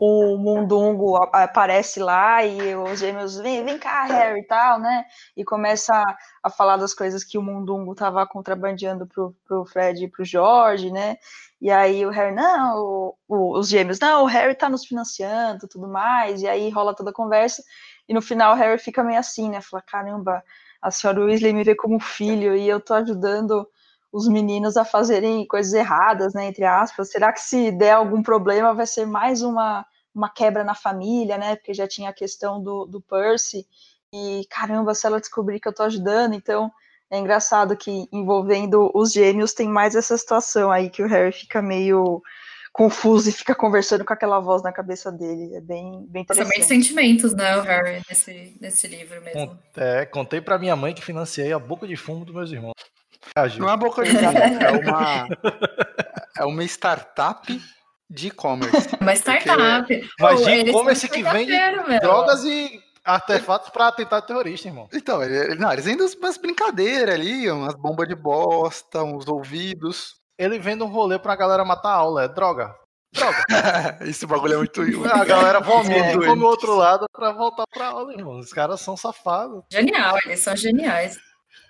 o 0.00 0.36
Mundungo 0.38 1.16
aparece 1.32 1.98
lá 2.00 2.44
e 2.44 2.74
os 2.76 2.98
gêmeos 3.00 3.36
vem, 3.38 3.64
vem 3.64 3.78
cá, 3.78 4.04
Harry 4.04 4.40
e 4.40 4.46
tal, 4.46 4.78
né? 4.78 5.04
E 5.36 5.44
começa 5.44 5.94
a, 5.94 6.16
a 6.44 6.50
falar 6.50 6.76
das 6.76 6.92
coisas 6.94 7.24
que 7.24 7.38
o 7.38 7.42
Mundungo 7.42 7.92
estava 7.92 8.26
contrabandeando 8.26 9.06
pro, 9.06 9.34
pro 9.46 9.64
Fred 9.64 10.04
e 10.04 10.08
pro 10.10 10.24
Jorge, 10.24 10.90
né? 10.90 11.16
E 11.60 11.70
aí 11.70 12.04
o 12.06 12.10
Harry, 12.10 12.34
não, 12.34 12.76
o- 12.78 13.16
o- 13.28 13.58
os 13.58 13.68
gêmeos, 13.68 13.98
não, 13.98 14.22
o 14.24 14.26
Harry 14.26 14.54
tá 14.54 14.68
nos 14.68 14.84
financiando 14.86 15.66
tudo 15.68 15.88
mais, 15.88 16.42
e 16.42 16.48
aí 16.48 16.70
rola 16.70 16.94
toda 16.94 17.10
a 17.10 17.12
conversa, 17.12 17.62
e 18.08 18.14
no 18.14 18.22
final 18.22 18.54
o 18.54 18.56
Harry 18.56 18.78
fica 18.78 19.02
meio 19.02 19.18
assim, 19.18 19.50
né? 19.50 19.60
Fala, 19.60 19.82
caramba, 19.82 20.42
a 20.80 20.90
senhora 20.90 21.20
Weasley 21.24 21.52
me 21.52 21.64
vê 21.64 21.74
como 21.74 21.98
filho 22.00 22.56
e 22.56 22.68
eu 22.68 22.80
tô 22.80 22.94
ajudando 22.94 23.66
os 24.12 24.26
meninos 24.28 24.76
a 24.76 24.84
fazerem 24.84 25.46
coisas 25.46 25.72
erradas, 25.72 26.34
né, 26.34 26.46
entre 26.46 26.64
aspas. 26.64 27.10
Será 27.10 27.32
que 27.32 27.40
se 27.40 27.70
der 27.70 27.92
algum 27.92 28.22
problema 28.22 28.74
vai 28.74 28.86
ser 28.86 29.06
mais 29.06 29.42
uma, 29.42 29.84
uma 30.14 30.30
quebra 30.30 30.64
na 30.64 30.74
família, 30.74 31.36
né? 31.36 31.56
Porque 31.56 31.74
já 31.74 31.86
tinha 31.86 32.10
a 32.10 32.14
questão 32.14 32.62
do, 32.62 32.86
do 32.86 33.00
Percy 33.00 33.66
e 34.12 34.46
caramba, 34.50 34.94
se 34.94 35.06
ela 35.06 35.20
descobrir 35.20 35.60
que 35.60 35.68
eu 35.68 35.74
tô 35.74 35.82
ajudando, 35.82 36.34
então 36.34 36.70
é 37.10 37.18
engraçado 37.18 37.76
que 37.76 38.06
envolvendo 38.12 38.90
os 38.94 39.12
gêmeos 39.12 39.52
tem 39.52 39.68
mais 39.68 39.94
essa 39.94 40.16
situação 40.16 40.70
aí 40.70 40.90
que 40.90 41.02
o 41.02 41.06
Harry 41.06 41.32
fica 41.32 41.60
meio 41.60 42.22
confuso 42.72 43.28
e 43.28 43.32
fica 43.32 43.54
conversando 43.54 44.04
com 44.04 44.12
aquela 44.12 44.38
voz 44.40 44.62
na 44.62 44.72
cabeça 44.72 45.10
dele. 45.10 45.54
É 45.54 45.60
bem, 45.60 46.06
bem 46.08 46.22
interessante. 46.22 46.56
meio 46.56 46.68
sentimentos, 46.68 47.34
né, 47.34 47.56
o 47.56 47.62
Harry, 47.62 48.02
nesse, 48.08 48.56
nesse 48.60 48.86
livro 48.86 49.20
mesmo. 49.22 49.58
É, 49.76 50.06
contei 50.06 50.40
pra 50.40 50.58
minha 50.58 50.76
mãe 50.76 50.94
que 50.94 51.04
financiei 51.04 51.52
a 51.52 51.58
boca 51.58 51.86
de 51.86 51.96
fumo 51.96 52.24
dos 52.24 52.34
meus 52.34 52.50
irmãos. 52.52 52.74
Reagiu. 53.38 53.60
Não 53.64 53.70
é 53.72 53.76
boca 53.76 54.02
de 54.02 54.10
fumo, 54.10 54.38
é 54.38 54.70
uma, 54.70 55.28
é 56.38 56.44
uma 56.44 56.64
startup 56.64 57.62
de 58.10 58.28
e-commerce. 58.28 58.88
Uma 59.00 59.12
startup. 59.14 60.10
Mas 60.18 60.44
de 60.44 60.50
e-commerce 60.50 61.08
que 61.08 61.22
vende. 61.22 61.52
Drogas 62.00 62.42
e 62.44 62.80
artefatos 63.04 63.68
pra 63.70 63.88
atentado 63.88 64.26
terrorista, 64.26 64.66
irmão. 64.68 64.88
Então, 64.92 65.22
ele- 65.22 65.54
não, 65.56 65.70
eles 65.72 65.84
vendem 65.84 66.06
umas 66.18 66.36
brincadeiras 66.38 67.14
ali, 67.14 67.50
umas 67.50 67.74
bombas 67.74 68.08
de 68.08 68.14
bosta, 68.14 69.02
uns 69.04 69.28
ouvidos. 69.28 70.16
Ele 70.38 70.58
vende 70.58 70.82
um 70.82 70.88
rolê 70.88 71.18
pra 71.18 71.36
galera 71.36 71.64
matar 71.64 71.90
a 71.90 71.94
aula, 71.96 72.24
é 72.24 72.28
droga. 72.28 72.74
Droga. 73.14 73.42
Esse 74.02 74.26
bagulho 74.26 74.54
é 74.54 74.56
muito. 74.58 74.80
A 75.12 75.24
galera 75.24 75.60
vomita 75.60 75.98
É. 75.98 76.12
e 76.14 76.26
come 76.26 76.42
o 76.42 76.46
outro 76.46 76.74
lado 76.76 77.06
pra 77.12 77.32
voltar 77.32 77.64
pra 77.72 77.88
aula, 77.88 78.12
irmão. 78.12 78.38
Os 78.38 78.52
caras 78.52 78.80
são 78.80 78.96
safados. 78.96 79.64
Genial, 79.72 80.16
eles 80.24 80.40
são 80.40 80.54
geniais. 80.56 81.18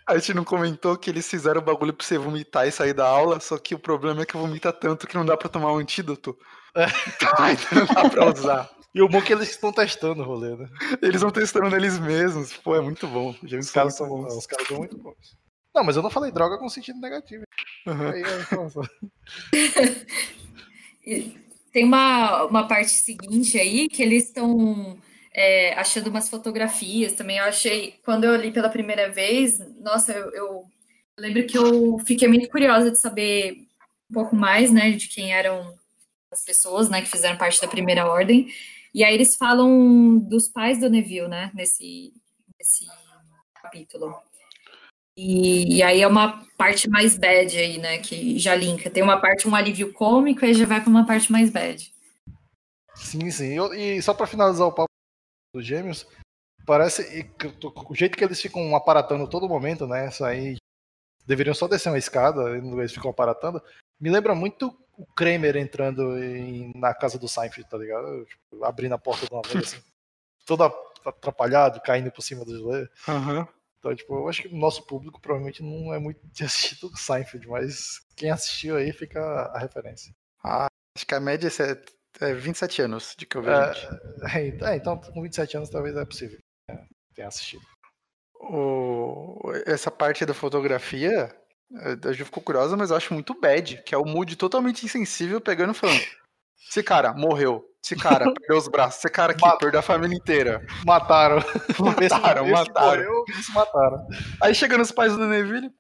A 0.09 0.17
gente 0.17 0.33
não 0.33 0.43
comentou 0.43 0.97
que 0.97 1.11
eles 1.11 1.29
fizeram 1.29 1.61
o 1.61 1.65
bagulho 1.65 1.93
pra 1.93 2.05
você 2.05 2.17
vomitar 2.17 2.67
e 2.67 2.73
sair 2.73 2.95
da 2.95 3.07
aula, 3.07 3.39
só 3.41 3.59
que 3.59 3.75
o 3.75 3.79
problema 3.79 4.23
é 4.23 4.25
que 4.25 4.39
vomita 4.39 4.73
tanto 4.73 5.07
que 5.07 5.15
não 5.15 5.25
dá 5.25 5.37
pra 5.37 5.51
tomar 5.51 5.71
um 5.71 5.77
antídoto. 5.77 6.35
É. 6.75 6.87
Então 7.17 7.45
ainda 7.45 7.63
não 7.73 7.87
dá 7.87 8.09
pra 8.09 8.33
usar. 8.33 8.71
E 8.95 9.03
o 9.03 9.09
bom 9.09 9.19
é 9.19 9.21
que 9.21 9.33
eles 9.35 9.51
estão 9.51 9.71
testando 9.71 10.23
o 10.23 10.25
rolê, 10.25 10.57
né? 10.57 10.67
Eles 11.03 11.21
vão 11.21 11.31
testando 11.31 11.69
neles 11.69 11.99
mesmos. 11.99 12.55
Pô, 12.55 12.75
é 12.75 12.81
muito 12.81 13.07
bom. 13.07 13.35
Os 13.43 13.71
caras, 13.71 13.97
são 13.97 14.09
bons. 14.09 14.35
os 14.35 14.47
caras 14.47 14.67
são 14.67 14.79
muito 14.79 14.97
bons. 14.97 15.37
Não, 15.75 15.85
mas 15.85 15.97
eu 15.97 16.03
não 16.03 16.11
falei 16.11 16.33
droga 16.33 16.57
com 16.57 16.71
sentido 16.71 16.99
negativo. 16.99 17.45
Uhum. 17.87 18.09
Aí, 18.09 18.25
aí, 21.05 21.37
Tem 21.71 21.85
uma, 21.85 22.45
uma 22.45 22.67
parte 22.67 22.91
seguinte 22.91 23.59
aí 23.59 23.89
que 23.89 24.03
eles 24.03 24.25
estão 24.25 24.99
é, 25.39 25.72
achando 25.74 26.09
umas 26.11 26.28
fotografias 26.28 27.12
também. 27.12 27.39
Eu 27.39 27.45
achei, 27.45 27.95
quando 28.05 28.24
eu 28.24 28.34
li 28.34 28.51
pela 28.51 28.68
primeira 28.68 29.09
vez, 29.09 29.61
nossa, 29.80 30.12
eu, 30.12 30.32
eu 30.32 30.64
lembro 31.16 31.47
que 31.47 31.57
eu 31.57 31.97
fiquei 32.01 32.26
muito 32.26 32.49
curiosa 32.49 32.91
de 32.91 32.99
saber 32.99 33.68
um 34.11 34.14
pouco 34.14 34.34
mais, 34.34 34.72
né, 34.72 34.91
de 34.91 35.07
quem 35.07 35.32
eram 35.32 35.78
as 36.32 36.45
pessoas, 36.45 36.91
né, 36.91 37.03
que 37.03 37.09
fizeram 37.09 37.39
parte 37.39 37.61
da 37.61 37.68
primeira 37.68 38.05
ordem. 38.11 38.53
E 38.93 39.05
aí 39.05 39.14
eles 39.14 39.36
falam 39.36 40.18
dos 40.18 40.49
pais 40.49 40.80
do 40.80 40.91
Neville, 40.91 41.28
né, 41.28 41.53
nesse, 41.55 42.12
nesse 42.59 42.84
capítulo. 43.62 44.12
E, 45.16 45.76
e 45.76 45.82
aí 45.84 46.03
é 46.03 46.07
uma 46.09 46.45
parte 46.57 46.91
mais 46.91 47.16
bad 47.16 47.57
aí, 47.57 47.78
né? 47.78 47.99
Que 47.99 48.39
já 48.39 48.55
linka. 48.55 48.89
Tem 48.89 49.03
uma 49.03 49.20
parte, 49.20 49.49
um 49.49 49.55
alívio 49.55 49.93
cômico, 49.93 50.45
aí 50.45 50.55
já 50.55 50.64
vai 50.64 50.80
para 50.80 50.89
uma 50.89 51.05
parte 51.05 51.32
mais 51.32 51.51
bad. 51.51 51.93
Sim, 52.95 53.28
sim. 53.28 53.53
Eu- 53.53 53.74
e 53.74 54.01
só 54.01 54.14
pra 54.14 54.28
finalizar 54.28 54.68
o 54.68 54.72
papo 54.72 54.88
dos 55.53 55.67
gêmeos, 55.67 56.07
parece 56.67 57.03
e 57.19 57.25
que 57.25 57.47
o 57.89 57.95
jeito 57.95 58.17
que 58.17 58.25
eles 58.25 58.41
ficam 58.41 58.75
aparatando 58.77 59.29
todo 59.29 59.49
momento, 59.49 59.87
né? 59.87 60.09
Isso 60.09 60.25
aí 60.25 60.57
deveriam 61.27 61.55
só 61.55 61.67
descer 61.69 61.89
uma 61.91 61.99
escada, 61.99 62.57
e 62.57 62.61
eles 62.61 62.93
ficam 62.93 63.11
aparatando. 63.11 63.63
Me 64.01 64.11
lembra 64.11 64.35
muito 64.35 64.77
o 64.97 65.07
Kramer 65.15 65.57
entrando 65.57 66.19
em- 66.19 66.73
na 66.75 66.93
casa 66.95 67.19
do 67.19 67.29
Seinfeld, 67.29 67.69
tá 67.69 67.77
ligado? 67.79 68.25
Tipo, 68.27 68.65
abrindo 68.65 68.95
a 68.95 68.99
porta 68.99 69.27
de 69.27 69.33
uma 69.33 69.43
vez, 69.43 69.65
assim, 69.75 69.83
todo 70.47 70.63
atrapalhado, 71.05 71.81
caindo 71.81 72.11
por 72.11 72.23
cima 72.23 72.45
do 72.45 72.57
gelé. 72.57 72.89
Aham. 73.07 73.49
Então, 73.79 73.95
tipo, 73.95 74.13
eu 74.15 74.29
acho 74.29 74.43
que 74.43 74.49
o 74.49 74.57
nosso 74.57 74.85
público 74.87 75.21
provavelmente 75.21 75.63
não 75.63 75.95
é 75.95 75.99
muito 76.01 76.21
de 76.33 76.45
assistir 76.45 76.85
o 76.85 76.97
Seinfeld, 76.97 77.47
mas 77.49 78.01
quem 78.17 78.31
assistiu 78.31 78.77
aí 78.77 78.93
fica 78.93 79.21
a 79.21 79.59
referência. 79.59 80.13
Acho 80.43 81.07
que 81.07 81.15
a 81.15 81.21
média 81.21 81.47
é 81.49 81.83
é 82.21 82.35
27 82.35 82.83
anos 82.83 83.14
de 83.16 83.27
que 83.27 83.37
eu 83.37 83.43
vejo. 83.43 83.55
É, 84.33 84.49
é, 84.49 84.73
é, 84.73 84.77
então, 84.77 84.99
com 84.99 85.23
27 85.23 85.57
anos 85.57 85.71
talvez 85.71 85.97
é 85.97 86.05
possível 86.05 86.39
né, 86.69 86.85
ter 87.14 87.23
assistido. 87.23 87.62
O- 88.41 89.53
Essa 89.66 89.91
parte 89.91 90.25
da 90.27 90.35
fotografia, 90.35 91.35
a 92.05 92.12
gente 92.12 92.25
ficou 92.25 92.43
curiosa, 92.43 92.77
mas 92.77 92.91
eu 92.91 92.97
acho 92.97 93.12
muito 93.14 93.39
bad, 93.41 93.83
que 93.85 93.95
é 93.95 93.99
o 93.99 94.05
mood 94.05 94.37
totalmente 94.37 94.85
insensível 94.85 95.41
pegando 95.41 95.73
e 95.73 95.75
falando. 95.77 96.01
Esse 96.69 96.83
cara 96.83 97.12
morreu. 97.14 97.64
Esse 97.85 97.97
cara 97.97 98.25
perdeu 98.35 98.57
os 98.57 98.69
braços. 98.69 98.99
Esse 98.99 99.09
cara 99.12 99.33
aqui 99.33 99.41
Mata- 99.43 99.59
perdeu 99.59 99.81
a 99.81 99.83
família 99.83 100.16
inteira. 100.16 100.64
Mataram. 100.85 101.37
Mataram, 101.79 102.45
esse, 102.45 102.53
mataram. 102.55 103.05
Morreu, 103.05 103.25
esse 103.39 103.53
mataram. 103.53 104.07
Aí 104.43 104.55
chegando 104.55 104.83
os 104.83 104.93
pais 104.93 105.12
do 105.16 105.27
Neville, 105.27 105.71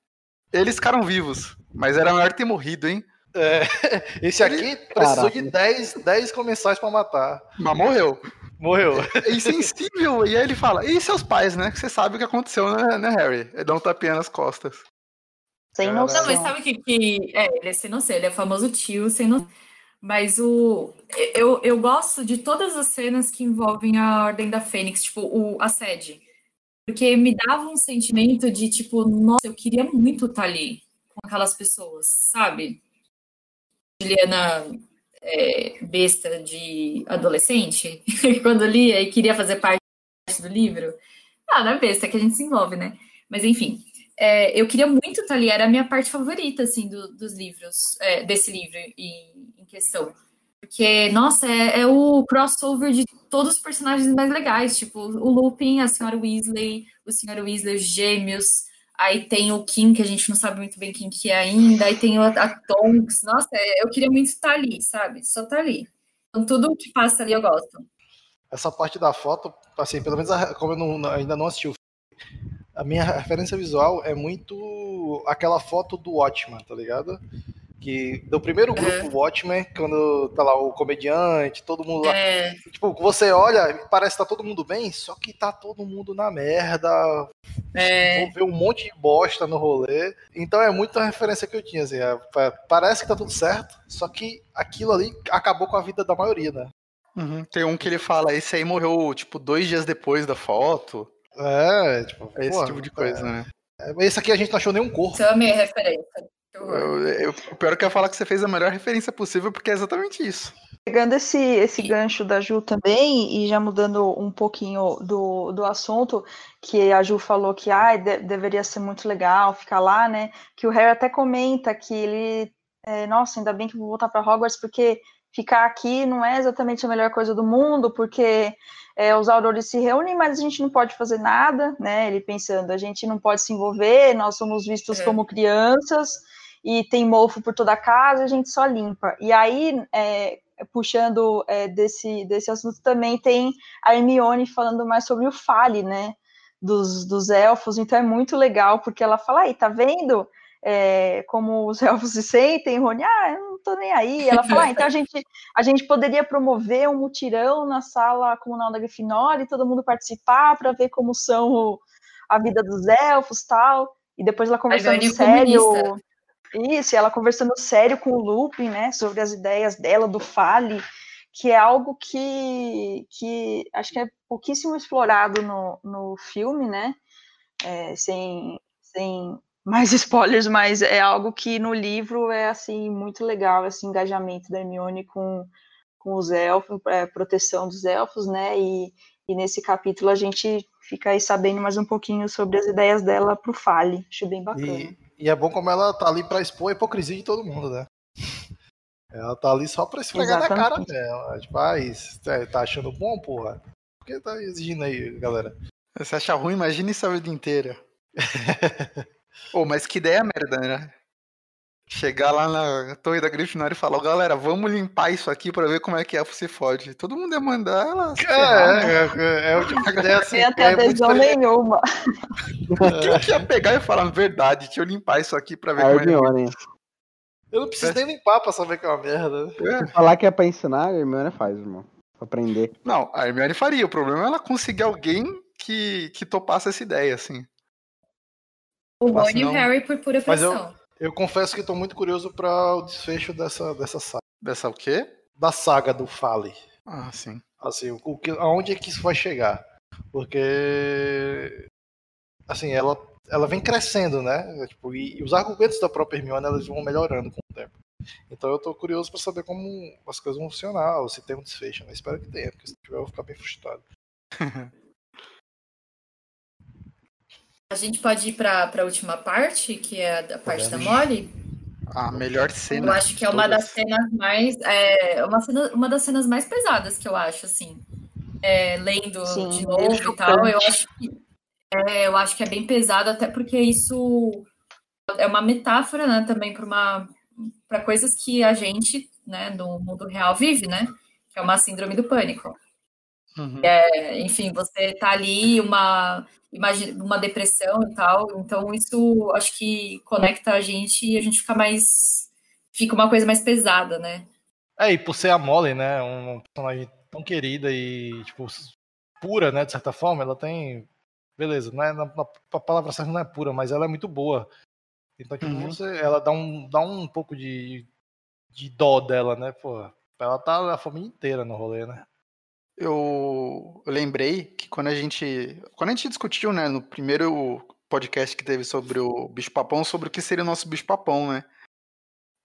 eles 0.52 0.76
ficaram 0.76 1.02
vivos. 1.02 1.56
Mas 1.74 1.96
era 1.98 2.12
melhor 2.12 2.32
ter 2.32 2.44
morrido, 2.44 2.88
hein? 2.88 3.04
É, 3.38 3.62
esse 4.26 4.42
aqui 4.42 4.76
precisou 4.76 5.30
Caraca. 5.30 5.30
de 5.30 5.50
10, 5.50 5.94
10 6.04 6.32
comensais 6.32 6.78
pra 6.78 6.90
matar. 6.90 7.42
Mas 7.58 7.76
morreu. 7.76 8.20
Morreu. 8.58 8.94
É 9.24 9.30
insensível. 9.30 10.26
e 10.26 10.36
aí 10.36 10.42
ele 10.42 10.54
fala, 10.54 10.84
e 10.84 11.00
seus 11.00 11.22
pais, 11.22 11.56
né? 11.56 11.70
Que 11.70 11.78
você 11.78 11.88
sabe 11.88 12.16
o 12.16 12.18
que 12.18 12.24
aconteceu, 12.24 12.70
né, 12.74 12.98
né 12.98 13.10
Harry? 13.10 13.48
Ele 13.54 13.64
dá 13.64 13.74
um 13.74 13.80
tapinha 13.80 14.14
nas 14.14 14.28
costas. 14.28 14.76
Sem 15.74 15.92
noção. 15.92 16.22
Não, 16.22 16.26
mas 16.26 16.40
sabe 16.40 16.62
que, 16.62 16.74
que 16.74 17.32
é, 17.34 17.56
ele 17.56 17.68
é 17.68 17.72
sem 17.72 17.90
noção, 17.90 18.16
ele 18.16 18.26
é 18.26 18.30
o 18.30 18.32
famoso 18.32 18.68
tio 18.70 19.08
sem 19.08 19.28
noção. 19.28 19.48
Mas 20.00 20.38
o 20.38 20.92
eu, 21.34 21.60
eu 21.62 21.78
gosto 21.80 22.24
de 22.24 22.38
todas 22.38 22.76
as 22.76 22.88
cenas 22.88 23.30
que 23.30 23.44
envolvem 23.44 23.96
a 23.96 24.24
Ordem 24.24 24.48
da 24.48 24.60
Fênix, 24.60 25.04
tipo, 25.04 25.20
o, 25.22 25.60
a 25.60 25.68
sede. 25.68 26.20
Porque 26.86 27.16
me 27.16 27.34
dava 27.34 27.68
um 27.68 27.76
sentimento 27.76 28.50
de, 28.50 28.70
tipo, 28.70 29.06
nossa, 29.06 29.46
eu 29.46 29.54
queria 29.54 29.84
muito 29.84 30.26
estar 30.26 30.44
ali 30.44 30.80
com 31.08 31.20
aquelas 31.26 31.54
pessoas, 31.54 32.06
sabe? 32.08 32.82
Juliana 34.00 34.64
é, 35.20 35.78
besta 35.82 36.42
de 36.42 37.04
adolescente, 37.08 38.02
quando 38.42 38.64
lia 38.64 39.00
e 39.02 39.10
queria 39.10 39.34
fazer 39.34 39.56
parte 39.56 39.80
do 40.40 40.48
livro. 40.48 40.94
Ah, 41.50 41.64
não 41.64 41.72
é 41.72 41.78
besta, 41.78 42.06
é 42.06 42.08
que 42.08 42.16
a 42.16 42.20
gente 42.20 42.36
se 42.36 42.44
envolve, 42.44 42.76
né? 42.76 42.96
Mas 43.28 43.42
enfim, 43.42 43.82
é, 44.16 44.58
eu 44.58 44.68
queria 44.68 44.86
muito 44.86 45.20
estar 45.20 45.34
ali, 45.34 45.48
era 45.48 45.64
a 45.64 45.68
minha 45.68 45.84
parte 45.84 46.10
favorita, 46.10 46.62
assim, 46.62 46.88
do, 46.88 47.08
dos 47.16 47.34
livros, 47.34 47.98
é, 48.00 48.24
desse 48.24 48.52
livro 48.52 48.78
em, 48.96 49.52
em, 49.58 49.64
questão. 49.64 50.12
Porque, 50.60 51.10
nossa, 51.10 51.46
é, 51.46 51.80
é, 51.80 51.86
o 51.86 52.24
crossover 52.24 52.92
de 52.92 53.04
todos 53.28 53.54
os 53.56 53.60
personagens 53.60 54.12
mais 54.14 54.30
legais, 54.30 54.78
tipo, 54.78 55.00
o 55.00 55.30
Lupin, 55.30 55.80
a 55.80 55.88
Senhora 55.88 56.16
Weasley, 56.16 56.86
o 57.04 57.10
Senhor 57.12 57.38
Weasley, 57.38 57.76
os 57.76 57.82
gêmeos, 57.82 58.67
aí 58.98 59.26
tem 59.28 59.52
o 59.52 59.64
Kim, 59.64 59.94
que 59.94 60.02
a 60.02 60.06
gente 60.06 60.28
não 60.28 60.36
sabe 60.36 60.58
muito 60.58 60.78
bem 60.78 60.92
quem 60.92 61.08
que 61.08 61.30
é 61.30 61.38
ainda, 61.38 61.84
aí 61.84 61.96
tem 61.96 62.18
a, 62.18 62.26
a 62.28 62.60
Tonks, 62.60 63.22
nossa, 63.22 63.48
é, 63.52 63.82
eu 63.82 63.90
queria 63.90 64.10
muito 64.10 64.26
estar 64.26 64.52
ali, 64.52 64.82
sabe? 64.82 65.24
Só 65.24 65.44
estar 65.44 65.58
ali. 65.58 65.88
Então, 66.30 66.44
tudo 66.44 66.76
que 66.76 66.92
passa 66.92 67.22
ali 67.22 67.32
eu 67.32 67.40
gosto. 67.40 67.78
Essa 68.50 68.70
parte 68.72 68.98
da 68.98 69.12
foto, 69.12 69.52
assim, 69.78 70.02
pelo 70.02 70.16
menos 70.16 70.30
como 70.54 70.72
eu 70.72 70.76
não, 70.76 71.10
ainda 71.10 71.36
não 71.36 71.46
assisti 71.46 71.68
o 71.68 71.74
a 72.78 72.84
minha 72.84 73.02
referência 73.02 73.56
visual 73.56 74.04
é 74.04 74.14
muito 74.14 75.24
aquela 75.26 75.58
foto 75.58 75.96
do 75.96 76.12
Watchman, 76.12 76.60
tá 76.60 76.76
ligado? 76.76 77.18
Que 77.80 78.18
do 78.28 78.40
primeiro 78.40 78.74
grupo 78.74 78.90
é. 78.90 79.10
Watchmen, 79.12 79.64
quando 79.76 80.30
tá 80.30 80.42
lá 80.42 80.54
o 80.54 80.72
comediante, 80.72 81.62
todo 81.62 81.84
mundo 81.84 82.06
lá. 82.06 82.16
É. 82.16 82.54
Tipo, 82.72 82.92
você 82.94 83.30
olha, 83.30 83.86
parece 83.88 84.16
que 84.16 84.22
tá 84.22 84.28
todo 84.28 84.42
mundo 84.42 84.64
bem, 84.64 84.90
só 84.90 85.14
que 85.14 85.32
tá 85.32 85.52
todo 85.52 85.86
mundo 85.86 86.12
na 86.12 86.30
merda. 86.30 86.90
É. 87.74 88.24
Vou 88.24 88.32
ver 88.32 88.42
um 88.42 88.50
monte 88.50 88.84
de 88.84 89.00
bosta 89.00 89.46
no 89.46 89.58
rolê. 89.58 90.12
Então 90.34 90.60
é 90.60 90.70
muita 90.70 91.04
referência 91.04 91.46
que 91.46 91.56
eu 91.56 91.62
tinha, 91.62 91.84
assim. 91.84 91.98
É, 91.98 92.18
parece 92.68 93.02
que 93.02 93.08
tá 93.08 93.14
tudo 93.14 93.30
certo, 93.30 93.78
só 93.86 94.08
que 94.08 94.42
aquilo 94.52 94.92
ali 94.92 95.12
acabou 95.30 95.68
com 95.68 95.76
a 95.76 95.82
vida 95.82 96.04
da 96.04 96.16
maioria, 96.16 96.50
né? 96.50 96.68
Uhum. 97.16 97.44
Tem 97.44 97.64
um 97.64 97.76
que 97.76 97.88
ele 97.88 97.98
fala, 97.98 98.32
esse 98.34 98.56
aí 98.56 98.64
morreu, 98.64 99.12
tipo, 99.14 99.38
dois 99.38 99.66
dias 99.66 99.84
depois 99.84 100.26
da 100.26 100.34
foto. 100.34 101.08
É, 101.36 102.04
tipo, 102.04 102.32
é 102.36 102.46
esse 102.46 102.64
tipo 102.64 102.80
de 102.80 102.90
coisa, 102.90 103.20
é. 103.20 103.22
né? 103.22 103.46
É, 103.80 103.92
esse 104.04 104.18
aqui 104.18 104.32
a 104.32 104.36
gente 104.36 104.50
não 104.50 104.56
achou 104.56 104.72
nenhum 104.72 104.90
corpo. 104.90 105.14
Isso 105.14 105.22
é 105.22 105.30
a 105.30 105.36
minha 105.36 105.54
referência. 105.54 106.04
Eu, 106.60 107.08
eu, 107.08 107.34
o 107.52 107.56
pior 107.56 107.72
é 107.72 107.76
que 107.76 107.84
eu 107.84 107.86
ia 107.86 107.90
falar 107.90 108.08
que 108.08 108.16
você 108.16 108.24
fez 108.24 108.42
a 108.42 108.48
melhor 108.48 108.70
referência 108.70 109.12
possível, 109.12 109.52
porque 109.52 109.70
é 109.70 109.74
exatamente 109.74 110.26
isso. 110.26 110.52
Pegando 110.84 111.14
esse, 111.14 111.38
esse 111.38 111.82
gancho 111.82 112.24
da 112.24 112.40
Ju 112.40 112.62
também, 112.62 113.44
e 113.44 113.48
já 113.48 113.60
mudando 113.60 114.18
um 114.18 114.30
pouquinho 114.30 114.96
do, 115.02 115.52
do 115.52 115.64
assunto, 115.64 116.24
que 116.62 116.92
a 116.92 117.02
Ju 117.02 117.18
falou 117.18 117.54
que 117.54 117.70
ah, 117.70 117.96
de, 117.96 118.18
deveria 118.18 118.64
ser 118.64 118.80
muito 118.80 119.06
legal 119.06 119.54
ficar 119.54 119.80
lá, 119.80 120.08
né? 120.08 120.30
Que 120.56 120.66
o 120.66 120.70
Harry 120.70 120.90
até 120.90 121.08
comenta 121.08 121.74
que 121.74 121.94
ele. 121.94 122.52
É, 122.86 123.06
Nossa, 123.06 123.38
ainda 123.38 123.52
bem 123.52 123.68
que 123.68 123.76
vou 123.76 123.88
voltar 123.88 124.08
para 124.08 124.22
Hogwarts, 124.22 124.58
porque 124.58 125.00
ficar 125.34 125.66
aqui 125.66 126.06
não 126.06 126.24
é 126.24 126.38
exatamente 126.38 126.86
a 126.86 126.88
melhor 126.88 127.10
coisa 127.10 127.34
do 127.34 127.44
mundo, 127.44 127.92
porque 127.92 128.52
é, 128.96 129.14
os 129.14 129.28
aurores 129.28 129.68
se 129.68 129.78
reúnem, 129.78 130.16
mas 130.16 130.38
a 130.38 130.42
gente 130.42 130.62
não 130.62 130.70
pode 130.70 130.96
fazer 130.96 131.18
nada, 131.18 131.76
né? 131.78 132.06
Ele 132.08 132.20
pensando, 132.20 132.70
a 132.70 132.78
gente 132.78 133.06
não 133.06 133.18
pode 133.18 133.42
se 133.42 133.52
envolver, 133.52 134.14
nós 134.14 134.36
somos 134.36 134.64
vistos 134.64 135.00
é. 135.00 135.04
como 135.04 135.26
crianças 135.26 136.14
e 136.64 136.84
tem 136.84 137.06
mofo 137.06 137.40
por 137.42 137.54
toda 137.54 137.72
a 137.72 137.76
casa, 137.76 138.24
a 138.24 138.26
gente 138.26 138.48
só 138.48 138.66
limpa. 138.66 139.16
E 139.20 139.32
aí, 139.32 139.82
é, 139.94 140.38
puxando 140.72 141.44
é, 141.48 141.68
desse, 141.68 142.24
desse 142.26 142.50
assunto, 142.50 142.82
também 142.82 143.18
tem 143.18 143.52
a 143.84 143.94
Hermione 143.94 144.46
falando 144.46 144.86
mais 144.86 145.04
sobre 145.04 145.26
o 145.26 145.32
Fale, 145.32 145.82
né? 145.82 146.14
Dos, 146.60 147.06
dos 147.06 147.30
elfos, 147.30 147.78
então 147.78 147.98
é 147.98 148.02
muito 148.02 148.36
legal, 148.36 148.80
porque 148.80 149.04
ela 149.04 149.16
fala, 149.16 149.42
aí, 149.42 149.54
tá 149.54 149.68
vendo? 149.68 150.26
é, 150.62 151.22
como 151.28 151.68
os 151.68 151.80
elfos 151.82 152.12
se 152.12 152.22
sentem, 152.22 152.78
Rony, 152.78 153.02
ah, 153.02 153.32
eu 153.32 153.50
não 153.50 153.58
tô 153.62 153.74
nem 153.76 153.92
aí. 153.92 154.28
Ela 154.28 154.42
fala, 154.44 154.64
ah, 154.64 154.70
então 154.70 154.86
a 154.86 154.90
gente, 154.90 155.22
a 155.56 155.62
gente 155.62 155.84
poderia 155.86 156.24
promover 156.24 156.88
um 156.88 156.96
mutirão 156.96 157.66
na 157.66 157.80
sala 157.80 158.36
comunal 158.36 158.72
da 158.72 158.78
Grifinória 158.78 159.42
e 159.42 159.48
todo 159.48 159.66
mundo 159.66 159.82
participar 159.82 160.56
para 160.56 160.72
ver 160.72 160.88
como 160.88 161.14
são 161.14 161.78
a 162.28 162.38
vida 162.38 162.62
dos 162.62 162.86
elfos 162.86 163.44
tal. 163.44 163.96
E 164.16 164.24
depois 164.24 164.48
ela 164.48 164.58
conversando 164.58 165.00
sério. 165.14 165.62
Comunista. 165.62 166.07
Isso, 166.54 166.96
ela 166.96 167.10
conversando 167.10 167.52
sério 167.56 167.98
com 167.98 168.10
o 168.10 168.20
Lupin, 168.20 168.68
né, 168.68 168.92
sobre 168.92 169.20
as 169.20 169.32
ideias 169.32 169.76
dela, 169.76 170.08
do 170.08 170.18
Fale, 170.18 170.82
que 171.32 171.50
é 171.50 171.56
algo 171.56 171.94
que, 171.94 173.06
que 173.10 173.64
acho 173.74 173.92
que 173.92 173.98
é 173.98 174.06
pouquíssimo 174.28 174.74
explorado 174.74 175.42
no, 175.42 175.78
no 175.84 176.16
filme, 176.16 176.68
né, 176.68 176.94
é, 177.64 177.94
sem, 177.96 178.58
sem 178.80 179.38
mais 179.64 179.92
spoilers, 179.92 180.46
mas 180.46 180.80
é 180.80 181.00
algo 181.00 181.32
que 181.32 181.58
no 181.58 181.74
livro 181.74 182.30
é 182.30 182.48
assim 182.48 182.90
muito 182.90 183.24
legal 183.24 183.66
esse 183.66 183.86
engajamento 183.86 184.50
da 184.50 184.60
Hermione 184.60 185.04
com, 185.04 185.46
com 185.98 186.14
os 186.14 186.30
elfos, 186.30 186.80
é, 186.86 187.06
proteção 187.06 187.68
dos 187.68 187.84
elfos, 187.84 188.26
né? 188.26 188.58
E, 188.58 188.92
e 189.28 189.34
nesse 189.34 189.60
capítulo 189.60 190.10
a 190.10 190.14
gente 190.14 190.66
fica 190.80 191.10
aí 191.10 191.20
sabendo 191.20 191.60
mais 191.60 191.76
um 191.76 191.84
pouquinho 191.84 192.28
sobre 192.28 192.58
as 192.58 192.66
ideias 192.66 193.02
dela 193.02 193.36
pro 193.36 193.52
Fale. 193.52 194.06
Acho 194.10 194.26
bem 194.26 194.42
bacana. 194.42 194.66
E, 194.66 194.98
e 195.18 195.28
é 195.28 195.34
bom 195.34 195.50
como 195.50 195.68
ela 195.68 195.92
tá 195.92 196.08
ali 196.08 196.22
para 196.22 196.40
expor 196.40 196.70
a 196.70 196.72
hipocrisia 196.72 197.16
de 197.16 197.22
todo 197.22 197.44
mundo, 197.44 197.68
né? 197.70 197.86
Ela 199.10 199.34
tá 199.34 199.50
ali 199.50 199.66
só 199.66 199.86
pra 199.86 200.00
esfregar 200.00 200.38
na 200.38 200.48
cara 200.48 200.78
dela. 200.84 201.38
Tipo, 201.40 201.58
ah, 201.58 201.78
isso, 201.78 202.20
tá 202.52 202.60
achando 202.60 202.92
bom, 202.92 203.18
porra? 203.18 203.60
Por 203.98 204.06
que 204.06 204.20
tá 204.20 204.40
exigindo 204.42 204.84
aí, 204.84 205.18
galera? 205.18 205.56
Você 205.98 206.16
acha 206.16 206.34
ruim? 206.34 206.54
Imagina 206.54 206.90
isso 206.90 207.06
a 207.06 207.10
vida 207.10 207.28
inteira. 207.28 207.76
Pô, 209.50 209.64
mas 209.64 209.86
que 209.86 209.98
ideia 209.98 210.22
merda, 210.22 210.58
né? 210.60 210.94
Chegar 211.90 212.32
lá 212.32 212.46
na 212.46 212.94
torre 212.96 213.18
da 213.18 213.30
Grifinória 213.30 213.72
e 213.72 213.76
falar, 213.76 214.02
galera, 214.02 214.36
vamos 214.36 214.70
limpar 214.70 215.10
isso 215.10 215.30
aqui 215.30 215.50
pra 215.50 215.66
ver 215.66 215.80
como 215.80 215.96
é 215.96 216.04
que 216.04 216.18
é 216.18 216.24
se 216.26 216.46
fode. 216.46 216.92
Todo 216.92 217.16
mundo 217.16 217.32
ia 217.32 217.40
mandar 217.40 217.86
ela. 217.86 218.14
É, 218.18 218.34
é, 218.34 219.10
é, 219.16 219.52
é, 219.52 219.56
o 219.56 219.66
tipo 219.66 219.82
de 219.82 219.98
ideia 219.98 220.18
assim. 220.18 220.42
Até 220.42 220.74
adesão 220.74 221.14
nenhuma. 221.14 221.80
Quem 223.02 223.20
que 223.20 223.30
ia 223.30 223.40
pegar 223.40 223.74
e 223.74 223.80
falar, 223.80 224.04
verdade, 224.10 224.66
deixa 224.66 224.82
eu 224.82 224.84
limpar 224.84 225.18
isso 225.18 225.34
aqui 225.34 225.56
pra 225.56 225.72
ver 225.72 225.82
a 225.82 225.88
como 225.88 226.00
Hermione. 226.00 226.44
é. 226.44 226.78
Eu 227.50 227.60
não 227.62 227.68
preciso 227.68 227.94
nem 227.94 228.04
limpar 228.04 228.40
pra 228.40 228.52
saber 228.52 228.76
que 228.76 228.84
é 228.84 228.88
uma 228.90 229.02
merda. 229.02 229.50
É. 229.58 229.86
Falar 229.86 230.16
que 230.18 230.26
é 230.26 230.30
pra 230.30 230.44
ensinar, 230.44 230.88
a 230.88 230.92
Hermione 230.92 231.30
faz, 231.30 231.56
irmão. 231.56 231.86
Pra 232.18 232.26
aprender. 232.26 232.70
Não, 232.84 233.10
a 233.14 233.26
Hermione 233.26 233.54
faria. 233.54 233.86
O 233.86 233.88
problema 233.88 234.24
é 234.24 234.26
ela 234.26 234.38
conseguir 234.38 234.82
alguém 234.82 235.24
que, 235.58 236.10
que 236.10 236.26
topasse 236.26 236.68
essa 236.68 236.82
ideia, 236.82 237.14
assim. 237.14 237.46
O 239.00 239.10
Rony 239.10 239.40
e 239.40 239.44
o 239.46 239.50
Harry 239.52 239.80
por 239.80 239.96
pura 239.98 240.20
pressão. 240.20 240.74
Eu, 241.00 241.12
confesso 241.12 241.54
que 241.54 241.60
estou 241.60 241.76
muito 241.76 241.94
curioso 241.94 242.32
para 242.32 242.76
o 242.76 242.82
desfecho 242.82 243.32
dessa, 243.32 243.74
dessa 243.74 244.00
saga. 244.00 244.22
Dessa 244.40 244.68
o 244.68 244.74
quê? 244.74 245.08
Da 245.36 245.52
saga 245.52 245.94
do 245.94 246.06
Fale. 246.06 246.54
Ah, 246.84 247.10
sim. 247.12 247.40
Assim, 247.60 247.90
o, 248.04 248.18
que, 248.18 248.30
aonde 248.30 248.72
é 248.72 248.74
que 248.74 248.90
isso 248.90 249.02
vai 249.02 249.14
chegar? 249.14 249.64
Porque 250.10 251.68
assim, 252.46 252.72
ela, 252.72 252.96
ela 253.28 253.46
vem 253.46 253.60
crescendo, 253.60 254.22
né? 254.22 254.66
Tipo, 254.66 254.94
e, 254.94 255.18
e, 255.18 255.22
os 255.22 255.32
argumentos 255.32 255.78
da 255.80 255.88
própria 255.88 256.18
Hermione 256.18 256.46
elas 256.46 256.66
vão 256.66 256.82
melhorando 256.82 257.30
com 257.30 257.40
o 257.50 257.54
tempo. 257.54 257.78
Então 258.30 258.50
eu 258.50 258.58
tô 258.58 258.74
curioso 258.74 259.10
para 259.10 259.20
saber 259.20 259.42
como 259.42 259.92
as 260.06 260.18
coisas 260.18 260.40
vão 260.40 260.50
funcionar, 260.50 261.00
ou 261.00 261.08
se 261.08 261.20
tem 261.22 261.36
um 261.36 261.42
desfecho. 261.42 261.84
Né? 261.84 261.92
Espero 261.92 262.20
que 262.20 262.30
tenha, 262.30 262.50
porque 262.50 262.68
se 262.68 262.76
tiver 262.82 262.96
eu 262.96 263.00
vou 263.00 263.08
ficar 263.08 263.22
bem 263.22 263.36
frustrado. 263.36 263.82
A 267.70 267.74
gente 267.74 267.98
pode 267.98 268.30
ir 268.30 268.32
para 268.32 268.70
a 268.78 268.84
última 268.84 269.14
parte, 269.18 269.74
que 269.74 270.00
é 270.00 270.20
a 270.32 270.38
parte 270.38 270.70
da 270.70 270.78
Molly. 270.78 271.28
A 271.94 272.10
melhor 272.10 272.50
cena. 272.50 272.86
Eu 272.86 272.92
acho 272.94 273.14
que 273.14 273.26
é 273.26 273.28
uma 273.28 273.46
das 273.46 273.66
cenas 273.66 274.10
mais. 274.10 274.56
É, 274.62 275.22
uma, 275.22 275.38
cena, 275.42 275.70
uma 275.74 275.86
das 275.86 276.02
cenas 276.02 276.26
mais 276.26 276.46
pesadas 276.46 276.96
que 276.96 277.06
eu 277.06 277.14
acho, 277.14 277.44
assim. 277.44 277.78
É, 278.40 278.78
lendo 278.78 279.24
Sim, 279.26 279.50
de 279.50 279.66
novo 279.66 279.94
e 279.94 280.16
tal, 280.16 280.46
eu 280.46 280.58
acho 280.66 280.88
que. 280.96 281.10
É, 281.74 282.06
eu 282.06 282.16
acho 282.16 282.38
que 282.38 282.42
é 282.42 282.48
bem 282.48 282.66
pesado, 282.66 283.10
até 283.10 283.28
porque 283.28 283.58
isso 283.58 284.30
é 285.18 285.26
uma 285.26 285.42
metáfora, 285.42 286.06
né, 286.06 286.24
também 286.26 286.54
para 286.54 286.64
uma 286.64 287.06
para 287.68 287.80
coisas 287.80 288.14
que 288.14 288.42
a 288.42 288.54
gente, 288.54 289.10
né, 289.26 289.50
no 289.50 289.78
mundo 289.78 290.08
real 290.08 290.34
vive, 290.34 290.66
né? 290.66 290.88
Que 291.30 291.38
é 291.38 291.42
uma 291.42 291.58
síndrome 291.58 291.94
do 291.94 292.04
pânico. 292.04 292.56
Uhum. 293.36 293.60
É, 293.62 294.18
enfim, 294.20 294.52
você 294.52 294.94
tá 294.94 295.10
ali, 295.10 295.60
uma, 295.60 296.26
imagina, 296.52 297.02
uma 297.02 297.18
depressão 297.18 297.80
e 297.82 297.94
tal, 297.94 298.40
então 298.40 298.72
isso 298.74 299.30
acho 299.34 299.56
que 299.56 300.00
conecta 300.00 300.52
a 300.52 300.60
gente 300.60 301.06
e 301.06 301.16
a 301.16 301.20
gente 301.20 301.40
fica 301.40 301.54
mais. 301.54 302.30
fica 302.72 302.94
uma 302.94 303.08
coisa 303.08 303.26
mais 303.26 303.40
pesada, 303.40 303.98
né? 303.98 304.26
É, 304.78 304.92
e 304.92 304.98
por 304.98 305.14
ser 305.14 305.30
a 305.30 305.38
Molly, 305.38 305.74
né, 305.74 306.00
um 306.02 306.40
personagem 306.40 306.88
tão 307.10 307.22
querida 307.22 307.70
e, 307.70 308.22
tipo, 308.24 308.46
pura, 309.20 309.50
né, 309.50 309.64
de 309.64 309.72
certa 309.72 309.92
forma, 309.92 310.22
ela 310.22 310.36
tem. 310.36 310.88
Beleza, 311.36 311.70
não 311.72 311.84
é, 311.84 311.90
a 312.52 312.60
palavra 312.60 312.90
certa 312.90 313.12
não 313.12 313.20
é 313.20 313.24
pura, 313.24 313.52
mas 313.52 313.70
ela 313.70 313.84
é 313.84 313.88
muito 313.88 314.08
boa. 314.08 314.48
Então, 315.18 315.38
tipo, 315.38 315.50
uhum. 315.50 315.66
você, 315.66 315.98
ela 315.98 316.20
dá 316.20 316.32
um, 316.32 316.68
dá 316.68 316.80
um 316.80 317.06
pouco 317.06 317.36
de 317.36 317.86
de 318.58 318.68
dó 318.68 319.00
dela, 319.00 319.36
né? 319.36 319.52
Pô, 319.52 319.88
ela 320.18 320.38
tá 320.38 320.74
a 320.74 320.78
família 320.78 321.06
inteira 321.06 321.44
no 321.44 321.56
rolê, 321.56 321.86
né? 321.86 322.04
Eu, 322.80 323.82
lembrei 323.86 324.44
que 324.44 324.68
quando 324.68 324.86
a 324.86 324.94
gente. 324.94 325.60
Quando 325.74 325.90
a 325.90 325.94
gente 325.94 326.08
discutiu, 326.08 326.52
né, 326.52 326.68
no 326.68 326.80
primeiro 326.80 327.66
podcast 327.88 328.36
que 328.36 328.44
teve 328.44 328.64
sobre 328.64 329.00
o 329.00 329.28
bicho-papão, 329.28 329.82
sobre 329.82 330.08
o 330.08 330.10
que 330.10 330.20
seria 330.22 330.44
o 330.44 330.46
nosso 330.46 330.68
bicho-papão, 330.68 331.32
né? 331.32 331.44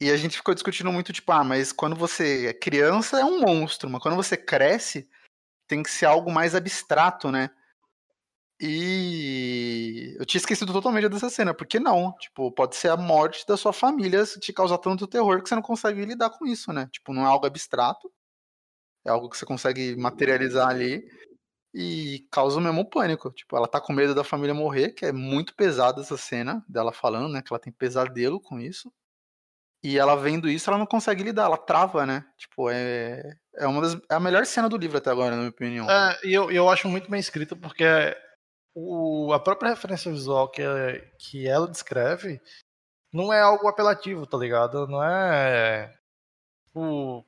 E 0.02 0.10
a 0.10 0.18
gente 0.18 0.38
ficou 0.38 0.54
discutindo 0.54 0.92
muito, 0.92 1.14
tipo, 1.14 1.32
ah, 1.32 1.44
mas 1.44 1.72
quando 1.72 1.96
você 1.96 2.48
é 2.48 2.54
criança 2.54 3.20
é 3.20 3.24
um 3.26 3.42
monstro, 3.42 3.90
mas 3.90 4.02
quando 4.02 4.16
você 4.16 4.36
cresce, 4.36 5.08
tem 5.68 5.84
que 5.84 5.90
ser 5.90 6.08
algo 6.08 6.32
mais 6.32 6.56
abstrato, 6.56 7.32
né? 7.32 7.50
E 8.60 10.16
eu 10.18 10.26
tinha 10.26 10.40
esquecido 10.40 10.74
totalmente 10.74 11.10
dessa 11.10 11.30
cena, 11.30 11.54
porque 11.54 11.80
não, 11.80 12.14
tipo, 12.14 12.52
pode 12.52 12.76
ser 12.76 12.90
a 12.90 12.98
morte 12.98 13.46
da 13.46 13.58
sua 13.58 13.74
família 13.74 14.26
te 14.26 14.54
causar 14.54 14.78
tanto 14.78 15.08
terror 15.08 15.42
que 15.44 15.50
você 15.50 15.56
não 15.56 15.62
consegue 15.62 16.06
lidar 16.06 16.32
com 16.32 16.46
isso, 16.46 16.72
né? 16.74 16.88
Tipo, 16.92 17.14
não 17.14 17.24
é 17.24 17.28
algo 17.28 17.46
abstrato, 17.46 18.12
é 19.06 19.10
algo 19.10 19.30
que 19.30 19.38
você 19.38 19.46
consegue 19.46 19.96
materializar 19.96 20.70
ali 20.70 21.04
e 21.74 22.28
causa 22.32 22.60
o 22.60 22.62
mesmo 22.62 22.88
pânico. 22.90 23.32
Tipo, 23.32 23.58
ela 23.58 23.68
tá 23.68 23.82
com 23.82 23.92
medo 23.92 24.14
da 24.14 24.24
família 24.24 24.54
morrer, 24.54 24.92
que 24.92 25.06
é 25.06 25.12
muito 25.12 25.56
pesada 25.56 26.02
essa 26.02 26.18
cena 26.18 26.64
dela 26.68 26.94
falando, 26.94 27.32
né? 27.32 27.42
Que 27.42 27.52
ela 27.52 27.60
tem 27.60 27.74
pesadelo 27.74 28.40
com 28.40 28.60
isso. 28.60 28.92
E 29.84 29.98
ela 29.98 30.16
vendo 30.16 30.50
isso, 30.50 30.70
ela 30.70 30.80
não 30.80 30.86
consegue 30.86 31.24
lidar, 31.24 31.44
ela 31.44 31.58
trava, 31.58 32.06
né? 32.06 32.26
Tipo, 32.38 32.70
é, 32.70 33.38
é 33.56 33.68
uma 33.68 33.82
das. 33.82 33.96
É 34.10 34.16
a 34.16 34.20
melhor 34.20 34.46
cena 34.46 34.70
do 34.70 34.78
livro 34.78 34.98
até 34.98 35.10
agora, 35.10 35.32
na 35.32 35.38
minha 35.38 35.50
opinião. 35.50 35.90
É, 35.90 36.20
e 36.24 36.34
eu, 36.34 36.50
eu 36.50 36.70
acho 36.70 36.88
muito 36.88 37.12
bem 37.12 37.20
escrito, 37.20 37.58
porque 37.58 37.84
o, 38.74 39.34
a 39.34 39.40
própria 39.42 39.72
referência 39.72 40.10
visual 40.10 40.50
que, 40.50 40.62
que 41.20 41.48
ela 41.48 41.68
descreve 41.68 42.40
não 43.12 43.34
é 43.34 43.42
algo 43.42 43.68
apelativo, 43.68 44.26
tá 44.26 44.38
ligado? 44.38 44.88
Não 44.88 45.04
é. 45.04 45.94
O, 46.74 47.22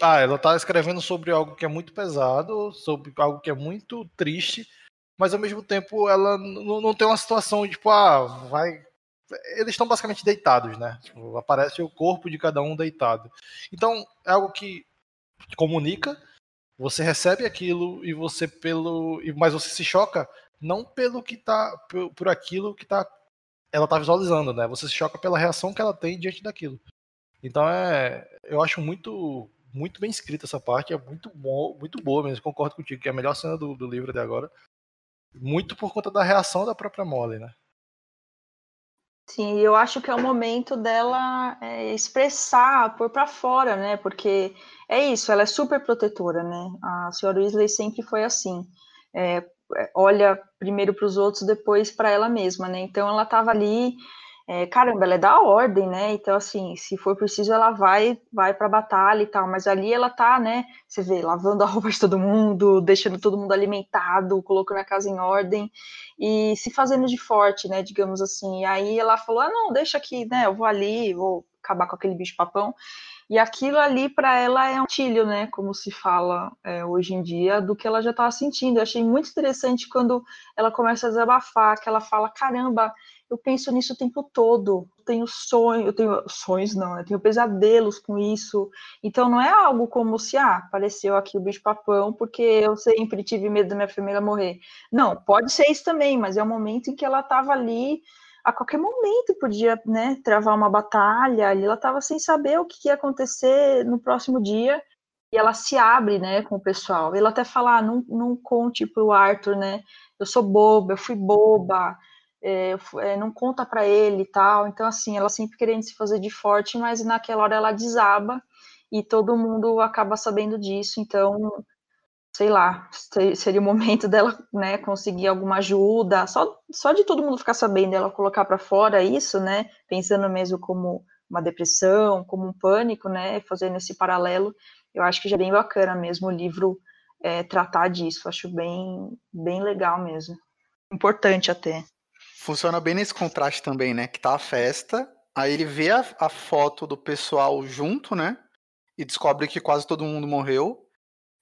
ah, 0.00 0.20
ela 0.20 0.38
tá 0.38 0.56
escrevendo 0.56 1.00
sobre 1.00 1.30
algo 1.30 1.54
que 1.54 1.64
é 1.64 1.68
muito 1.68 1.92
pesado, 1.92 2.72
sobre 2.72 3.12
algo 3.16 3.40
que 3.40 3.50
é 3.50 3.54
muito 3.54 4.04
triste, 4.16 4.68
mas 5.18 5.34
ao 5.34 5.40
mesmo 5.40 5.62
tempo 5.62 6.08
ela 6.08 6.38
não 6.38 6.94
tem 6.94 7.06
uma 7.06 7.16
situação 7.16 7.64
de, 7.64 7.72
tipo, 7.72 7.90
ah, 7.90 8.26
vai. 8.48 8.84
Eles 9.56 9.70
estão 9.70 9.86
basicamente 9.86 10.24
deitados, 10.24 10.78
né? 10.78 10.98
Tipo, 11.02 11.36
aparece 11.36 11.82
o 11.82 11.90
corpo 11.90 12.30
de 12.30 12.38
cada 12.38 12.62
um 12.62 12.74
deitado. 12.76 13.30
Então, 13.72 14.06
é 14.26 14.30
algo 14.30 14.52
que 14.52 14.86
comunica, 15.56 16.20
você 16.78 17.02
recebe 17.02 17.44
aquilo 17.44 18.04
e 18.04 18.14
você 18.14 18.46
pelo. 18.46 19.20
Mas 19.36 19.52
você 19.52 19.68
se 19.68 19.84
choca 19.84 20.28
não 20.60 20.84
pelo 20.84 21.22
que 21.22 21.36
tá. 21.36 21.76
por, 21.90 22.14
por 22.14 22.28
aquilo 22.28 22.74
que 22.74 22.86
tá. 22.86 23.06
Ela 23.72 23.88
tá 23.88 23.98
visualizando, 23.98 24.52
né? 24.52 24.66
Você 24.68 24.86
se 24.88 24.94
choca 24.94 25.18
pela 25.18 25.38
reação 25.38 25.74
que 25.74 25.82
ela 25.82 25.92
tem 25.92 26.18
diante 26.18 26.42
daquilo. 26.42 26.80
Então 27.42 27.68
é. 27.68 28.26
Eu 28.44 28.62
acho 28.62 28.80
muito 28.80 29.50
muito 29.72 30.00
bem 30.00 30.10
escrita 30.10 30.46
essa 30.46 30.60
parte, 30.60 30.92
é 30.92 30.98
muito 30.98 31.30
bom, 31.34 31.76
muito 31.78 32.02
boa 32.02 32.22
mesmo, 32.22 32.42
concordo 32.42 32.76
contigo, 32.76 33.00
que 33.00 33.08
é 33.08 33.12
a 33.12 33.14
melhor 33.14 33.34
cena 33.34 33.56
do, 33.56 33.74
do 33.74 33.86
livro 33.86 34.10
até 34.10 34.20
agora. 34.20 34.50
Muito 35.34 35.76
por 35.76 35.92
conta 35.92 36.10
da 36.10 36.22
reação 36.22 36.64
da 36.64 36.74
própria 36.74 37.04
Molly, 37.04 37.38
né? 37.38 37.52
Sim, 39.28 39.58
eu 39.60 39.76
acho 39.76 40.00
que 40.00 40.10
é 40.10 40.14
o 40.14 40.22
momento 40.22 40.74
dela 40.74 41.58
é, 41.60 41.92
expressar, 41.92 42.96
pôr 42.96 43.10
para 43.10 43.26
fora, 43.26 43.76
né? 43.76 43.96
Porque 43.98 44.54
é 44.88 45.06
isso, 45.06 45.30
ela 45.30 45.42
é 45.42 45.46
super 45.46 45.84
protetora, 45.84 46.42
né? 46.42 46.70
A 46.82 47.12
senhora 47.12 47.38
Weasley 47.38 47.68
sempre 47.68 48.02
foi 48.02 48.24
assim. 48.24 48.66
É, 49.14 49.44
olha 49.94 50.40
primeiro 50.58 50.94
para 50.94 51.04
os 51.04 51.18
outros, 51.18 51.46
depois 51.46 51.90
para 51.90 52.10
ela 52.10 52.28
mesma, 52.28 52.68
né? 52.68 52.80
Então 52.80 53.06
ela 53.06 53.24
estava 53.24 53.50
ali 53.50 53.96
é, 54.50 54.66
caramba, 54.66 55.04
ela 55.04 55.16
é 55.16 55.18
da 55.18 55.42
ordem, 55.42 55.86
né? 55.86 56.12
Então, 56.14 56.34
assim, 56.34 56.74
se 56.74 56.96
for 56.96 57.14
preciso, 57.14 57.52
ela 57.52 57.70
vai 57.70 58.18
vai 58.32 58.54
para 58.54 58.66
a 58.66 58.70
batalha 58.70 59.22
e 59.22 59.26
tal. 59.26 59.46
Mas 59.46 59.66
ali 59.66 59.92
ela 59.92 60.08
tá, 60.08 60.40
né? 60.40 60.64
Você 60.88 61.02
vê, 61.02 61.20
lavando 61.20 61.62
a 61.62 61.66
roupa 61.66 61.90
de 61.90 62.00
todo 62.00 62.18
mundo, 62.18 62.80
deixando 62.80 63.20
todo 63.20 63.36
mundo 63.36 63.52
alimentado, 63.52 64.42
colocando 64.42 64.78
a 64.78 64.84
casa 64.86 65.10
em 65.10 65.18
ordem 65.18 65.70
e 66.18 66.56
se 66.56 66.70
fazendo 66.70 67.06
de 67.06 67.18
forte, 67.18 67.68
né? 67.68 67.82
Digamos 67.82 68.22
assim. 68.22 68.62
E 68.62 68.64
aí 68.64 68.98
ela 68.98 69.18
falou: 69.18 69.42
ah, 69.42 69.50
não, 69.50 69.70
deixa 69.70 69.98
aqui, 69.98 70.24
né? 70.24 70.46
Eu 70.46 70.54
vou 70.54 70.64
ali, 70.64 71.12
vou 71.12 71.44
acabar 71.62 71.86
com 71.86 71.96
aquele 71.96 72.14
bicho-papão. 72.14 72.74
E 73.28 73.38
aquilo 73.38 73.76
ali 73.78 74.08
para 74.08 74.38
ela 74.38 74.70
é 74.70 74.80
um 74.80 74.86
tilho, 74.86 75.26
né? 75.26 75.46
Como 75.48 75.74
se 75.74 75.90
fala 75.90 76.50
é, 76.64 76.82
hoje 76.86 77.12
em 77.12 77.22
dia, 77.22 77.60
do 77.60 77.76
que 77.76 77.86
ela 77.86 78.00
já 78.00 78.12
estava 78.12 78.30
sentindo. 78.30 78.78
Eu 78.78 78.82
achei 78.82 79.04
muito 79.04 79.28
interessante 79.28 79.86
quando 79.90 80.24
ela 80.56 80.70
começa 80.70 81.06
a 81.06 81.10
desabafar, 81.10 81.78
que 81.78 81.86
ela 81.86 82.00
fala: 82.00 82.30
caramba 82.30 82.90
eu 83.30 83.38
penso 83.38 83.70
nisso 83.72 83.92
o 83.92 83.96
tempo 83.96 84.22
todo. 84.22 84.88
Tenho 85.04 85.26
sonhos, 85.26 85.86
eu 85.86 85.92
tenho 85.92 86.22
sonhos 86.28 86.74
não, 86.74 86.98
eu 86.98 87.04
tenho 87.04 87.20
pesadelos 87.20 87.98
com 87.98 88.18
isso. 88.18 88.70
Então 89.02 89.28
não 89.28 89.40
é 89.40 89.50
algo 89.50 89.86
como 89.86 90.18
se 90.18 90.36
ah, 90.36 90.56
apareceu 90.56 91.16
aqui 91.16 91.36
o 91.36 91.40
bicho 91.40 91.62
papão 91.62 92.12
porque 92.12 92.42
eu 92.42 92.76
sempre 92.76 93.22
tive 93.22 93.50
medo 93.50 93.70
da 93.70 93.76
minha 93.76 93.88
família 93.88 94.20
morrer. 94.20 94.58
Não, 94.90 95.16
pode 95.16 95.52
ser 95.52 95.70
isso 95.70 95.84
também, 95.84 96.18
mas 96.18 96.36
é 96.36 96.42
o 96.42 96.46
momento 96.46 96.90
em 96.90 96.96
que 96.96 97.04
ela 97.04 97.20
estava 97.20 97.52
ali 97.52 98.00
a 98.48 98.52
qualquer 98.52 98.78
momento 98.78 99.34
podia, 99.38 99.78
né, 99.84 100.18
travar 100.24 100.56
uma 100.56 100.70
batalha, 100.70 101.50
ali 101.50 101.64
ela 101.64 101.74
estava 101.74 102.00
sem 102.00 102.18
saber 102.18 102.58
o 102.58 102.64
que 102.64 102.88
ia 102.88 102.94
acontecer 102.94 103.84
no 103.84 103.98
próximo 103.98 104.42
dia, 104.42 104.82
e 105.30 105.36
ela 105.36 105.52
se 105.52 105.76
abre, 105.76 106.18
né, 106.18 106.42
com 106.42 106.56
o 106.56 106.60
pessoal. 106.60 107.14
Ela 107.14 107.28
até 107.28 107.44
fala, 107.44 107.76
ah, 107.76 107.82
não, 107.82 108.02
não 108.08 108.34
conte 108.34 108.86
pro 108.86 109.12
Arthur, 109.12 109.54
né, 109.56 109.82
eu 110.18 110.24
sou 110.24 110.42
boba, 110.42 110.94
eu 110.94 110.96
fui 110.96 111.14
boba, 111.14 111.94
é, 112.42 112.76
é, 113.00 113.16
não 113.16 113.32
conta 113.32 113.64
para 113.66 113.86
ele 113.86 114.22
e 114.22 114.26
tal. 114.26 114.68
Então, 114.68 114.86
assim, 114.86 115.16
ela 115.16 115.28
sempre 115.28 115.56
querendo 115.56 115.82
se 115.82 115.94
fazer 115.94 116.18
de 116.20 116.30
forte, 116.30 116.78
mas 116.78 117.04
naquela 117.04 117.42
hora 117.42 117.56
ela 117.56 117.72
desaba 117.72 118.42
e 118.90 119.02
todo 119.02 119.36
mundo 119.36 119.80
acaba 119.80 120.16
sabendo 120.16 120.58
disso. 120.58 121.00
Então, 121.00 121.52
sei 122.34 122.48
lá, 122.48 122.88
seria 123.36 123.60
o 123.60 123.64
momento 123.64 124.06
dela, 124.08 124.38
né, 124.52 124.78
conseguir 124.78 125.26
alguma 125.28 125.56
ajuda. 125.58 126.26
Só, 126.26 126.58
só 126.72 126.92
de 126.92 127.04
todo 127.04 127.22
mundo 127.22 127.38
ficar 127.38 127.54
sabendo, 127.54 127.94
ela 127.94 128.10
colocar 128.10 128.44
para 128.44 128.58
fora 128.58 129.02
isso, 129.02 129.40
né, 129.40 129.70
pensando 129.88 130.28
mesmo 130.28 130.58
como 130.58 131.04
uma 131.30 131.42
depressão, 131.42 132.24
como 132.24 132.46
um 132.46 132.52
pânico, 132.52 133.08
né, 133.08 133.40
fazendo 133.40 133.76
esse 133.76 133.94
paralelo. 133.96 134.54
Eu 134.94 135.02
acho 135.02 135.20
que 135.20 135.28
já 135.28 135.36
é 135.36 135.38
bem 135.38 135.52
bacana 135.52 135.94
mesmo 135.94 136.28
o 136.28 136.30
livro 136.30 136.78
é, 137.22 137.42
tratar 137.42 137.88
disso. 137.88 138.28
Acho 138.28 138.48
bem, 138.48 139.10
bem 139.32 139.62
legal 139.62 140.02
mesmo. 140.02 140.36
Importante 140.90 141.50
até 141.50 141.84
funciona 142.48 142.80
bem 142.80 142.94
nesse 142.94 143.12
contraste 143.12 143.62
também, 143.62 143.92
né? 143.92 144.06
Que 144.06 144.18
tá 144.18 144.34
a 144.34 144.38
festa, 144.38 145.06
aí 145.34 145.52
ele 145.52 145.66
vê 145.66 145.90
a, 145.90 146.02
a 146.18 146.30
foto 146.30 146.86
do 146.86 146.96
pessoal 146.96 147.62
junto, 147.66 148.16
né? 148.16 148.38
E 148.96 149.04
descobre 149.04 149.46
que 149.46 149.60
quase 149.60 149.86
todo 149.86 150.02
mundo 150.02 150.26
morreu. 150.26 150.82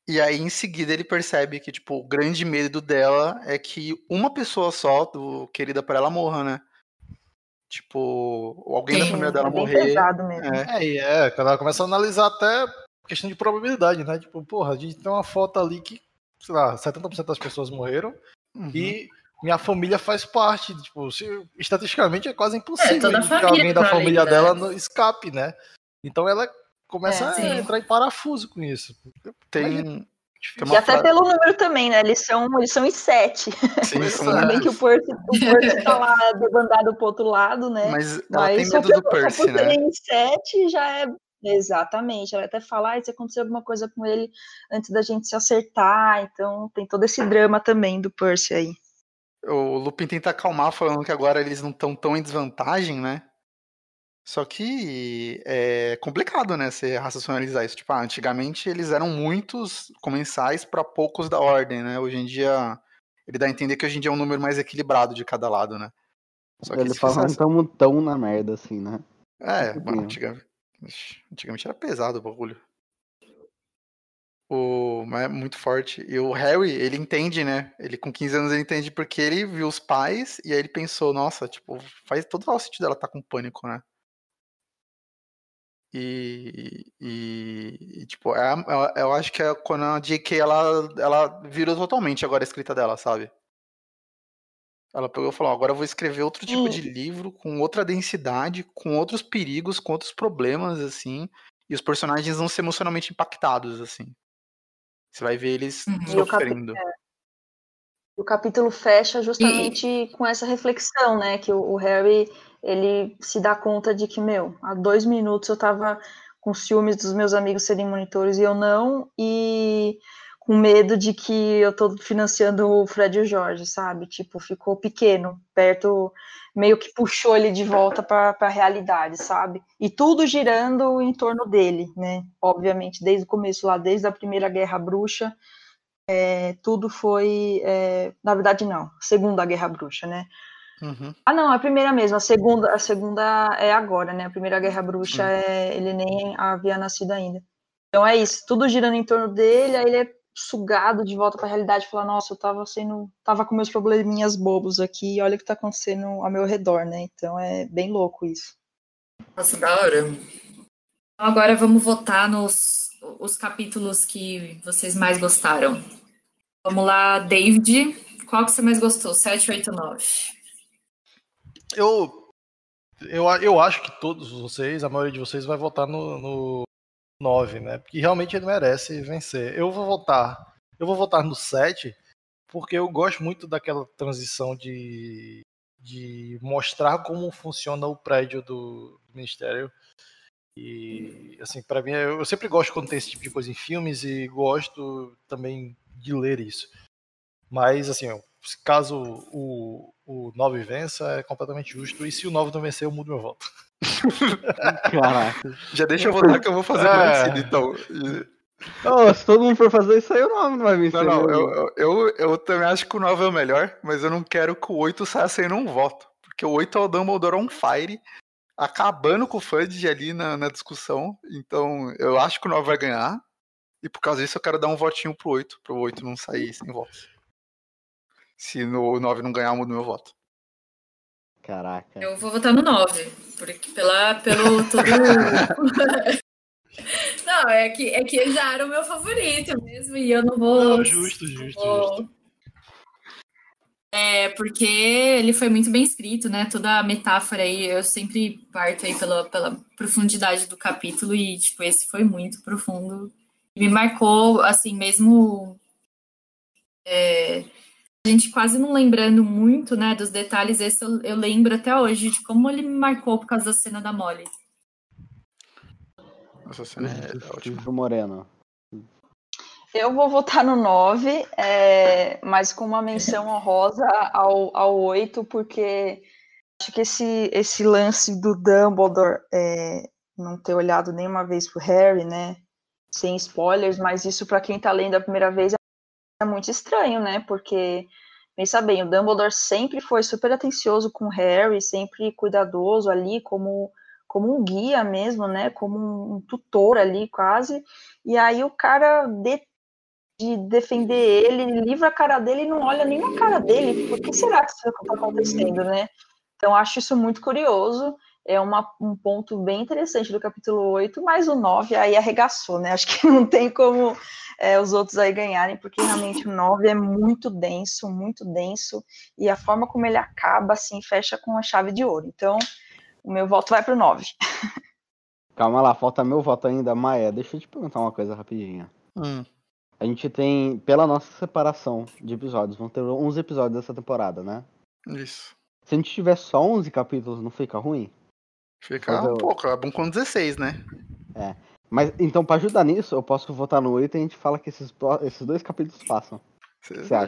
E 0.08 0.20
aí, 0.20 0.40
em 0.40 0.48
seguida, 0.48 0.92
ele 0.92 1.04
percebe 1.04 1.60
que, 1.60 1.70
tipo, 1.70 1.94
o 1.94 2.06
grande 2.06 2.44
medo 2.44 2.80
dela 2.80 3.40
é 3.44 3.56
que 3.56 3.94
uma 4.10 4.34
pessoa 4.34 4.72
só, 4.72 5.04
do 5.04 5.46
querida 5.54 5.80
para 5.80 5.98
ela, 5.98 6.10
morra, 6.10 6.42
né? 6.42 6.60
Tipo, 7.68 8.64
alguém 8.66 8.96
Sim, 8.96 9.04
da 9.04 9.10
família 9.10 9.32
dela 9.32 9.48
é 9.48 9.50
morrer. 9.50 9.84
Pesado 9.84 10.24
mesmo. 10.24 10.54
É, 10.54 10.84
é, 10.84 10.96
é, 11.26 11.30
quando 11.30 11.48
ela 11.48 11.58
começa 11.58 11.84
a 11.84 11.86
analisar 11.86 12.26
até 12.26 12.66
questão 13.06 13.30
de 13.30 13.36
probabilidade, 13.36 14.02
né? 14.02 14.18
Tipo, 14.18 14.44
porra, 14.44 14.72
a 14.72 14.76
gente 14.76 14.96
tem 14.96 15.10
uma 15.10 15.24
foto 15.24 15.60
ali 15.60 15.80
que, 15.80 16.00
sei 16.40 16.54
lá, 16.54 16.76
70% 16.76 17.24
das 17.24 17.38
pessoas 17.38 17.70
morreram. 17.70 18.12
Uhum. 18.56 18.70
E 18.74 19.08
minha 19.42 19.58
família 19.58 19.98
faz 19.98 20.24
parte. 20.24 20.74
Tipo, 20.82 21.10
se, 21.10 21.26
estatisticamente 21.58 22.28
é 22.28 22.32
quase 22.32 22.56
impossível 22.56 23.10
é, 23.10 23.20
que 23.20 23.46
alguém 23.46 23.72
da 23.72 23.84
família 23.84 24.24
né? 24.24 24.30
dela 24.30 24.54
não 24.54 24.72
escape, 24.72 25.30
né? 25.30 25.54
Então 26.02 26.28
ela 26.28 26.48
começa 26.86 27.24
é, 27.40 27.52
a 27.52 27.56
entrar 27.56 27.78
em 27.78 27.84
parafuso 27.84 28.48
com 28.48 28.62
isso. 28.62 28.94
Tem. 29.50 29.82
Tem 29.82 30.06
e 30.70 30.76
até 30.76 30.92
frase... 30.92 31.02
pelo 31.02 31.20
número 31.22 31.54
também, 31.54 31.90
né? 31.90 32.00
Eles 32.00 32.24
são, 32.24 32.46
eles 32.58 32.70
são 32.70 32.84
em 32.84 32.90
sete. 32.90 33.50
Sim, 33.82 34.08
são 34.08 34.46
bem 34.46 34.60
que 34.60 34.68
o 34.68 34.74
Percy, 34.74 35.12
o 35.12 35.30
Percy 35.40 35.82
tá 35.82 35.98
lá 35.98 36.14
debandado 36.38 36.94
pro 36.94 37.06
outro 37.06 37.24
lado, 37.24 37.68
né? 37.68 37.90
Mas 37.90 38.18
ela 38.30 38.42
Mas 38.42 38.70
tem 38.70 38.80
medo 38.80 38.88
do 38.88 39.02
Percy, 39.08 39.50
né? 39.50 39.74
em 39.74 39.90
sete 39.92 40.68
já 40.68 41.00
é 41.00 41.06
Exatamente, 41.44 42.34
ela 42.34 42.44
até 42.44 42.60
fala, 42.60 42.94
ah, 42.96 43.04
se 43.04 43.10
acontecer 43.10 43.40
alguma 43.40 43.62
coisa 43.62 43.88
com 43.94 44.04
ele 44.04 44.30
antes 44.72 44.90
da 44.90 45.00
gente 45.00 45.28
se 45.28 45.36
acertar, 45.36 46.24
então 46.24 46.68
tem 46.74 46.86
todo 46.86 47.04
esse 47.04 47.24
drama 47.24 47.60
também 47.60 48.00
do 48.00 48.10
Percy 48.10 48.54
aí 48.54 48.74
o 49.46 49.78
Lupin 49.78 50.06
tenta 50.06 50.30
acalmar 50.30 50.72
falando 50.72 51.04
que 51.04 51.12
agora 51.12 51.40
eles 51.40 51.62
não 51.62 51.70
estão 51.70 51.94
tão 51.94 52.16
em 52.16 52.22
desvantagem, 52.22 53.00
né? 53.00 53.22
Só 54.26 54.44
que 54.44 55.40
é 55.46 55.96
complicado, 56.02 56.56
né, 56.56 56.68
você 56.68 56.96
racionalizar 56.96 57.64
isso. 57.64 57.76
Tipo, 57.76 57.92
ah, 57.92 58.02
antigamente 58.02 58.68
eles 58.68 58.90
eram 58.90 59.08
muitos 59.08 59.92
comensais 60.00 60.64
para 60.64 60.82
poucos 60.82 61.28
da 61.28 61.38
ordem, 61.38 61.80
né? 61.80 61.98
Hoje 62.00 62.16
em 62.16 62.26
dia, 62.26 62.76
ele 63.26 63.38
dá 63.38 63.46
a 63.46 63.50
entender 63.50 63.76
que 63.76 63.86
hoje 63.86 63.98
em 63.98 64.00
dia 64.00 64.10
é 64.10 64.12
um 64.12 64.16
número 64.16 64.40
mais 64.40 64.58
equilibrado 64.58 65.14
de 65.14 65.24
cada 65.24 65.48
lado, 65.48 65.78
né? 65.78 65.92
Só 66.60 66.74
que 66.74 66.80
ele 66.80 66.94
fala 66.94 67.26
que 67.26 67.36
tão, 67.36 67.64
tão 67.64 68.00
na 68.00 68.18
merda 68.18 68.54
assim, 68.54 68.80
né? 68.80 68.98
É, 69.38 69.78
mano, 69.78 70.02
antigamente, 70.02 71.24
antigamente 71.30 71.66
era 71.68 71.74
pesado 71.74 72.18
o 72.18 72.22
bagulho. 72.22 72.60
O, 74.48 75.04
é 75.16 75.26
muito 75.28 75.58
forte. 75.58 76.04
E 76.08 76.18
o 76.20 76.32
Harry, 76.32 76.70
ele 76.70 76.96
entende, 76.96 77.42
né? 77.42 77.74
Ele 77.78 77.96
com 77.96 78.12
15 78.12 78.36
anos 78.36 78.52
ele 78.52 78.62
entende 78.62 78.90
porque 78.90 79.20
ele 79.20 79.44
viu 79.44 79.66
os 79.66 79.80
pais 79.80 80.40
e 80.44 80.52
aí 80.52 80.58
ele 80.58 80.68
pensou, 80.68 81.12
nossa, 81.12 81.48
tipo, 81.48 81.78
faz 82.06 82.24
todo 82.24 82.44
o 82.48 82.58
sentido 82.58 82.82
dela 82.82 82.94
estar 82.94 83.08
tá 83.08 83.12
com 83.12 83.20
pânico, 83.22 83.66
né? 83.66 83.82
E, 85.92 86.92
e, 87.00 88.02
e, 88.02 88.06
tipo, 88.06 88.36
é, 88.36 88.52
é, 88.96 89.02
eu 89.02 89.12
acho 89.12 89.32
que 89.32 89.42
é 89.42 89.54
quando 89.54 89.84
a 89.84 89.98
J.K. 89.98 90.38
Ela, 90.38 90.88
ela 90.98 91.40
virou 91.48 91.74
totalmente 91.74 92.24
agora 92.24 92.42
a 92.42 92.46
escrita 92.46 92.74
dela, 92.74 92.96
sabe? 92.96 93.30
Ela 94.94 95.08
pegou 95.08 95.30
e 95.30 95.32
falou: 95.32 95.52
agora 95.52 95.72
eu 95.72 95.76
vou 95.76 95.84
escrever 95.84 96.22
outro 96.22 96.44
tipo 96.46 96.62
Hum. 96.62 96.68
de 96.68 96.82
livro, 96.82 97.32
com 97.32 97.60
outra 97.60 97.84
densidade, 97.84 98.64
com 98.74 98.96
outros 98.98 99.22
perigos, 99.22 99.80
com 99.80 99.92
outros 99.92 100.12
problemas, 100.12 100.80
assim. 100.80 101.28
E 101.68 101.74
os 101.74 101.80
personagens 101.80 102.36
vão 102.36 102.48
ser 102.48 102.62
emocionalmente 102.62 103.12
impactados, 103.12 103.80
assim. 103.80 104.14
Você 105.16 105.24
vai 105.24 105.38
ver 105.38 105.48
eles 105.48 105.86
Uhum. 105.86 105.98
E 106.08 106.20
o 106.20 106.26
sofrendo. 106.26 106.74
O 108.18 108.22
capítulo 108.22 108.70
fecha 108.70 109.22
justamente 109.22 110.10
com 110.12 110.26
essa 110.26 110.44
reflexão, 110.44 111.18
né? 111.18 111.38
Que 111.38 111.50
o, 111.50 111.58
o 111.58 111.76
Harry 111.76 112.30
ele 112.62 113.16
se 113.18 113.40
dá 113.40 113.54
conta 113.54 113.94
de 113.94 114.06
que, 114.06 114.20
meu, 114.20 114.54
há 114.62 114.74
dois 114.74 115.06
minutos 115.06 115.48
eu 115.48 115.56
tava 115.56 115.98
com 116.38 116.52
ciúmes 116.52 116.96
dos 116.96 117.14
meus 117.14 117.32
amigos 117.32 117.62
serem 117.62 117.88
monitores 117.88 118.36
e 118.36 118.42
eu 118.42 118.54
não, 118.54 119.10
e 119.18 119.98
com 120.46 120.56
medo 120.56 120.96
de 120.96 121.12
que 121.12 121.32
eu 121.32 121.74
tô 121.74 121.98
financiando 121.98 122.70
o 122.70 122.86
Fred 122.86 123.18
e 123.18 123.22
o 123.22 123.24
Jorge, 123.24 123.66
sabe? 123.66 124.06
Tipo, 124.06 124.38
ficou 124.38 124.76
pequeno, 124.76 125.40
perto, 125.52 126.12
meio 126.54 126.78
que 126.78 126.94
puxou 126.94 127.36
ele 127.36 127.50
de 127.50 127.64
volta 127.64 128.00
para 128.00 128.36
a 128.38 128.48
realidade, 128.48 129.16
sabe? 129.16 129.60
E 129.80 129.90
tudo 129.90 130.24
girando 130.24 131.02
em 131.02 131.12
torno 131.12 131.46
dele, 131.46 131.88
né? 131.96 132.22
Obviamente, 132.40 133.02
desde 133.02 133.24
o 133.24 133.26
começo 133.26 133.66
lá, 133.66 133.76
desde 133.76 134.06
a 134.06 134.12
primeira 134.12 134.48
Guerra 134.48 134.78
Bruxa, 134.78 135.34
é, 136.08 136.54
tudo 136.62 136.88
foi. 136.88 137.60
é, 137.64 138.12
na 138.22 138.32
verdade, 138.32 138.64
não. 138.64 138.88
Segunda 139.00 139.44
Guerra 139.44 139.68
Bruxa, 139.68 140.06
né? 140.06 140.26
Uhum. 140.80 141.12
Ah, 141.24 141.32
não, 141.32 141.50
a 141.50 141.58
primeira 141.58 141.92
mesmo. 141.92 142.16
A 142.18 142.20
segunda, 142.20 142.72
a 142.72 142.78
segunda 142.78 143.56
é 143.58 143.72
agora, 143.72 144.12
né? 144.12 144.26
A 144.26 144.30
primeira 144.30 144.60
Guerra 144.60 144.82
Bruxa 144.82 145.24
Sim. 145.24 145.44
é, 145.44 145.76
ele 145.76 145.92
nem 145.92 146.36
havia 146.38 146.78
nascido 146.78 147.10
ainda. 147.10 147.42
Então 147.88 148.06
é 148.06 148.14
isso, 148.14 148.44
tudo 148.46 148.68
girando 148.68 148.94
em 148.94 149.04
torno 149.04 149.28
dele, 149.28 149.76
aí 149.76 149.84
ele 149.84 149.96
é 149.96 150.15
sugado 150.36 151.02
de 151.02 151.16
volta 151.16 151.38
para 151.38 151.46
a 151.46 151.48
realidade, 151.48 151.88
fala, 151.90 152.04
nossa, 152.04 152.34
eu 152.34 152.36
tava 152.36 152.66
sendo, 152.66 153.10
tava 153.24 153.44
com 153.46 153.54
meus 153.54 153.70
probleminhas 153.70 154.36
bobos 154.36 154.78
aqui, 154.78 155.16
e 155.16 155.22
olha 155.22 155.36
o 155.36 155.38
que 155.38 155.44
tá 155.44 155.54
acontecendo 155.54 156.06
ao 156.06 156.30
meu 156.30 156.44
redor, 156.44 156.84
né? 156.84 157.08
Então 157.14 157.38
é 157.40 157.64
bem 157.66 157.90
louco 157.90 158.26
isso. 158.26 158.54
Nossa, 159.34 159.56
da 159.56 159.70
hora. 159.80 160.00
Então, 160.00 160.16
agora 161.16 161.56
vamos 161.56 161.82
votar 161.82 162.28
nos 162.28 162.86
os 163.18 163.36
capítulos 163.36 164.04
que 164.04 164.60
vocês 164.64 164.94
mais 164.94 165.18
gostaram. 165.18 165.82
Vamos 166.64 166.84
lá, 166.84 167.18
David. 167.20 167.94
Qual 168.28 168.44
que 168.44 168.50
você 168.50 168.60
mais 168.60 168.80
gostou? 168.80 169.14
7, 169.14 169.50
8, 169.50 169.70
9. 169.70 170.04
Eu, 171.74 172.32
eu, 173.02 173.24
eu 173.40 173.60
acho 173.60 173.82
que 173.82 174.00
todos 174.00 174.32
vocês, 174.32 174.82
a 174.82 174.88
maioria 174.88 175.12
de 175.12 175.20
vocês, 175.20 175.44
vai 175.44 175.56
votar 175.56 175.86
no, 175.86 176.18
no 176.18 176.66
9, 177.20 177.60
né? 177.60 177.78
Porque 177.78 178.00
realmente 178.00 178.36
ele 178.36 178.46
merece 178.46 179.00
vencer. 179.02 179.56
Eu 179.58 179.70
vou 179.70 179.86
votar. 179.86 180.54
Eu 180.78 180.86
vou 180.86 180.96
votar 180.96 181.24
no 181.24 181.34
7, 181.34 181.96
porque 182.48 182.76
eu 182.76 182.88
gosto 182.88 183.22
muito 183.22 183.46
daquela 183.46 183.86
transição 183.96 184.54
de, 184.54 185.40
de 185.80 186.38
mostrar 186.42 186.98
como 186.98 187.30
funciona 187.30 187.86
o 187.86 187.96
prédio 187.96 188.42
do, 188.42 189.00
Ministério. 189.16 189.72
E, 190.56 191.38
assim, 191.40 191.62
para 191.62 191.82
mim, 191.82 191.92
eu, 191.92 192.18
eu 192.18 192.24
sempre 192.24 192.48
gosto 192.48 192.72
quando 192.72 192.88
tem 192.88 192.98
esse 192.98 193.10
tipo 193.10 193.22
de 193.22 193.30
coisa 193.30 193.50
em 193.50 193.54
filmes 193.54 194.04
e 194.04 194.26
gosto 194.28 195.16
também 195.26 195.76
de 195.94 196.14
ler 196.14 196.40
isso. 196.40 196.70
Mas, 197.50 197.88
assim, 197.88 198.06
caso 198.64 198.96
o, 199.32 199.92
o 200.06 200.32
9 200.34 200.62
vença, 200.62 201.18
é 201.18 201.22
completamente 201.22 201.72
justo. 201.72 202.06
E 202.06 202.12
se 202.12 202.26
o 202.26 202.30
9 202.30 202.52
não 202.52 202.60
vencer, 202.60 202.86
eu 202.86 202.92
mudo 202.92 203.12
meu 203.12 203.20
voto. 203.20 203.46
Caraca. 204.90 205.58
Já 205.72 205.84
deixa 205.84 206.08
eu 206.08 206.12
votar 206.12 206.40
que 206.40 206.48
eu 206.48 206.52
vou 206.52 206.62
fazer 206.62 206.86
É. 206.86 206.88
parecido, 206.88 207.38
então. 207.38 207.74
Ô, 208.84 209.12
se 209.12 209.26
todo 209.26 209.42
mundo 209.42 209.56
for 209.56 209.70
fazer 209.70 209.98
isso 209.98 210.12
aí, 210.14 210.22
o 210.22 210.28
nome 210.28 210.56
não 210.56 210.64
vai 210.64 210.76
vencer. 210.76 211.04
Não, 211.04 211.22
não, 211.22 211.30
eu, 211.30 211.50
eu, 211.50 211.72
eu, 211.76 212.08
eu 212.16 212.38
também 212.38 212.66
acho 212.66 212.86
que 212.86 212.96
o 212.96 213.00
9 213.00 213.24
é 213.24 213.28
o 213.28 213.32
melhor, 213.32 213.76
mas 213.82 214.02
eu 214.02 214.10
não 214.10 214.22
quero 214.22 214.56
que 214.56 214.72
o 214.72 214.76
8 214.76 215.04
saia 215.04 215.28
sem 215.28 215.52
um 215.52 215.66
voto. 215.66 216.06
Porque 216.22 216.44
o 216.44 216.50
8 216.50 216.78
é 216.78 216.80
o 216.80 216.88
Dumbledore 216.88 217.36
on 217.36 217.48
fire, 217.48 218.00
acabando 218.56 219.26
com 219.26 219.36
o 219.38 219.40
Fudge 219.40 219.86
ali 219.88 220.12
na, 220.12 220.36
na 220.36 220.48
discussão. 220.48 221.18
Então, 221.30 221.92
eu 221.98 222.18
acho 222.18 222.40
que 222.40 222.46
o 222.46 222.50
9 222.50 222.66
vai 222.66 222.78
ganhar. 222.78 223.20
E 223.82 223.88
por 223.88 224.00
causa 224.00 224.22
disso, 224.22 224.38
eu 224.38 224.42
quero 224.42 224.58
dar 224.58 224.68
um 224.68 224.76
votinho 224.76 225.14
pro 225.14 225.30
8, 225.30 225.60
pro 225.62 225.76
8 225.76 226.04
não 226.04 226.16
sair 226.16 226.52
sem 226.54 226.72
votos. 226.72 227.08
Se 228.38 228.64
no, 228.64 228.82
o 228.82 229.00
9 229.00 229.22
não 229.22 229.32
ganhar, 229.32 229.50
eu 229.50 229.56
mudo 229.56 229.72
meu 229.72 229.84
voto. 229.84 230.15
Caraca. 231.46 232.00
Eu 232.00 232.16
vou 232.16 232.32
votar 232.32 232.52
no 232.52 232.60
9, 232.60 233.04
porque 233.38 233.70
pela, 233.70 234.16
pelo 234.16 234.64
tudo. 234.68 234.82
não, 237.24 237.48
é 237.48 237.68
que, 237.68 237.90
é 237.90 238.02
que 238.02 238.16
ele 238.16 238.32
já 238.32 238.52
era 238.54 238.66
o 238.66 238.68
meu 238.68 238.82
favorito 238.82 239.62
mesmo, 239.62 239.96
e 239.96 240.10
eu 240.10 240.24
não 240.24 240.36
vou. 240.36 240.78
Não, 240.78 240.84
justo, 240.84 241.24
justo, 241.24 241.60
vou- 241.60 241.88
justo. 241.98 242.16
É, 243.92 244.28
porque 244.30 244.66
ele 244.66 245.32
foi 245.32 245.48
muito 245.48 245.70
bem 245.70 245.84
escrito, 245.84 246.28
né? 246.28 246.46
Toda 246.50 246.80
a 246.80 246.82
metáfora 246.82 247.42
aí, 247.44 247.64
eu 247.66 247.82
sempre 247.84 248.38
parto 248.52 248.84
aí 248.84 248.94
pela, 248.98 249.24
pela 249.30 249.56
profundidade 249.76 250.46
do 250.48 250.56
capítulo, 250.56 251.14
e, 251.14 251.38
tipo, 251.38 251.62
esse 251.62 251.86
foi 251.86 252.02
muito 252.02 252.42
profundo. 252.42 253.10
E 253.54 253.60
me 253.60 253.68
marcou, 253.68 254.42
assim, 254.42 254.74
mesmo. 254.74 255.58
é, 256.84 257.44
a 258.06 258.10
gente 258.12 258.30
quase 258.30 258.58
não 258.58 258.72
lembrando 258.72 259.24
muito, 259.24 259.76
né, 259.76 259.94
dos 259.94 260.10
detalhes, 260.10 260.60
esse 260.60 260.84
eu, 260.84 261.02
eu 261.02 261.16
lembro 261.16 261.54
até 261.54 261.76
hoje 261.76 262.10
de 262.10 262.22
como 262.22 262.48
ele 262.48 262.62
me 262.62 262.74
marcou 262.74 263.18
por 263.18 263.26
causa 263.26 263.46
da 263.46 263.52
cena 263.52 263.80
da 263.80 263.92
Molly. 263.92 264.24
Essa 266.48 266.64
cena 266.64 266.88
é 266.88 267.34
ótima. 267.34 267.60
Ju 267.60 267.72
Moreno. 267.72 268.26
Eu 269.74 269.92
vou 269.92 270.08
votar 270.08 270.44
no 270.44 270.56
9, 270.56 271.26
é, 271.36 272.24
mas 272.24 272.52
com 272.52 272.64
uma 272.64 272.80
menção 272.80 273.26
honrosa 273.26 273.86
ao, 274.12 274.56
ao 274.56 274.78
8, 274.78 275.24
porque 275.24 276.00
acho 276.60 276.72
que 276.72 276.80
esse, 276.80 277.28
esse 277.32 277.64
lance 277.64 278.18
do 278.20 278.34
Dumbledore 278.34 279.18
é, 279.34 279.82
não 280.16 280.40
ter 280.40 280.54
olhado 280.54 280.92
nenhuma 280.92 281.24
vez 281.24 281.50
pro 281.50 281.60
Harry, 281.60 282.04
né? 282.04 282.36
Sem 282.90 283.16
spoilers, 283.16 283.78
mas 283.78 284.04
isso 284.04 284.24
para 284.24 284.40
quem 284.40 284.58
tá 284.58 284.72
lendo 284.72 284.94
a 284.94 285.00
primeira 285.00 285.30
vez 285.30 285.52
é 285.52 285.56
muito 286.24 286.50
estranho, 286.50 287.00
né? 287.00 287.20
Porque, 287.26 287.86
pensa 288.34 288.62
bem, 288.62 288.82
o 288.82 288.90
Dumbledore 288.90 289.32
sempre 289.32 289.80
foi 289.80 290.02
super 290.02 290.32
atencioso 290.32 290.90
com 290.90 291.06
o 291.06 291.10
Harry, 291.10 291.60
sempre 291.60 292.12
cuidadoso 292.12 292.90
ali, 292.90 293.20
como, 293.20 293.70
como 294.06 294.34
um 294.34 294.44
guia 294.44 294.82
mesmo, 294.82 295.26
né? 295.28 295.50
Como 295.50 295.76
um, 295.76 296.14
um 296.14 296.20
tutor 296.20 296.78
ali, 296.78 297.08
quase. 297.08 297.62
E 298.04 298.16
aí 298.16 298.42
o 298.42 298.50
cara 298.50 299.06
de, 299.06 299.42
de 300.18 300.36
defender 300.48 301.24
ele, 301.24 301.60
livra 301.60 301.88
a 301.88 301.92
cara 301.92 302.18
dele 302.18 302.42
e 302.42 302.48
não 302.48 302.62
olha 302.62 302.84
nem 302.84 302.98
na 302.98 303.18
cara 303.18 303.38
dele. 303.38 303.88
Por 303.88 304.00
que 304.00 304.12
será 304.12 304.44
que 304.46 304.52
isso 304.52 304.68
está 304.68 304.94
acontecendo, 304.94 305.64
né? 305.64 305.88
Então 306.36 306.54
acho 306.54 306.78
isso 306.78 306.96
muito 306.96 307.20
curioso. 307.20 307.96
É 308.28 308.40
uma, 308.40 308.68
um 308.80 308.96
ponto 308.96 309.38
bem 309.38 309.62
interessante 309.62 310.10
do 310.10 310.18
capítulo 310.18 310.60
8, 310.72 311.00
mas 311.02 311.28
o 311.28 311.36
9 311.36 311.76
aí 311.76 311.96
arregaçou, 311.96 312.58
né? 312.58 312.72
Acho 312.72 312.86
que 312.88 313.06
não 313.06 313.24
tem 313.24 313.48
como 313.48 313.96
é, 314.38 314.60
os 314.60 314.72
outros 314.72 314.98
aí 314.98 315.12
ganharem, 315.12 315.56
porque 315.56 315.80
realmente 315.80 316.26
o 316.26 316.32
9 316.32 316.68
é 316.68 316.74
muito 316.74 317.30
denso, 317.30 317.88
muito 317.88 318.24
denso, 318.24 318.84
e 319.16 319.28
a 319.28 319.36
forma 319.36 319.66
como 319.66 319.86
ele 319.86 319.96
acaba, 319.96 320.54
assim, 320.54 320.82
fecha 320.82 321.16
com 321.16 321.38
a 321.38 321.42
chave 321.42 321.70
de 321.70 321.84
ouro. 321.84 322.06
Então, 322.08 322.36
o 323.02 323.12
meu 323.12 323.26
voto 323.26 323.50
vai 323.50 323.62
pro 323.62 323.76
9. 323.76 324.04
Calma 325.36 325.62
lá, 325.62 325.74
falta 325.74 326.02
meu 326.02 326.20
voto 326.20 326.48
ainda. 326.48 326.74
Maia, 326.74 327.12
deixa 327.12 327.36
eu 327.36 327.40
te 327.40 327.46
perguntar 327.46 327.78
uma 327.78 327.92
coisa 327.92 328.14
rapidinho. 328.14 328.68
Hum. 328.96 329.24
A 329.78 329.84
gente 329.84 330.08
tem, 330.08 330.58
pela 330.60 330.86
nossa 330.86 331.12
separação 331.18 331.84
de 332.00 332.14
episódios, 332.14 332.56
vão 332.56 332.68
ter 332.68 332.80
11 332.80 333.20
episódios 333.20 333.60
dessa 333.60 333.74
temporada, 333.74 334.22
né? 334.22 334.42
Isso. 334.88 335.36
Se 335.62 335.74
a 335.74 335.76
gente 335.76 335.90
tiver 335.90 336.16
só 336.16 336.40
11 336.40 336.70
capítulos, 336.70 337.22
não 337.22 337.30
fica 337.30 337.58
ruim? 337.58 337.90
Fica 338.66 338.92
eu- 338.92 339.14
um 339.14 339.18
pouco, 339.18 339.46
é 339.46 339.56
bom 339.56 339.70
com 339.70 339.88
16, 339.88 340.36
né? 340.36 340.60
Mas 341.70 341.92
então, 341.98 342.24
pra 342.24 342.36
ajudar 342.36 342.64
nisso, 342.64 342.94
eu 342.94 343.02
posso 343.02 343.32
votar 343.32 343.60
no 343.60 343.72
8 343.72 343.96
e 343.96 343.98
a 343.98 344.00
gente 344.00 344.16
fala 344.16 344.38
que 344.38 344.48
esses, 344.48 344.72
esses 345.02 345.26
dois 345.26 345.42
capítulos 345.42 345.82
passam. 345.84 346.20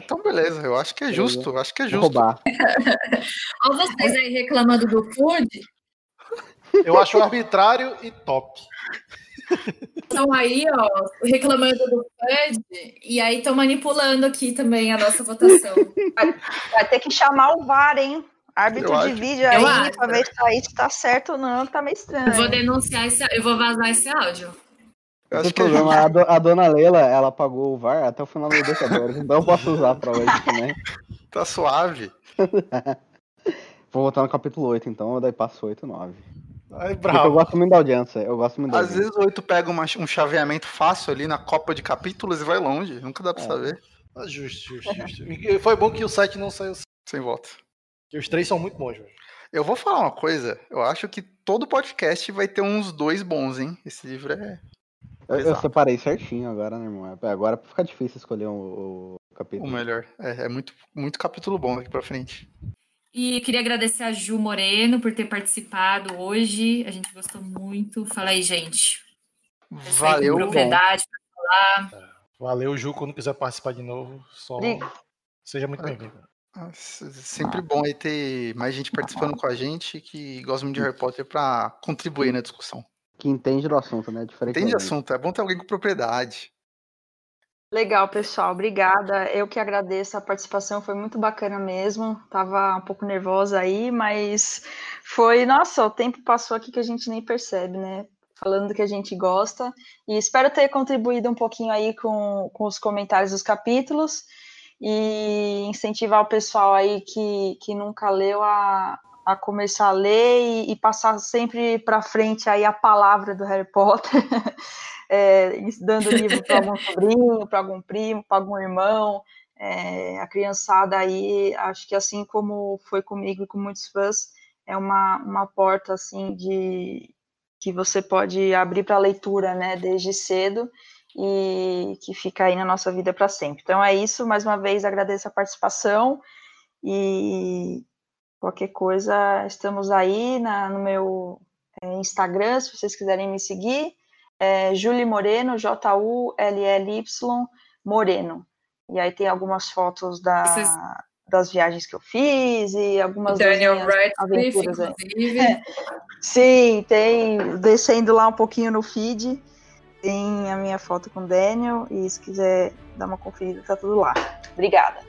Então, 0.03 0.21
beleza, 0.23 0.61
eu 0.61 0.75
acho 0.77 0.95
que 0.95 1.03
é 1.03 1.07
Beleza. 1.07 1.21
justo, 1.33 1.49
eu 1.49 1.57
acho 1.57 1.73
que 1.73 1.81
é 1.81 1.87
justo. 1.87 2.01
roubar. 2.01 2.39
Olha 3.65 3.75
vocês 3.75 4.15
aí 4.15 4.29
reclamando 4.29 4.85
do 4.87 5.03
food, 5.13 5.47
Eu 6.85 6.97
acho 6.97 7.21
arbitrário 7.21 7.97
e 8.01 8.09
top. 8.11 8.61
estão 9.97 10.31
aí, 10.31 10.65
ó, 10.71 10.87
reclamando 11.25 11.77
do 11.77 12.05
Fred, 12.19 12.59
e 13.03 13.19
aí 13.19 13.39
estão 13.39 13.53
manipulando 13.53 14.25
aqui 14.25 14.53
também 14.53 14.93
a 14.93 14.97
nossa 14.97 15.23
votação. 15.23 15.75
Vai 16.71 16.87
ter 16.87 16.99
que 16.99 17.11
chamar 17.11 17.53
o 17.55 17.65
VAR, 17.65 17.97
hein? 17.97 18.23
Árbitro 18.59 18.93
Eu 18.93 18.99
de 18.99 19.05
acho. 19.07 19.15
vídeo 19.15 19.43
Eu 19.45 19.49
aí, 19.51 19.65
acho. 19.65 19.91
pra 19.91 20.07
ver 20.07 20.25
se 20.25 20.31
aí 20.43 20.61
se 20.63 20.73
tá 20.73 20.89
certo 20.89 21.31
ou 21.33 21.37
não, 21.37 21.65
tá 21.65 21.81
meio 21.81 21.93
estranho. 21.93 22.27
Eu 22.27 22.33
vou 22.33 22.49
denunciar 22.49 23.05
esse, 23.07 23.23
eu 23.31 23.41
vou 23.43 23.57
vazar 23.57 23.89
esse 23.89 24.09
áudio. 24.09 24.51
Eu 25.31 25.39
acho 25.41 25.49
que 25.53 25.61
problema, 25.61 25.95
a, 25.95 26.07
do- 26.07 26.19
a 26.19 26.39
dona 26.39 26.67
Leila, 26.67 26.99
ela 26.99 27.31
pagou 27.31 27.75
o 27.75 27.77
VAR 27.77 28.03
até 28.05 28.23
o 28.23 28.25
final 28.25 28.49
do 28.49 28.55
Libertadores, 28.55 29.15
então 29.15 29.37
eu 29.37 29.45
posso 29.45 29.71
usar 29.71 29.95
pra 29.95 30.11
hoje 30.11 30.25
também. 30.43 30.73
tá 31.31 31.45
suave. 31.45 32.11
Vou 33.91 34.03
votar 34.03 34.23
no 34.23 34.29
capítulo 34.29 34.67
8, 34.67 34.87
então, 34.89 35.19
daí 35.19 35.31
passo 35.31 35.65
8 35.65 35.85
e 35.85 35.89
9. 35.89 36.13
Aí, 36.73 36.95
Porque 36.95 37.07
eu 37.07 37.11
bravo. 37.13 37.31
gosto 37.31 37.57
muito 37.57 37.71
da 37.71 37.77
audiência. 37.77 38.19
Eu 38.19 38.37
gosto 38.37 38.61
muito 38.61 38.71
da 38.73 38.79
Às 38.79 38.85
audiência. 38.89 39.05
vezes 39.09 39.17
o 39.17 39.25
8 39.25 39.41
pega 39.41 39.69
uma- 39.71 39.83
um 39.97 40.05
chaveamento 40.07 40.67
fácil 40.67 41.11
ali 41.11 41.25
na 41.27 41.37
copa 41.39 41.73
de 41.73 41.81
capítulos 41.81 42.39
e 42.41 42.43
vai 42.43 42.59
longe. 42.59 42.99
Nunca 42.99 43.23
dá 43.23 43.33
pra 43.33 43.43
É. 43.43 43.47
saber. 43.47 43.79
Ah, 44.15 44.27
Justo, 44.27 44.75
justo, 44.75 44.93
justo. 45.07 45.23
E 45.31 45.57
foi 45.59 45.75
bom 45.75 45.89
que 45.89 46.03
o 46.03 46.09
7 46.09 46.37
não 46.37 46.51
saiu. 46.51 46.73
Sem 47.07 47.19
volta. 47.19 47.49
Que 48.09 48.17
os 48.17 48.27
três 48.27 48.47
são 48.47 48.57
muito 48.59 48.77
bons, 48.77 48.97
velho. 48.97 49.09
Eu 49.51 49.63
vou 49.63 49.75
falar 49.75 49.99
uma 50.01 50.11
coisa. 50.11 50.59
Eu 50.69 50.81
acho 50.81 51.07
que 51.07 51.21
todo 51.21 51.67
podcast 51.67 52.31
vai 52.31 52.47
ter 52.47 52.61
uns 52.61 52.91
dois 52.91 53.23
bons, 53.23 53.59
hein? 53.59 53.77
Esse 53.85 54.07
livro 54.07 54.33
é. 54.33 54.59
Eu, 55.27 55.39
eu 55.39 55.55
separei 55.55 55.97
certinho 55.97 56.49
agora, 56.49 56.77
né, 56.77 56.85
irmão? 56.85 57.17
É, 57.21 57.29
Agora 57.29 57.57
fica 57.57 57.83
difícil 57.83 58.17
escolher 58.17 58.47
o, 58.47 58.51
o 58.51 59.15
O 59.31 59.35
capítulo. 59.35 59.69
melhor. 59.71 60.05
É, 60.19 60.45
é 60.45 60.49
muito, 60.49 60.73
muito 60.93 61.19
capítulo 61.19 61.57
bom 61.57 61.75
daqui 61.75 61.89
pra 61.89 62.01
frente. 62.01 62.51
E 63.13 63.41
queria 63.41 63.59
agradecer 63.59 64.03
a 64.03 64.11
Ju 64.11 64.37
Moreno 64.37 64.99
por 64.99 65.13
ter 65.13 65.25
participado 65.25 66.15
hoje. 66.17 66.83
A 66.87 66.91
gente 66.91 67.11
gostou 67.13 67.41
muito. 67.41 68.05
Fala 68.05 68.29
aí, 68.31 68.41
gente. 68.41 68.99
Com 69.67 69.77
Valeu. 69.77 70.35
propriedade. 70.35 71.03
Valeu, 72.39 72.77
Ju, 72.77 72.93
quando 72.93 73.13
quiser 73.13 73.33
participar 73.33 73.73
de 73.73 73.81
novo, 73.81 74.23
só 74.31 74.59
seja 75.43 75.67
muito 75.67 75.83
bem-vindo. 75.83 76.13
Ah, 76.53 76.69
s- 76.69 77.11
Sempre 77.13 77.61
bom 77.61 77.83
aí 77.85 77.93
ter 77.93 78.55
mais 78.55 78.73
gente 78.73 78.91
participando 78.91 79.37
com 79.37 79.47
a 79.47 79.55
gente 79.55 80.01
que 80.01 80.41
gosta 80.41 80.65
muito 80.65 80.75
de 80.75 80.81
Harry 80.81 80.95
Potter 80.97 81.25
pra 81.25 81.69
contribuir 81.83 82.31
na 82.31 82.41
discussão. 82.41 82.83
Que 83.17 83.27
entende 83.27 83.67
do 83.67 83.77
assunto, 83.77 84.11
né? 84.11 84.25
Diferente 84.25 84.57
Entende 84.57 84.71
gente. 84.71 84.81
assunto, 84.83 85.13
é 85.13 85.17
bom 85.17 85.31
ter 85.31 85.41
alguém 85.41 85.57
com 85.57 85.65
propriedade. 85.65 86.51
Legal, 87.71 88.09
pessoal. 88.09 88.51
Obrigada. 88.51 89.25
Eu 89.31 89.47
que 89.47 89.59
agradeço 89.59 90.17
a 90.17 90.21
participação, 90.21 90.81
foi 90.81 90.95
muito 90.95 91.19
bacana 91.19 91.59
mesmo. 91.59 92.19
Tava 92.29 92.75
um 92.77 92.81
pouco 92.81 93.05
nervosa 93.05 93.59
aí, 93.59 93.91
mas 93.91 94.63
foi, 95.03 95.45
nossa, 95.45 95.85
o 95.85 95.89
tempo 95.91 96.23
passou 96.23 96.57
aqui 96.57 96.71
que 96.71 96.79
a 96.79 96.83
gente 96.83 97.09
nem 97.09 97.23
percebe, 97.23 97.77
né? 97.77 98.07
Falando 98.35 98.69
do 98.69 98.73
que 98.73 98.81
a 98.81 98.87
gente 98.87 99.15
gosta. 99.15 99.71
E 100.07 100.17
espero 100.17 100.49
ter 100.49 100.67
contribuído 100.69 101.29
um 101.29 101.35
pouquinho 101.35 101.71
aí 101.71 101.93
com, 101.95 102.49
com 102.53 102.65
os 102.65 102.79
comentários 102.79 103.31
dos 103.31 103.43
capítulos 103.43 104.23
e 104.81 105.65
incentivar 105.67 106.21
o 106.21 106.27
pessoal 106.27 106.73
aí 106.73 107.01
que, 107.01 107.57
que 107.61 107.75
nunca 107.75 108.09
leu 108.09 108.41
a, 108.41 108.99
a 109.25 109.35
começar 109.35 109.87
a 109.87 109.91
ler 109.91 110.41
e, 110.41 110.71
e 110.71 110.75
passar 110.75 111.17
sempre 111.19 111.79
para 111.79 112.01
frente 112.01 112.49
aí 112.49 112.63
a 112.63 112.71
palavra 112.71 113.35
do 113.35 113.43
Harry 113.43 113.69
Potter. 113.69 114.11
é, 115.09 115.59
dando 115.81 116.09
livro 116.11 116.43
para 116.43 116.57
algum 116.57 116.77
sobrinho, 116.77 117.47
para 117.47 117.59
algum 117.59 117.81
primo, 117.81 118.23
para 118.23 118.37
algum 118.37 118.57
irmão, 118.57 119.21
é, 119.57 120.19
a 120.19 120.27
criançada 120.27 120.97
aí, 120.97 121.53
acho 121.55 121.87
que 121.87 121.95
assim 121.95 122.23
como 122.23 122.79
foi 122.89 123.01
comigo 123.01 123.43
e 123.43 123.47
com 123.47 123.59
muitos 123.59 123.87
fãs, 123.87 124.29
é 124.65 124.77
uma, 124.77 125.17
uma 125.17 125.47
porta 125.47 125.93
assim 125.93 126.33
de 126.35 127.13
que 127.59 127.73
você 127.73 128.01
pode 128.01 128.53
abrir 128.53 128.83
para 128.83 128.97
leitura, 128.97 129.53
né, 129.53 129.75
desde 129.75 130.13
cedo 130.13 130.71
e 131.15 131.97
que 132.01 132.13
fica 132.13 132.45
aí 132.45 132.55
na 132.55 132.65
nossa 132.65 132.91
vida 132.91 133.13
para 133.13 133.27
sempre. 133.27 133.61
Então 133.63 133.83
é 133.83 133.93
isso, 133.93 134.25
mais 134.25 134.45
uma 134.45 134.57
vez 134.57 134.85
agradeço 134.85 135.27
a 135.27 135.31
participação 135.31 136.21
e 136.83 137.83
qualquer 138.39 138.69
coisa 138.69 139.45
estamos 139.45 139.91
aí 139.91 140.39
na, 140.39 140.69
no 140.69 140.79
meu 140.79 141.41
é, 141.81 141.93
Instagram, 141.95 142.59
se 142.59 142.75
vocês 142.77 142.95
quiserem 142.95 143.29
me 143.29 143.39
seguir 143.39 143.93
é 144.39 144.73
Julie 144.73 145.05
Moreno, 145.05 145.57
J-U-L-L-Y 145.57 147.03
Moreno. 147.83 148.45
E 148.89 148.99
aí 148.99 149.11
tem 149.11 149.27
algumas 149.27 149.69
fotos 149.69 150.21
da, 150.21 151.03
das 151.27 151.51
viagens 151.51 151.85
que 151.85 151.95
eu 151.95 151.99
fiz 151.99 152.73
e 152.73 153.01
algumas 153.01 153.37
Daniel 153.37 153.77
Radcliffe, 153.79 154.13
aventuras 154.17 154.79
inclusive. 154.79 155.61
Sim, 156.21 156.85
tem, 156.87 157.57
descendo 157.57 158.13
lá 158.13 158.27
um 158.27 158.33
pouquinho 158.33 158.71
no 158.71 158.81
feed, 158.81 159.41
tem 160.01 160.51
a 160.51 160.55
minha 160.55 160.77
foto 160.77 161.09
com 161.09 161.21
o 161.21 161.27
Daniel, 161.27 161.87
e 161.89 162.09
se 162.09 162.19
quiser 162.19 162.73
dar 162.95 163.05
uma 163.05 163.17
conferida, 163.17 163.61
tá 163.65 163.75
tudo 163.75 163.95
lá. 163.95 164.13
Obrigada. 164.53 164.99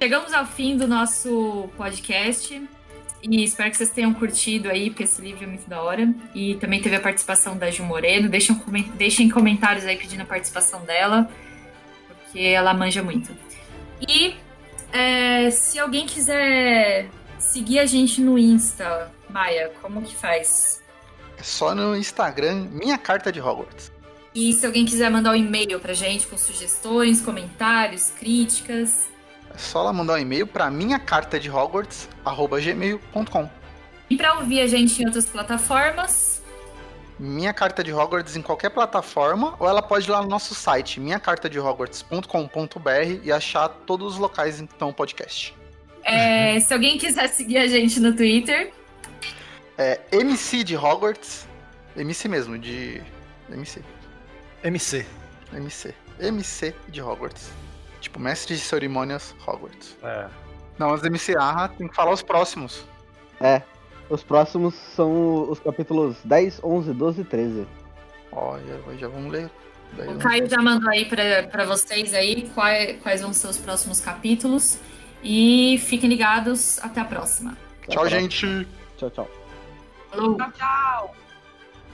Chegamos 0.00 0.32
ao 0.32 0.46
fim 0.46 0.76
do 0.76 0.88
nosso 0.88 1.68
podcast 1.76 2.60
e 3.22 3.44
espero 3.44 3.70
que 3.70 3.76
vocês 3.76 3.90
tenham 3.90 4.14
curtido 4.14 4.70
aí, 4.70 4.88
porque 4.88 5.02
esse 5.02 5.20
livro 5.20 5.44
é 5.44 5.46
muito 5.46 5.68
da 5.68 5.82
hora. 5.82 6.08
E 6.34 6.54
também 6.54 6.80
teve 6.80 6.96
a 6.96 7.00
participação 7.00 7.56
da 7.56 7.70
Gil 7.70 7.84
Moreno. 7.84 8.28
Deixem, 8.28 8.56
deixem 8.94 9.28
comentários 9.28 9.84
aí 9.84 9.96
pedindo 9.96 10.22
a 10.22 10.26
participação 10.26 10.84
dela, 10.84 11.28
porque 12.08 12.40
ela 12.40 12.72
manja 12.72 13.02
muito. 13.02 13.36
E 14.00 14.36
é, 14.90 15.50
se 15.50 15.78
alguém 15.78 16.06
quiser 16.06 17.08
seguir 17.38 17.80
a 17.80 17.86
gente 17.86 18.22
no 18.22 18.38
Insta, 18.38 19.12
Maia, 19.28 19.70
como 19.82 20.00
que 20.00 20.16
faz? 20.16 20.82
É 21.36 21.42
só 21.42 21.74
no 21.74 21.94
Instagram, 21.94 22.68
minha 22.70 22.96
carta 22.96 23.30
de 23.30 23.40
Hogwarts. 23.40 23.92
E 24.34 24.52
se 24.52 24.64
alguém 24.64 24.84
quiser 24.84 25.10
mandar 25.10 25.32
um 25.32 25.36
e-mail 25.36 25.80
pra 25.80 25.92
gente 25.92 26.24
com 26.26 26.38
sugestões, 26.38 27.20
comentários, 27.20 28.10
críticas, 28.10 29.08
É 29.52 29.58
só 29.58 29.82
lá 29.82 29.92
mandar 29.92 30.14
um 30.14 30.18
e-mail 30.18 30.46
pra 30.46 30.70
minha 30.70 30.98
carta 31.00 31.38
de 31.40 31.50
Hogwarts, 31.50 32.08
arroba 32.24 32.60
gmail.com. 32.60 33.50
e 34.08 34.16
pra 34.16 34.34
ouvir 34.38 34.60
a 34.60 34.66
gente 34.68 35.02
em 35.02 35.06
outras 35.06 35.26
plataformas, 35.26 36.40
Minha 37.18 37.52
carta 37.52 37.82
de 37.84 37.92
Hogwarts 37.92 38.36
em 38.36 38.42
qualquer 38.42 38.70
plataforma, 38.70 39.54
ou 39.58 39.68
ela 39.68 39.82
pode 39.82 40.08
ir 40.08 40.12
lá 40.12 40.22
no 40.22 40.28
nosso 40.28 40.54
site, 40.54 40.98
minhacartadehogwarts.com.br 41.00 43.20
e 43.24 43.30
achar 43.32 43.68
todos 43.68 44.14
os 44.14 44.18
locais 44.18 44.60
em 44.60 44.66
que 44.66 44.72
estão 44.72 44.88
o 44.90 44.94
podcast. 44.94 45.54
É, 46.02 46.58
se 46.60 46.72
alguém 46.72 46.96
quiser 46.96 47.28
seguir 47.28 47.58
a 47.58 47.66
gente 47.66 48.00
no 48.00 48.14
Twitter, 48.16 48.72
É 49.76 50.00
MC 50.12 50.62
de 50.64 50.76
Hogwarts, 50.76 51.46
MC 51.96 52.26
mesmo, 52.28 52.56
de 52.58 53.02
MC, 53.50 53.82
MC. 54.62 55.06
MC, 55.52 55.94
MC 56.20 56.74
de 56.88 57.02
Hogwarts. 57.02 57.50
Tipo, 58.00 58.18
mestre 58.18 58.54
de 58.54 58.60
cerimônias 58.60 59.34
Hogwarts. 59.46 59.96
É. 60.02 60.28
Não, 60.78 60.92
os 60.92 61.02
MC 61.04 61.34
ah, 61.38 61.68
tem 61.76 61.88
que 61.88 61.94
falar 61.94 62.12
os 62.12 62.22
próximos. 62.22 62.84
É. 63.40 63.62
Os 64.08 64.22
próximos 64.22 64.74
são 64.74 65.48
os 65.48 65.60
capítulos 65.60 66.16
10, 66.24 66.60
11, 66.64 66.92
12 66.92 67.20
e 67.20 67.24
13. 67.24 67.66
Ó, 68.32 68.58
já, 68.58 68.96
já 68.96 69.08
vamos 69.08 69.32
ler. 69.32 69.50
Daí 69.92 70.08
o 70.08 70.18
Caio 70.18 70.48
já 70.48 70.60
mandou 70.62 70.88
aí 70.88 71.04
pra 71.04 71.42
pra 71.44 71.64
vocês 71.64 72.14
aí 72.14 72.48
quais, 72.54 73.00
quais 73.02 73.20
vão 73.20 73.32
ser 73.32 73.48
os 73.48 73.58
próximos 73.58 74.00
capítulos. 74.00 74.78
E 75.22 75.78
fiquem 75.86 76.08
ligados, 76.08 76.78
até 76.82 77.00
a 77.00 77.04
próxima. 77.04 77.56
Tchau, 77.88 78.08
gente. 78.08 78.66
Tchau, 78.96 79.10
tchau. 79.10 79.30
Falou! 80.10 80.36
Tchau. 80.36 81.14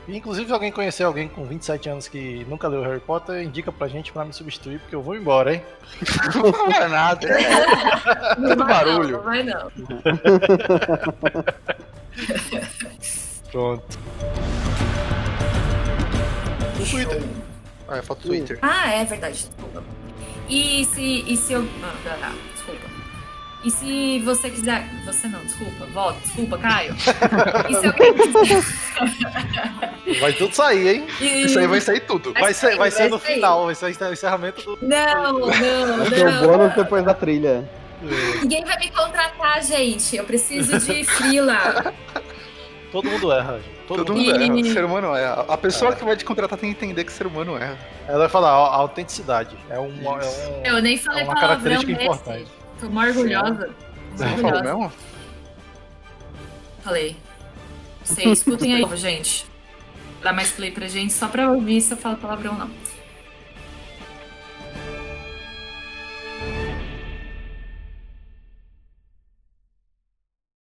E, 0.09 0.17
inclusive, 0.17 0.47
se 0.47 0.53
alguém 0.53 0.71
conhecer 0.71 1.03
alguém 1.03 1.27
com 1.29 1.45
27 1.45 1.89
anos 1.89 2.07
que 2.07 2.47
nunca 2.49 2.69
leu 2.69 2.83
Harry 2.83 3.01
Potter, 3.01 3.43
indica 3.43 3.73
pra 3.73 3.89
gente 3.89 4.13
pra 4.13 4.25
me 4.25 4.33
substituir, 4.33 4.79
porque 4.79 4.95
eu 4.95 5.03
vou 5.03 5.17
embora, 5.17 5.55
hein? 5.55 5.63
Não 6.35 6.73
é 6.73 6.89
nada. 6.89 7.29
Não 8.39 8.57
vai 8.57 8.67
barulho. 8.69 9.11
Não, 9.11 9.19
não 9.19 9.23
vai 9.25 9.43
não. 9.43 9.71
Pronto. 13.51 13.99
No 16.79 16.87
Twitter. 16.87 17.23
Ah, 17.89 18.03
falta 18.03 18.23
o 18.23 18.29
Twitter. 18.29 18.59
Ah, 18.63 18.93
é 18.93 19.05
verdade, 19.05 19.35
desculpa. 19.35 19.83
E 20.49 20.85
se, 20.85 21.25
e 21.27 21.37
se 21.37 21.53
eu. 21.53 21.69
Ah, 21.83 21.95
tá, 22.05 22.17
tá. 22.21 22.33
E 23.67 23.71
se 23.71 24.19
você 24.21 24.49
quiser. 24.49 24.87
Você 25.05 25.27
não, 25.27 25.41
desculpa, 25.45 25.85
volta, 25.87 26.21
desculpa, 26.21 26.57
Caio. 26.59 26.95
E 27.69 27.75
se 27.75 27.87
alguém 27.87 28.15
quiser. 28.15 30.21
Vai 30.21 30.33
tudo 30.33 30.55
sair, 30.55 30.89
hein? 30.97 31.07
E- 31.21 31.43
Isso 31.43 31.59
aí 31.59 31.67
vai 31.67 31.81
sair 31.81 32.01
tudo. 32.01 32.33
Vai 32.33 32.55
ser, 32.55 32.77
vai 32.77 32.91
ser 32.91 33.11
no 33.11 33.19
sair. 33.19 33.35
final, 33.35 33.67
vai 33.67 33.75
ser 33.75 33.87
o 33.87 34.13
encerramento 34.13 34.63
do. 34.63 34.79
Não, 34.87 35.33
não, 35.41 35.49
Vai 35.99 36.11
ter 36.11 36.27
o 36.27 36.31
não. 36.31 36.47
bônus 36.47 36.75
depois 36.75 37.05
da 37.05 37.15
trilha. 37.15 37.69
Ninguém 38.41 38.65
vai 38.65 38.79
me 38.79 38.91
contratar, 38.91 39.63
gente. 39.63 40.17
Eu 40.17 40.25
preciso 40.25 40.79
de 40.79 41.05
frila. 41.05 41.93
Todo 42.93 43.09
mundo 43.11 43.33
erra, 43.33 43.55
gente. 43.59 43.77
Todo, 43.89 44.05
Todo 44.05 44.17
mundo 44.17 44.27
mundo 44.27 44.43
erra. 44.43 44.55
O 44.55 44.65
ser 44.73 44.85
humano 44.85 45.17
erra. 45.17 45.45
A 45.49 45.57
pessoa 45.57 45.95
que 45.95 46.05
vai 46.05 46.17
te 46.17 46.25
contratar 46.25 46.59
tem 46.59 46.73
que 46.73 46.85
entender 46.85 47.05
que 47.05 47.11
o 47.11 47.15
ser 47.15 47.27
humano 47.27 47.57
erra. 47.57 47.79
Ela 48.07 48.19
vai 48.21 48.29
falar, 48.29 48.51
a 48.51 48.77
autenticidade. 48.77 49.57
É, 49.71 49.79
uma, 49.79 50.23
é, 50.23 50.27
um, 50.27 50.67
Eu 50.77 50.83
nem 50.83 50.97
falei 50.97 51.23
é 51.23 51.25
uma 51.25 51.35
característica 51.35 51.93
importante. 51.93 52.47
Tô 52.81 52.89
mó 52.91 53.03
orgulhosa. 53.03 53.71
Você 54.15 54.29
falou 54.29 54.63
mesmo? 54.63 54.93
Falei. 56.83 57.17
Vocês 58.05 58.39
escutem 58.39 58.75
aí, 58.75 58.85
gente. 58.97 59.47
Dá 60.23 60.33
mais 60.33 60.51
play 60.51 60.71
pra 60.71 60.89
gente, 60.89 61.13
só 61.13 61.29
pra 61.29 61.51
ouvir 61.51 61.81
se 61.81 61.93
eu 61.93 61.97
falo 61.97 62.17
palavrão 62.17 62.53
ou 62.53 62.59
não. 62.59 62.71